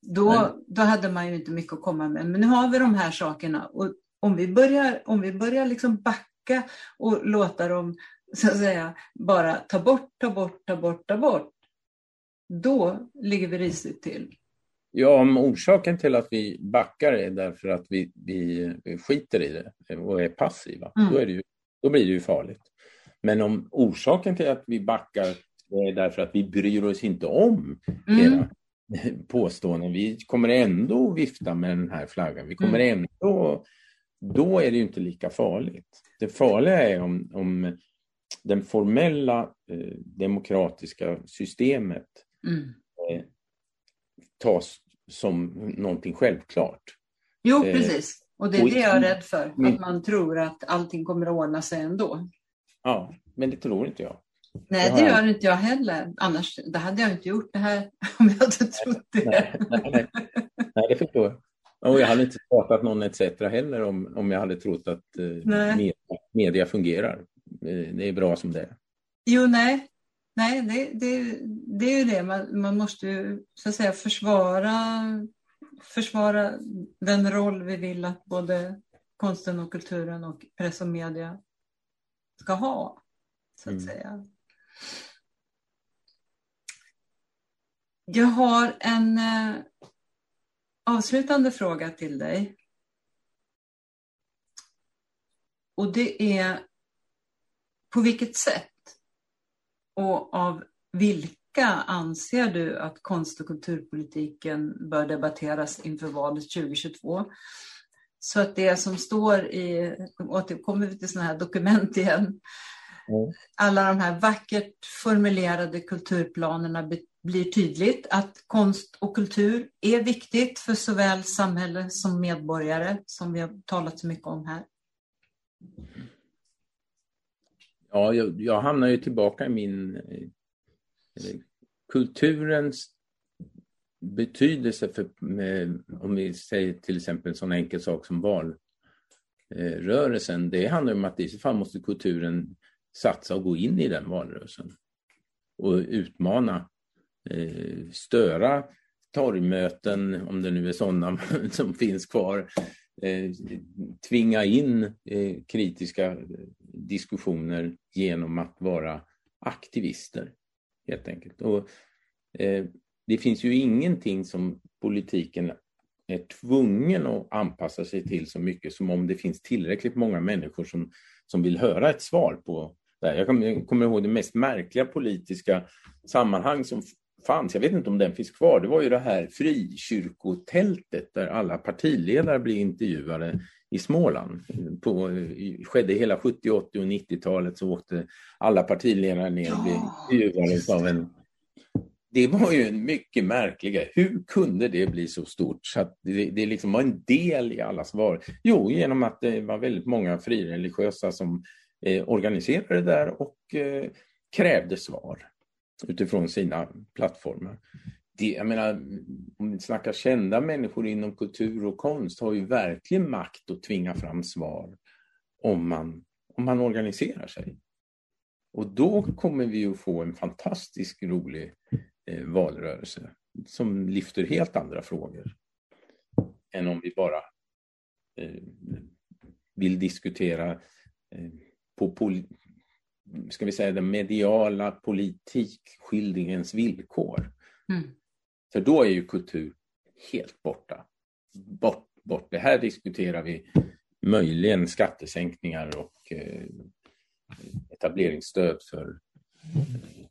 då, 0.00 0.56
då 0.66 0.82
hade 0.82 1.12
man 1.12 1.28
ju 1.28 1.34
inte 1.34 1.50
mycket 1.50 1.72
att 1.72 1.82
komma 1.82 2.08
med. 2.08 2.26
Men 2.26 2.40
nu 2.40 2.46
har 2.46 2.68
vi 2.68 2.78
de 2.78 2.94
här 2.94 3.10
sakerna 3.10 3.66
och 3.66 3.94
om 4.22 4.36
vi 4.36 4.48
börjar, 4.48 5.02
om 5.04 5.20
vi 5.20 5.32
börjar 5.32 5.66
liksom 5.66 6.02
backa 6.02 6.62
och 6.98 7.26
låta 7.26 7.68
dem 7.68 7.94
så 8.34 8.48
att 8.48 8.58
säga 8.58 8.94
bara 9.14 9.54
ta 9.54 9.78
bort, 9.78 10.10
ta 10.18 10.30
bort, 10.30 10.62
ta 10.66 10.76
bort, 10.76 11.06
ta 11.06 11.16
bort, 11.16 11.52
då 12.48 13.08
ligger 13.14 13.48
vi 13.48 13.58
risigt 13.58 14.02
till. 14.02 14.34
Ja, 14.90 15.20
om 15.20 15.38
orsaken 15.38 15.98
till 15.98 16.14
att 16.14 16.28
vi 16.30 16.58
backar 16.60 17.12
är 17.12 17.30
därför 17.30 17.68
att 17.68 17.86
vi, 17.88 18.12
vi 18.14 18.98
skiter 19.06 19.42
i 19.42 19.62
det 19.88 19.96
och 19.96 20.22
är 20.22 20.28
passiva, 20.28 20.92
mm. 20.96 21.12
då, 21.12 21.18
är 21.18 21.26
det 21.26 21.32
ju, 21.32 21.42
då 21.82 21.90
blir 21.90 22.04
det 22.04 22.12
ju 22.12 22.20
farligt. 22.20 22.62
Men 23.22 23.40
om 23.40 23.68
orsaken 23.70 24.36
till 24.36 24.48
att 24.48 24.64
vi 24.66 24.80
backar 24.80 25.26
är 25.70 25.92
därför 25.92 26.22
att 26.22 26.30
vi 26.34 26.44
bryr 26.44 26.84
oss 26.84 27.04
inte 27.04 27.26
om 27.26 27.80
mm. 28.08 28.20
era 28.20 28.48
påståenden, 29.28 29.92
vi 29.92 30.18
kommer 30.26 30.48
ändå 30.48 31.10
vifta 31.10 31.54
med 31.54 31.70
den 31.70 31.90
här 31.90 32.06
flaggan, 32.06 32.48
vi 32.48 32.54
kommer 32.54 32.80
mm. 32.80 32.98
ändå, 32.98 33.64
då 34.22 34.60
är 34.60 34.70
det 34.70 34.76
ju 34.76 34.82
inte 34.82 35.00
lika 35.00 35.30
farligt. 35.30 36.02
Det 36.18 36.28
farliga 36.28 36.88
är 36.88 37.00
om, 37.00 37.30
om 37.32 37.78
den 38.44 38.62
formella 38.62 39.40
eh, 39.70 39.96
demokratiska 40.04 41.18
systemet 41.26 42.06
mm. 42.46 42.62
eh, 43.10 43.24
tas 44.38 44.78
som 45.10 45.46
någonting 45.76 46.14
självklart. 46.14 46.82
Jo, 47.42 47.64
eh, 47.64 47.76
precis. 47.76 48.22
Och 48.38 48.50
det 48.50 48.58
är 48.58 48.64
det 48.64 48.80
jag 48.80 48.96
är 48.96 49.00
rädd 49.00 49.24
för, 49.24 49.46
att 49.46 49.80
man 49.80 50.02
tror 50.02 50.38
att 50.38 50.64
allting 50.64 51.04
kommer 51.04 51.26
att 51.26 51.32
ordna 51.32 51.62
sig 51.62 51.80
ändå. 51.80 52.28
Ja, 52.82 53.14
men 53.34 53.50
det 53.50 53.56
tror 53.56 53.86
inte 53.86 54.02
jag. 54.02 54.16
Nej, 54.68 54.92
det 54.96 55.00
gör 55.00 55.28
inte 55.28 55.46
jag 55.46 55.56
heller. 55.56 56.12
Annars 56.16 56.58
det 56.72 56.78
hade 56.78 57.02
jag 57.02 57.10
inte 57.10 57.28
gjort 57.28 57.50
det 57.52 57.58
här 57.58 57.90
om 58.18 58.28
jag 58.28 58.34
hade 58.34 58.50
trott 58.50 59.06
det. 59.12 59.24
Nej, 59.24 59.60
nej, 59.70 59.90
nej. 59.92 60.06
nej 60.74 60.86
det 60.88 60.96
förstår 60.96 61.24
jag. 61.24 61.42
Och 61.82 62.00
jag 62.00 62.06
hade 62.06 62.22
inte 62.22 62.38
startat 62.46 62.82
någon 62.82 63.02
ETC 63.02 63.20
heller 63.40 63.82
om, 63.82 64.16
om 64.16 64.30
jag 64.30 64.40
hade 64.40 64.56
trott 64.56 64.88
att 64.88 65.18
eh, 65.18 65.24
media, 65.76 65.94
media, 66.32 66.66
fungerar. 66.66 67.26
Eh, 67.62 67.94
det 67.94 68.08
är 68.08 68.12
bra 68.12 68.36
som 68.36 68.52
det 68.52 68.60
är. 68.60 68.76
Jo, 69.26 69.46
nej. 69.46 69.88
Nej, 70.34 70.62
det, 70.62 70.90
det, 70.98 71.38
det 71.78 71.84
är 71.84 71.98
ju 71.98 72.04
det. 72.04 72.22
Man, 72.22 72.60
man 72.60 72.76
måste 72.76 73.06
ju 73.06 73.44
så 73.54 73.68
att 73.68 73.74
säga 73.74 73.92
försvara, 73.92 74.72
försvara 75.82 76.52
den 77.00 77.30
roll 77.30 77.62
vi 77.62 77.76
vill 77.76 78.04
att 78.04 78.24
både 78.24 78.80
konsten 79.16 79.58
och 79.58 79.72
kulturen 79.72 80.24
och 80.24 80.44
press 80.58 80.80
och 80.80 80.88
media 80.88 81.38
ska 82.40 82.52
ha. 82.52 83.02
Så 83.54 83.70
att 83.70 83.72
mm. 83.72 83.86
säga. 83.86 84.26
Jag 88.04 88.26
har 88.26 88.76
en 88.80 89.18
eh, 89.18 89.54
avslutande 90.84 91.50
fråga 91.50 91.90
till 91.90 92.18
dig. 92.18 92.56
Och 95.74 95.92
det 95.92 96.38
är 96.38 96.60
på 97.94 98.00
vilket 98.00 98.36
sätt 98.36 98.68
och 99.94 100.34
av 100.34 100.64
vilka 100.92 101.66
anser 101.66 102.46
du 102.46 102.78
att 102.78 103.02
konst 103.02 103.40
och 103.40 103.46
kulturpolitiken 103.46 104.90
bör 104.90 105.06
debatteras 105.06 105.78
inför 105.78 106.06
valet 106.06 106.50
2022? 106.50 107.24
Så 108.18 108.40
att 108.40 108.56
det 108.56 108.76
som 108.76 108.96
står 108.98 109.44
i, 109.44 109.96
återkommer 110.18 110.86
vi 110.86 110.98
till 110.98 111.08
sådana 111.08 111.28
här 111.28 111.38
dokument 111.38 111.96
igen, 111.96 112.40
mm. 113.08 113.32
alla 113.56 113.88
de 113.88 114.00
här 114.00 114.20
vackert 114.20 114.86
formulerade 115.02 115.80
kulturplanerna 115.80 116.82
blir 117.22 117.44
tydligt 117.44 118.06
att 118.10 118.44
konst 118.46 118.98
och 119.00 119.16
kultur 119.16 119.68
är 119.80 120.02
viktigt 120.04 120.58
för 120.58 120.74
såväl 120.74 121.22
samhälle 121.22 121.90
som 121.90 122.20
medborgare, 122.20 122.98
som 123.06 123.32
vi 123.32 123.40
har 123.40 123.62
talat 123.64 123.98
så 123.98 124.06
mycket 124.06 124.26
om 124.26 124.46
här. 124.46 124.64
Ja, 127.90 128.14
jag, 128.14 128.40
jag 128.40 128.60
hamnar 128.60 128.86
ju 128.88 128.96
tillbaka 128.96 129.46
i 129.46 129.48
min 129.48 129.96
eh, 129.96 130.28
kulturens 131.92 132.90
betydelse 134.00 134.88
för, 134.88 135.10
med, 135.18 135.82
om 136.00 136.14
vi 136.14 136.34
säger 136.34 136.72
till 136.72 136.96
exempel 136.96 137.30
en 137.30 137.36
sån 137.36 137.52
enkel 137.52 137.80
sak 137.80 138.06
som 138.06 138.20
valrörelsen, 139.50 140.44
eh, 140.44 140.50
det 140.50 140.66
handlar 140.66 140.92
om 140.92 141.04
att 141.04 141.20
i 141.20 141.28
så 141.28 141.38
fall 141.38 141.56
måste 141.56 141.80
kulturen 141.80 142.56
satsa 142.96 143.34
och 143.34 143.42
gå 143.42 143.56
in 143.56 143.78
i 143.78 143.88
den 143.88 144.08
valrörelsen 144.10 144.76
och 145.58 145.74
utmana, 145.74 146.68
Eh, 147.30 147.90
störa 147.92 148.64
torgmöten, 149.14 150.28
om 150.28 150.42
det 150.42 150.50
nu 150.50 150.68
är 150.68 150.72
sådana 150.72 151.20
som 151.50 151.74
finns 151.74 152.06
kvar, 152.06 152.48
eh, 153.02 153.30
tvinga 154.08 154.44
in 154.44 154.82
eh, 155.04 155.36
kritiska 155.48 156.16
diskussioner 156.74 157.76
genom 157.94 158.38
att 158.38 158.56
vara 158.60 159.00
aktivister, 159.38 160.32
helt 160.88 161.08
enkelt. 161.08 161.42
Och, 161.42 161.68
det 163.06 163.18
finns 163.18 163.44
ju 163.44 163.54
ingenting 163.54 164.24
som 164.24 164.60
politiken 164.80 165.52
är 166.06 166.18
tvungen 166.40 167.06
att 167.06 167.26
anpassa 167.30 167.84
sig 167.84 168.04
till 168.04 168.26
så 168.26 168.38
mycket 168.38 168.72
som 168.72 168.90
om 168.90 169.06
det 169.06 169.14
finns 169.14 169.42
tillräckligt 169.42 169.94
många 169.94 170.20
människor 170.20 170.64
som, 170.64 170.90
som 171.26 171.42
vill 171.42 171.58
höra 171.58 171.90
ett 171.90 172.02
svar 172.02 172.34
på 172.34 172.76
det 173.00 173.06
här. 173.06 173.16
Jag 173.16 173.26
kommer, 173.26 173.66
kommer 173.66 173.86
ihåg 173.86 174.02
det 174.02 174.08
mest 174.08 174.34
märkliga 174.34 174.84
politiska 174.84 175.64
sammanhang 176.06 176.64
som 176.64 176.82
fanns, 177.26 177.54
jag 177.54 177.60
vet 177.60 177.72
inte 177.72 177.90
om 177.90 177.98
den 177.98 178.14
finns 178.14 178.30
kvar, 178.30 178.60
det 178.60 178.68
var 178.68 178.82
ju 178.82 178.88
det 178.88 178.98
här 178.98 179.26
frikyrkotältet 179.26 181.14
där 181.14 181.26
alla 181.26 181.58
partiledare 181.58 182.38
blev 182.38 182.56
intervjuade 182.56 183.40
i 183.70 183.78
Småland. 183.78 184.40
På, 184.82 185.10
skedde 185.66 185.94
hela 185.94 186.18
70, 186.18 186.50
80 186.50 186.78
och 186.78 186.84
90-talet 186.84 187.58
så 187.58 187.70
åkte 187.70 188.06
alla 188.38 188.62
partiledare 188.62 189.30
ner 189.30 189.52
och 189.52 189.62
blev 189.62 189.74
intervjuade 189.74 190.74
av 190.74 190.86
en 190.86 191.08
det 192.14 192.26
var 192.26 192.52
ju 192.52 192.68
en 192.68 192.84
mycket 192.84 193.24
märkliga. 193.24 193.84
Hur 193.94 194.22
kunde 194.26 194.68
det 194.68 194.86
bli 194.86 195.06
så 195.08 195.24
stort 195.24 195.66
så 195.66 195.96
det, 196.02 196.30
det 196.30 196.46
liksom 196.46 196.72
var 196.72 196.80
en 196.80 197.02
del 197.06 197.52
i 197.52 197.60
allas 197.60 197.88
svar? 197.88 198.24
Jo, 198.42 198.70
genom 198.70 199.02
att 199.02 199.20
det 199.20 199.40
var 199.40 199.58
väldigt 199.58 199.86
många 199.86 200.18
frireligiösa 200.18 201.12
som 201.12 201.44
eh, 201.86 202.08
organiserade 202.08 202.74
det 202.74 202.80
där 202.80 203.22
och 203.22 203.54
eh, 203.54 203.90
krävde 204.36 204.76
svar 204.76 205.31
utifrån 205.88 206.28
sina 206.28 206.68
plattformar. 206.94 207.58
Det, 208.18 208.30
jag 208.32 208.46
menar, 208.46 208.82
om 209.36 209.52
vi 209.52 209.58
snackar 209.58 209.92
kända 209.92 210.40
människor 210.40 210.86
inom 210.86 211.16
kultur 211.16 211.64
och 211.64 211.76
konst 211.76 212.20
har 212.20 212.32
ju 212.32 212.46
verkligen 212.46 213.10
makt 213.10 213.50
att 213.50 213.62
tvinga 213.62 213.94
fram 213.94 214.24
svar 214.24 214.76
om 215.42 215.68
man, 215.68 216.04
om 216.34 216.44
man 216.44 216.60
organiserar 216.60 217.26
sig. 217.26 217.56
Och 218.52 218.74
då 218.74 219.02
kommer 219.02 219.46
vi 219.46 219.66
att 219.66 219.78
få 219.78 220.02
en 220.02 220.14
fantastiskt 220.14 221.02
rolig 221.02 221.54
eh, 222.10 222.24
valrörelse 222.24 223.10
som 223.46 223.88
lyfter 223.88 224.26
helt 224.26 224.56
andra 224.56 224.82
frågor 224.82 225.36
än 226.52 226.66
om 226.66 226.80
vi 226.82 226.92
bara 226.96 227.18
eh, 228.16 228.42
vill 229.54 229.78
diskutera 229.78 230.50
eh, 231.10 231.30
på 231.78 231.90
pol 231.90 232.22
ska 233.30 233.44
vi 233.44 233.52
säga 233.52 233.72
den 233.72 233.90
mediala 233.90 234.70
politikskildringens 234.70 236.54
villkor. 236.54 237.32
Mm. 237.68 237.90
För 238.52 238.60
då 238.60 238.82
är 238.82 238.88
ju 238.88 239.06
kultur 239.06 239.54
helt 240.12 240.42
borta. 240.42 240.86
Bort, 241.34 241.88
bort. 242.04 242.30
Det 242.30 242.38
här 242.38 242.58
diskuterar 242.58 243.22
vi 243.22 243.46
möjligen 244.06 244.68
skattesänkningar 244.68 245.76
och 245.76 246.12
eh, 246.12 246.44
etableringsstöd 247.70 248.62
för 248.70 249.00
eh, 249.54 250.06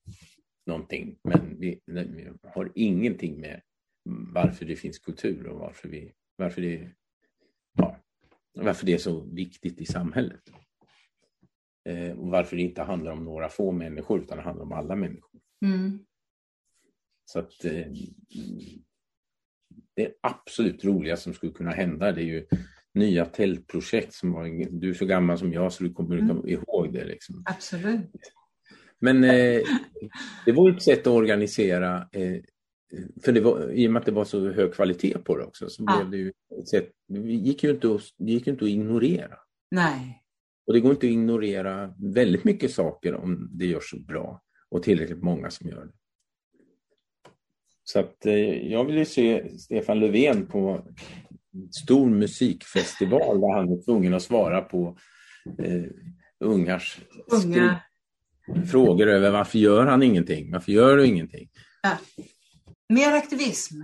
någonting. 0.65 1.19
Men 1.23 1.59
vi, 1.59 1.81
vi, 1.85 2.29
har 2.43 2.71
ingenting 2.75 3.39
med 3.39 3.61
varför 4.33 4.65
det 4.65 4.75
finns 4.75 4.99
kultur 4.99 5.47
och 5.47 5.59
varför, 5.59 5.89
vi, 5.89 6.13
varför, 6.35 6.61
det, 6.61 6.89
ja, 7.73 7.97
varför 8.53 8.85
det 8.85 8.93
är 8.93 8.97
så 8.97 9.21
viktigt 9.21 9.81
i 9.81 9.85
samhället. 9.85 10.51
Eh, 11.89 12.19
och 12.19 12.27
varför 12.27 12.55
det 12.55 12.61
inte 12.61 12.81
handlar 12.81 13.11
om 13.11 13.23
några 13.23 13.49
få 13.49 13.71
människor 13.71 14.21
utan 14.21 14.37
det 14.37 14.43
handlar 14.43 14.65
om 14.65 14.71
alla 14.71 14.95
människor. 14.95 15.41
Mm. 15.65 15.99
Så 17.25 17.39
att 17.39 17.65
eh, 17.65 17.85
det 19.95 20.13
absolut 20.21 20.85
roligaste 20.85 21.23
som 21.23 21.33
skulle 21.33 21.51
kunna 21.51 21.71
hända 21.71 22.11
det 22.11 22.21
är 22.21 22.25
ju 22.25 22.45
nya 22.93 23.25
tältprojekt 23.25 24.13
som 24.13 24.31
var, 24.31 24.79
du 24.79 24.89
är 24.89 24.93
så 24.93 25.05
gammal 25.05 25.37
som 25.37 25.53
jag 25.53 25.73
så 25.73 25.83
du 25.83 25.93
kommer 25.93 26.17
mm. 26.17 26.47
ihåg 26.47 26.93
det. 26.93 27.05
Liksom. 27.05 27.43
Absolut. 27.45 28.11
Men 28.99 29.23
eh, 29.23 29.61
det 30.45 30.51
var 30.51 30.71
ett 30.71 30.83
sätt 30.83 30.99
att 30.99 31.07
organisera, 31.07 32.07
eh, 32.11 32.37
för 33.23 33.31
det 33.31 33.41
var, 33.41 33.71
i 33.71 33.87
och 33.87 33.91
med 33.91 33.99
att 33.99 34.05
det 34.05 34.11
var 34.11 34.25
så 34.25 34.49
hög 34.49 34.73
kvalitet 34.73 35.17
på 35.17 35.37
det 35.37 35.43
också, 35.43 35.69
så 35.69 35.83
ja. 35.87 35.97
blev 35.97 36.11
det 36.11 36.17
ju 36.17 36.33
ett 36.59 36.67
sätt, 36.67 36.91
det 37.07 37.19
gick 37.19 37.63
ju 37.63 37.69
inte 37.69 37.95
att, 37.95 38.01
det 38.17 38.31
gick 38.31 38.47
inte 38.47 38.65
att 38.65 38.71
ignorera. 38.71 39.37
Nej. 39.71 40.20
Och 40.71 40.75
det 40.75 40.81
går 40.81 40.91
inte 40.91 41.07
att 41.07 41.11
ignorera 41.11 41.93
väldigt 41.97 42.43
mycket 42.43 42.71
saker 42.71 43.15
om 43.15 43.49
det 43.51 43.65
görs 43.65 43.93
bra 44.07 44.41
och 44.69 44.83
tillräckligt 44.83 45.23
många 45.23 45.49
som 45.49 45.69
gör 45.69 45.85
det. 45.85 45.93
Så 47.83 47.99
att 47.99 48.25
eh, 48.25 48.71
jag 48.71 48.85
vill 48.85 48.97
ju 48.97 49.05
se 49.05 49.57
Stefan 49.59 49.99
Löfven 49.99 50.47
på 50.47 50.87
stor 51.71 52.09
musikfestival 52.09 53.41
där 53.41 53.53
han 53.53 53.71
är 53.71 53.83
tvungen 53.85 54.13
att 54.13 54.23
svara 54.23 54.61
på 54.61 54.97
eh, 55.59 55.83
ungars 56.39 56.99
Unga. 57.27 57.81
frågor 58.71 59.07
över 59.07 59.31
varför 59.31 59.59
gör 59.59 59.85
han 59.85 60.03
ingenting? 60.03 60.51
Varför 60.51 60.71
gör 60.71 60.97
du 60.97 61.05
ingenting? 61.05 61.49
Ja. 61.83 61.97
Mer 62.89 63.13
aktivism. 63.13 63.75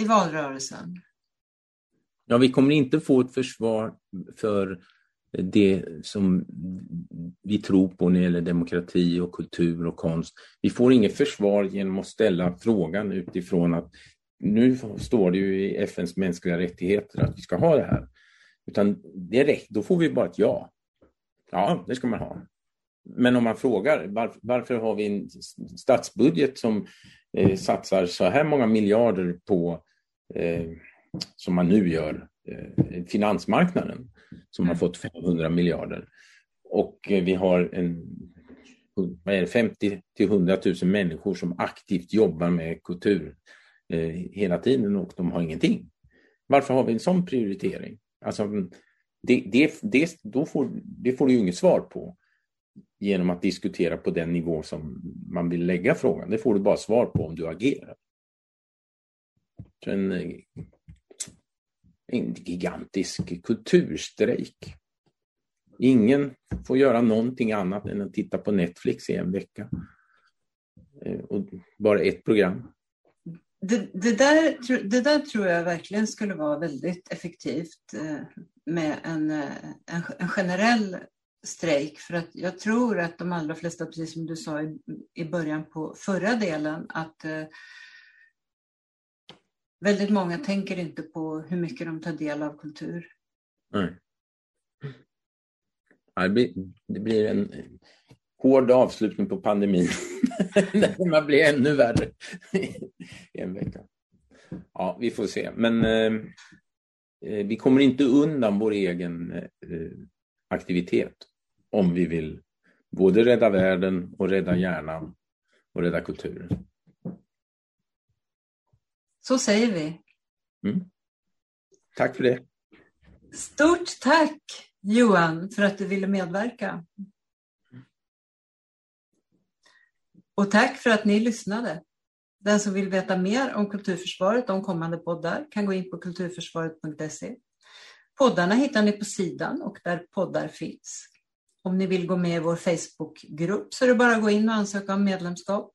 i 0.00 0.04
valrörelsen? 0.04 1.02
Ja, 2.26 2.38
vi 2.38 2.50
kommer 2.50 2.74
inte 2.74 3.00
få 3.00 3.20
ett 3.20 3.34
försvar 3.34 3.94
för 4.36 4.78
det 5.32 5.84
som 6.02 6.46
vi 7.42 7.58
tror 7.58 7.88
på 7.88 8.08
när 8.08 8.20
det 8.20 8.24
gäller 8.24 8.40
demokrati 8.40 9.20
och 9.20 9.32
kultur 9.32 9.86
och 9.86 9.96
konst. 9.96 10.34
Vi 10.62 10.70
får 10.70 10.92
inget 10.92 11.16
försvar 11.16 11.64
genom 11.64 11.98
att 11.98 12.06
ställa 12.06 12.56
frågan 12.56 13.12
utifrån 13.12 13.74
att 13.74 13.90
nu 14.40 14.78
står 14.98 15.30
det 15.30 15.38
ju 15.38 15.60
i 15.60 15.76
FNs 15.76 16.16
mänskliga 16.16 16.58
rättigheter 16.58 17.20
att 17.20 17.38
vi 17.38 17.42
ska 17.42 17.56
ha 17.56 17.76
det 17.76 17.84
här. 17.84 18.08
Utan 18.66 19.02
direkt, 19.14 19.68
då 19.68 19.82
får 19.82 19.96
vi 19.96 20.10
bara 20.10 20.26
ett 20.26 20.38
ja. 20.38 20.70
Ja, 21.50 21.84
det 21.88 21.94
ska 21.94 22.06
man 22.06 22.18
ha. 22.18 22.42
Men 23.04 23.36
om 23.36 23.44
man 23.44 23.56
frågar 23.56 24.06
varför, 24.06 24.40
varför 24.42 24.74
har 24.74 24.94
vi 24.94 25.06
en 25.06 25.28
statsbudget 25.76 26.58
som 26.58 26.86
eh, 27.36 27.56
satsar 27.56 28.06
så 28.06 28.24
här 28.24 28.44
många 28.44 28.66
miljarder 28.66 29.38
på, 29.48 29.82
eh, 30.34 30.66
som 31.36 31.54
man 31.54 31.68
nu 31.68 31.88
gör, 31.88 32.28
finansmarknaden 33.08 34.10
som 34.50 34.64
har 34.64 34.74
mm. 34.74 34.78
fått 34.78 34.96
500 34.96 35.48
miljarder. 35.48 36.08
Och 36.64 37.10
eh, 37.10 37.24
vi 37.24 37.34
har 37.34 37.70
en, 37.72 38.06
vad 38.94 39.34
är 39.34 39.40
det, 39.40 39.46
50 39.46 40.02
till 40.16 40.26
100 40.26 40.58
000 40.64 40.74
människor 40.82 41.34
som 41.34 41.58
aktivt 41.58 42.12
jobbar 42.12 42.50
med 42.50 42.82
kultur 42.82 43.36
eh, 43.88 44.08
hela 44.32 44.58
tiden 44.58 44.96
och 44.96 45.12
de 45.16 45.32
har 45.32 45.42
ingenting. 45.42 45.90
Varför 46.46 46.74
har 46.74 46.84
vi 46.84 46.92
en 46.92 47.00
sån 47.00 47.26
prioritering? 47.26 47.98
Alltså, 48.24 48.48
det, 49.22 49.44
det, 49.52 49.80
det, 49.82 50.16
då 50.22 50.46
får, 50.46 50.70
det 50.84 51.12
får 51.12 51.26
du 51.26 51.32
ju 51.32 51.38
inget 51.38 51.56
svar 51.56 51.80
på 51.80 52.16
genom 53.00 53.30
att 53.30 53.42
diskutera 53.42 53.96
på 53.96 54.10
den 54.10 54.32
nivå 54.32 54.62
som 54.62 55.02
man 55.30 55.48
vill 55.48 55.66
lägga 55.66 55.94
frågan. 55.94 56.30
Det 56.30 56.38
får 56.38 56.54
du 56.54 56.60
bara 56.60 56.76
svar 56.76 57.06
på 57.06 57.26
om 57.26 57.34
du 57.34 57.48
agerar. 57.48 57.96
Så 59.84 59.90
en, 59.90 60.12
en 62.08 62.34
gigantisk 62.34 63.42
kulturstrejk. 63.42 64.74
Ingen 65.78 66.34
får 66.66 66.78
göra 66.78 67.02
någonting 67.02 67.52
annat 67.52 67.86
än 67.86 68.02
att 68.02 68.12
titta 68.12 68.38
på 68.38 68.52
Netflix 68.52 69.10
i 69.10 69.14
en 69.14 69.32
vecka. 69.32 69.68
Eh, 71.04 71.20
och 71.20 71.46
bara 71.78 72.00
ett 72.00 72.24
program. 72.24 72.72
Det, 73.60 73.90
det, 73.92 74.18
där, 74.18 74.58
det 74.88 75.00
där 75.00 75.18
tror 75.18 75.46
jag 75.46 75.64
verkligen 75.64 76.06
skulle 76.06 76.34
vara 76.34 76.58
väldigt 76.58 77.12
effektivt 77.12 77.94
eh, 77.94 78.42
med 78.66 78.96
en, 79.02 79.30
eh, 79.30 79.64
en, 79.86 80.02
en 80.18 80.28
generell 80.28 80.96
strejk. 81.46 81.98
För 81.98 82.14
att 82.14 82.28
jag 82.32 82.58
tror 82.58 82.98
att 82.98 83.18
de 83.18 83.32
allra 83.32 83.54
flesta, 83.54 83.86
precis 83.86 84.12
som 84.12 84.26
du 84.26 84.36
sa 84.36 84.62
i, 84.62 84.78
i 85.14 85.24
början 85.24 85.64
på 85.70 85.94
förra 85.98 86.34
delen, 86.34 86.86
att 86.88 87.24
eh, 87.24 87.44
väldigt 89.80 90.10
många 90.10 90.38
tänker 90.38 90.76
inte 90.76 91.02
på 91.02 91.38
hur 91.38 91.56
mycket 91.56 91.86
de 91.86 92.00
tar 92.00 92.12
del 92.12 92.42
av 92.42 92.58
kultur. 92.58 93.06
Nej. 93.72 93.98
Det 96.14 96.28
blir, 96.28 96.52
det 96.88 97.00
blir 97.00 97.26
en 97.26 97.52
hård 98.38 98.70
avslutning 98.70 99.28
på 99.28 99.36
pandemin. 99.36 99.88
det 100.72 100.96
kommer 100.96 101.22
bli 101.22 101.42
ännu 101.42 101.74
värre 101.74 102.10
i 103.32 103.40
en 103.40 103.54
vecka. 103.54 103.80
Ja, 104.74 104.98
vi 105.00 105.10
får 105.10 105.26
se. 105.26 105.50
Men 105.56 105.84
eh, 105.84 106.12
eh, 107.26 107.46
vi 107.46 107.56
kommer 107.56 107.80
inte 107.80 108.04
undan 108.04 108.58
vår 108.58 108.72
egen 108.72 109.32
eh, 109.32 109.90
aktivitet 110.48 111.14
om 111.70 111.94
vi 111.94 112.06
vill 112.06 112.40
både 112.90 113.24
rädda 113.24 113.50
världen 113.50 114.14
och 114.18 114.28
rädda 114.28 114.56
hjärnan 114.56 115.14
och 115.72 115.82
rädda 115.82 116.00
kulturen. 116.00 116.48
Så 119.28 119.38
säger 119.38 119.72
vi. 119.72 120.00
Mm. 120.68 120.90
Tack 121.96 122.16
för 122.16 122.22
det. 122.22 122.42
Stort 123.32 124.00
tack 124.00 124.42
Johan 124.80 125.50
för 125.50 125.62
att 125.62 125.78
du 125.78 125.86
ville 125.86 126.06
medverka. 126.06 126.84
Och 130.34 130.50
tack 130.50 130.76
för 130.76 130.90
att 130.90 131.04
ni 131.04 131.20
lyssnade. 131.20 131.82
Den 132.40 132.60
som 132.60 132.72
vill 132.72 132.88
veta 132.88 133.16
mer 133.16 133.54
om 133.54 133.70
Kulturförsvaret 133.70 134.50
och 134.50 134.56
om 134.56 134.62
kommande 134.62 134.96
poddar 134.96 135.46
kan 135.50 135.66
gå 135.66 135.72
in 135.72 135.90
på 135.90 135.98
kulturförsvaret.se. 135.98 137.36
Poddarna 138.18 138.54
hittar 138.54 138.82
ni 138.82 138.92
på 138.92 139.04
sidan 139.04 139.62
och 139.62 139.78
där 139.84 140.06
poddar 140.10 140.48
finns. 140.48 141.06
Om 141.62 141.78
ni 141.78 141.86
vill 141.86 142.06
gå 142.06 142.16
med 142.16 142.36
i 142.36 142.38
vår 142.38 142.56
Facebookgrupp 142.56 143.74
så 143.74 143.84
är 143.84 143.88
det 143.88 143.94
bara 143.94 144.16
att 144.16 144.22
gå 144.22 144.30
in 144.30 144.48
och 144.48 144.54
ansöka 144.54 144.94
om 144.94 145.04
medlemskap. 145.04 145.74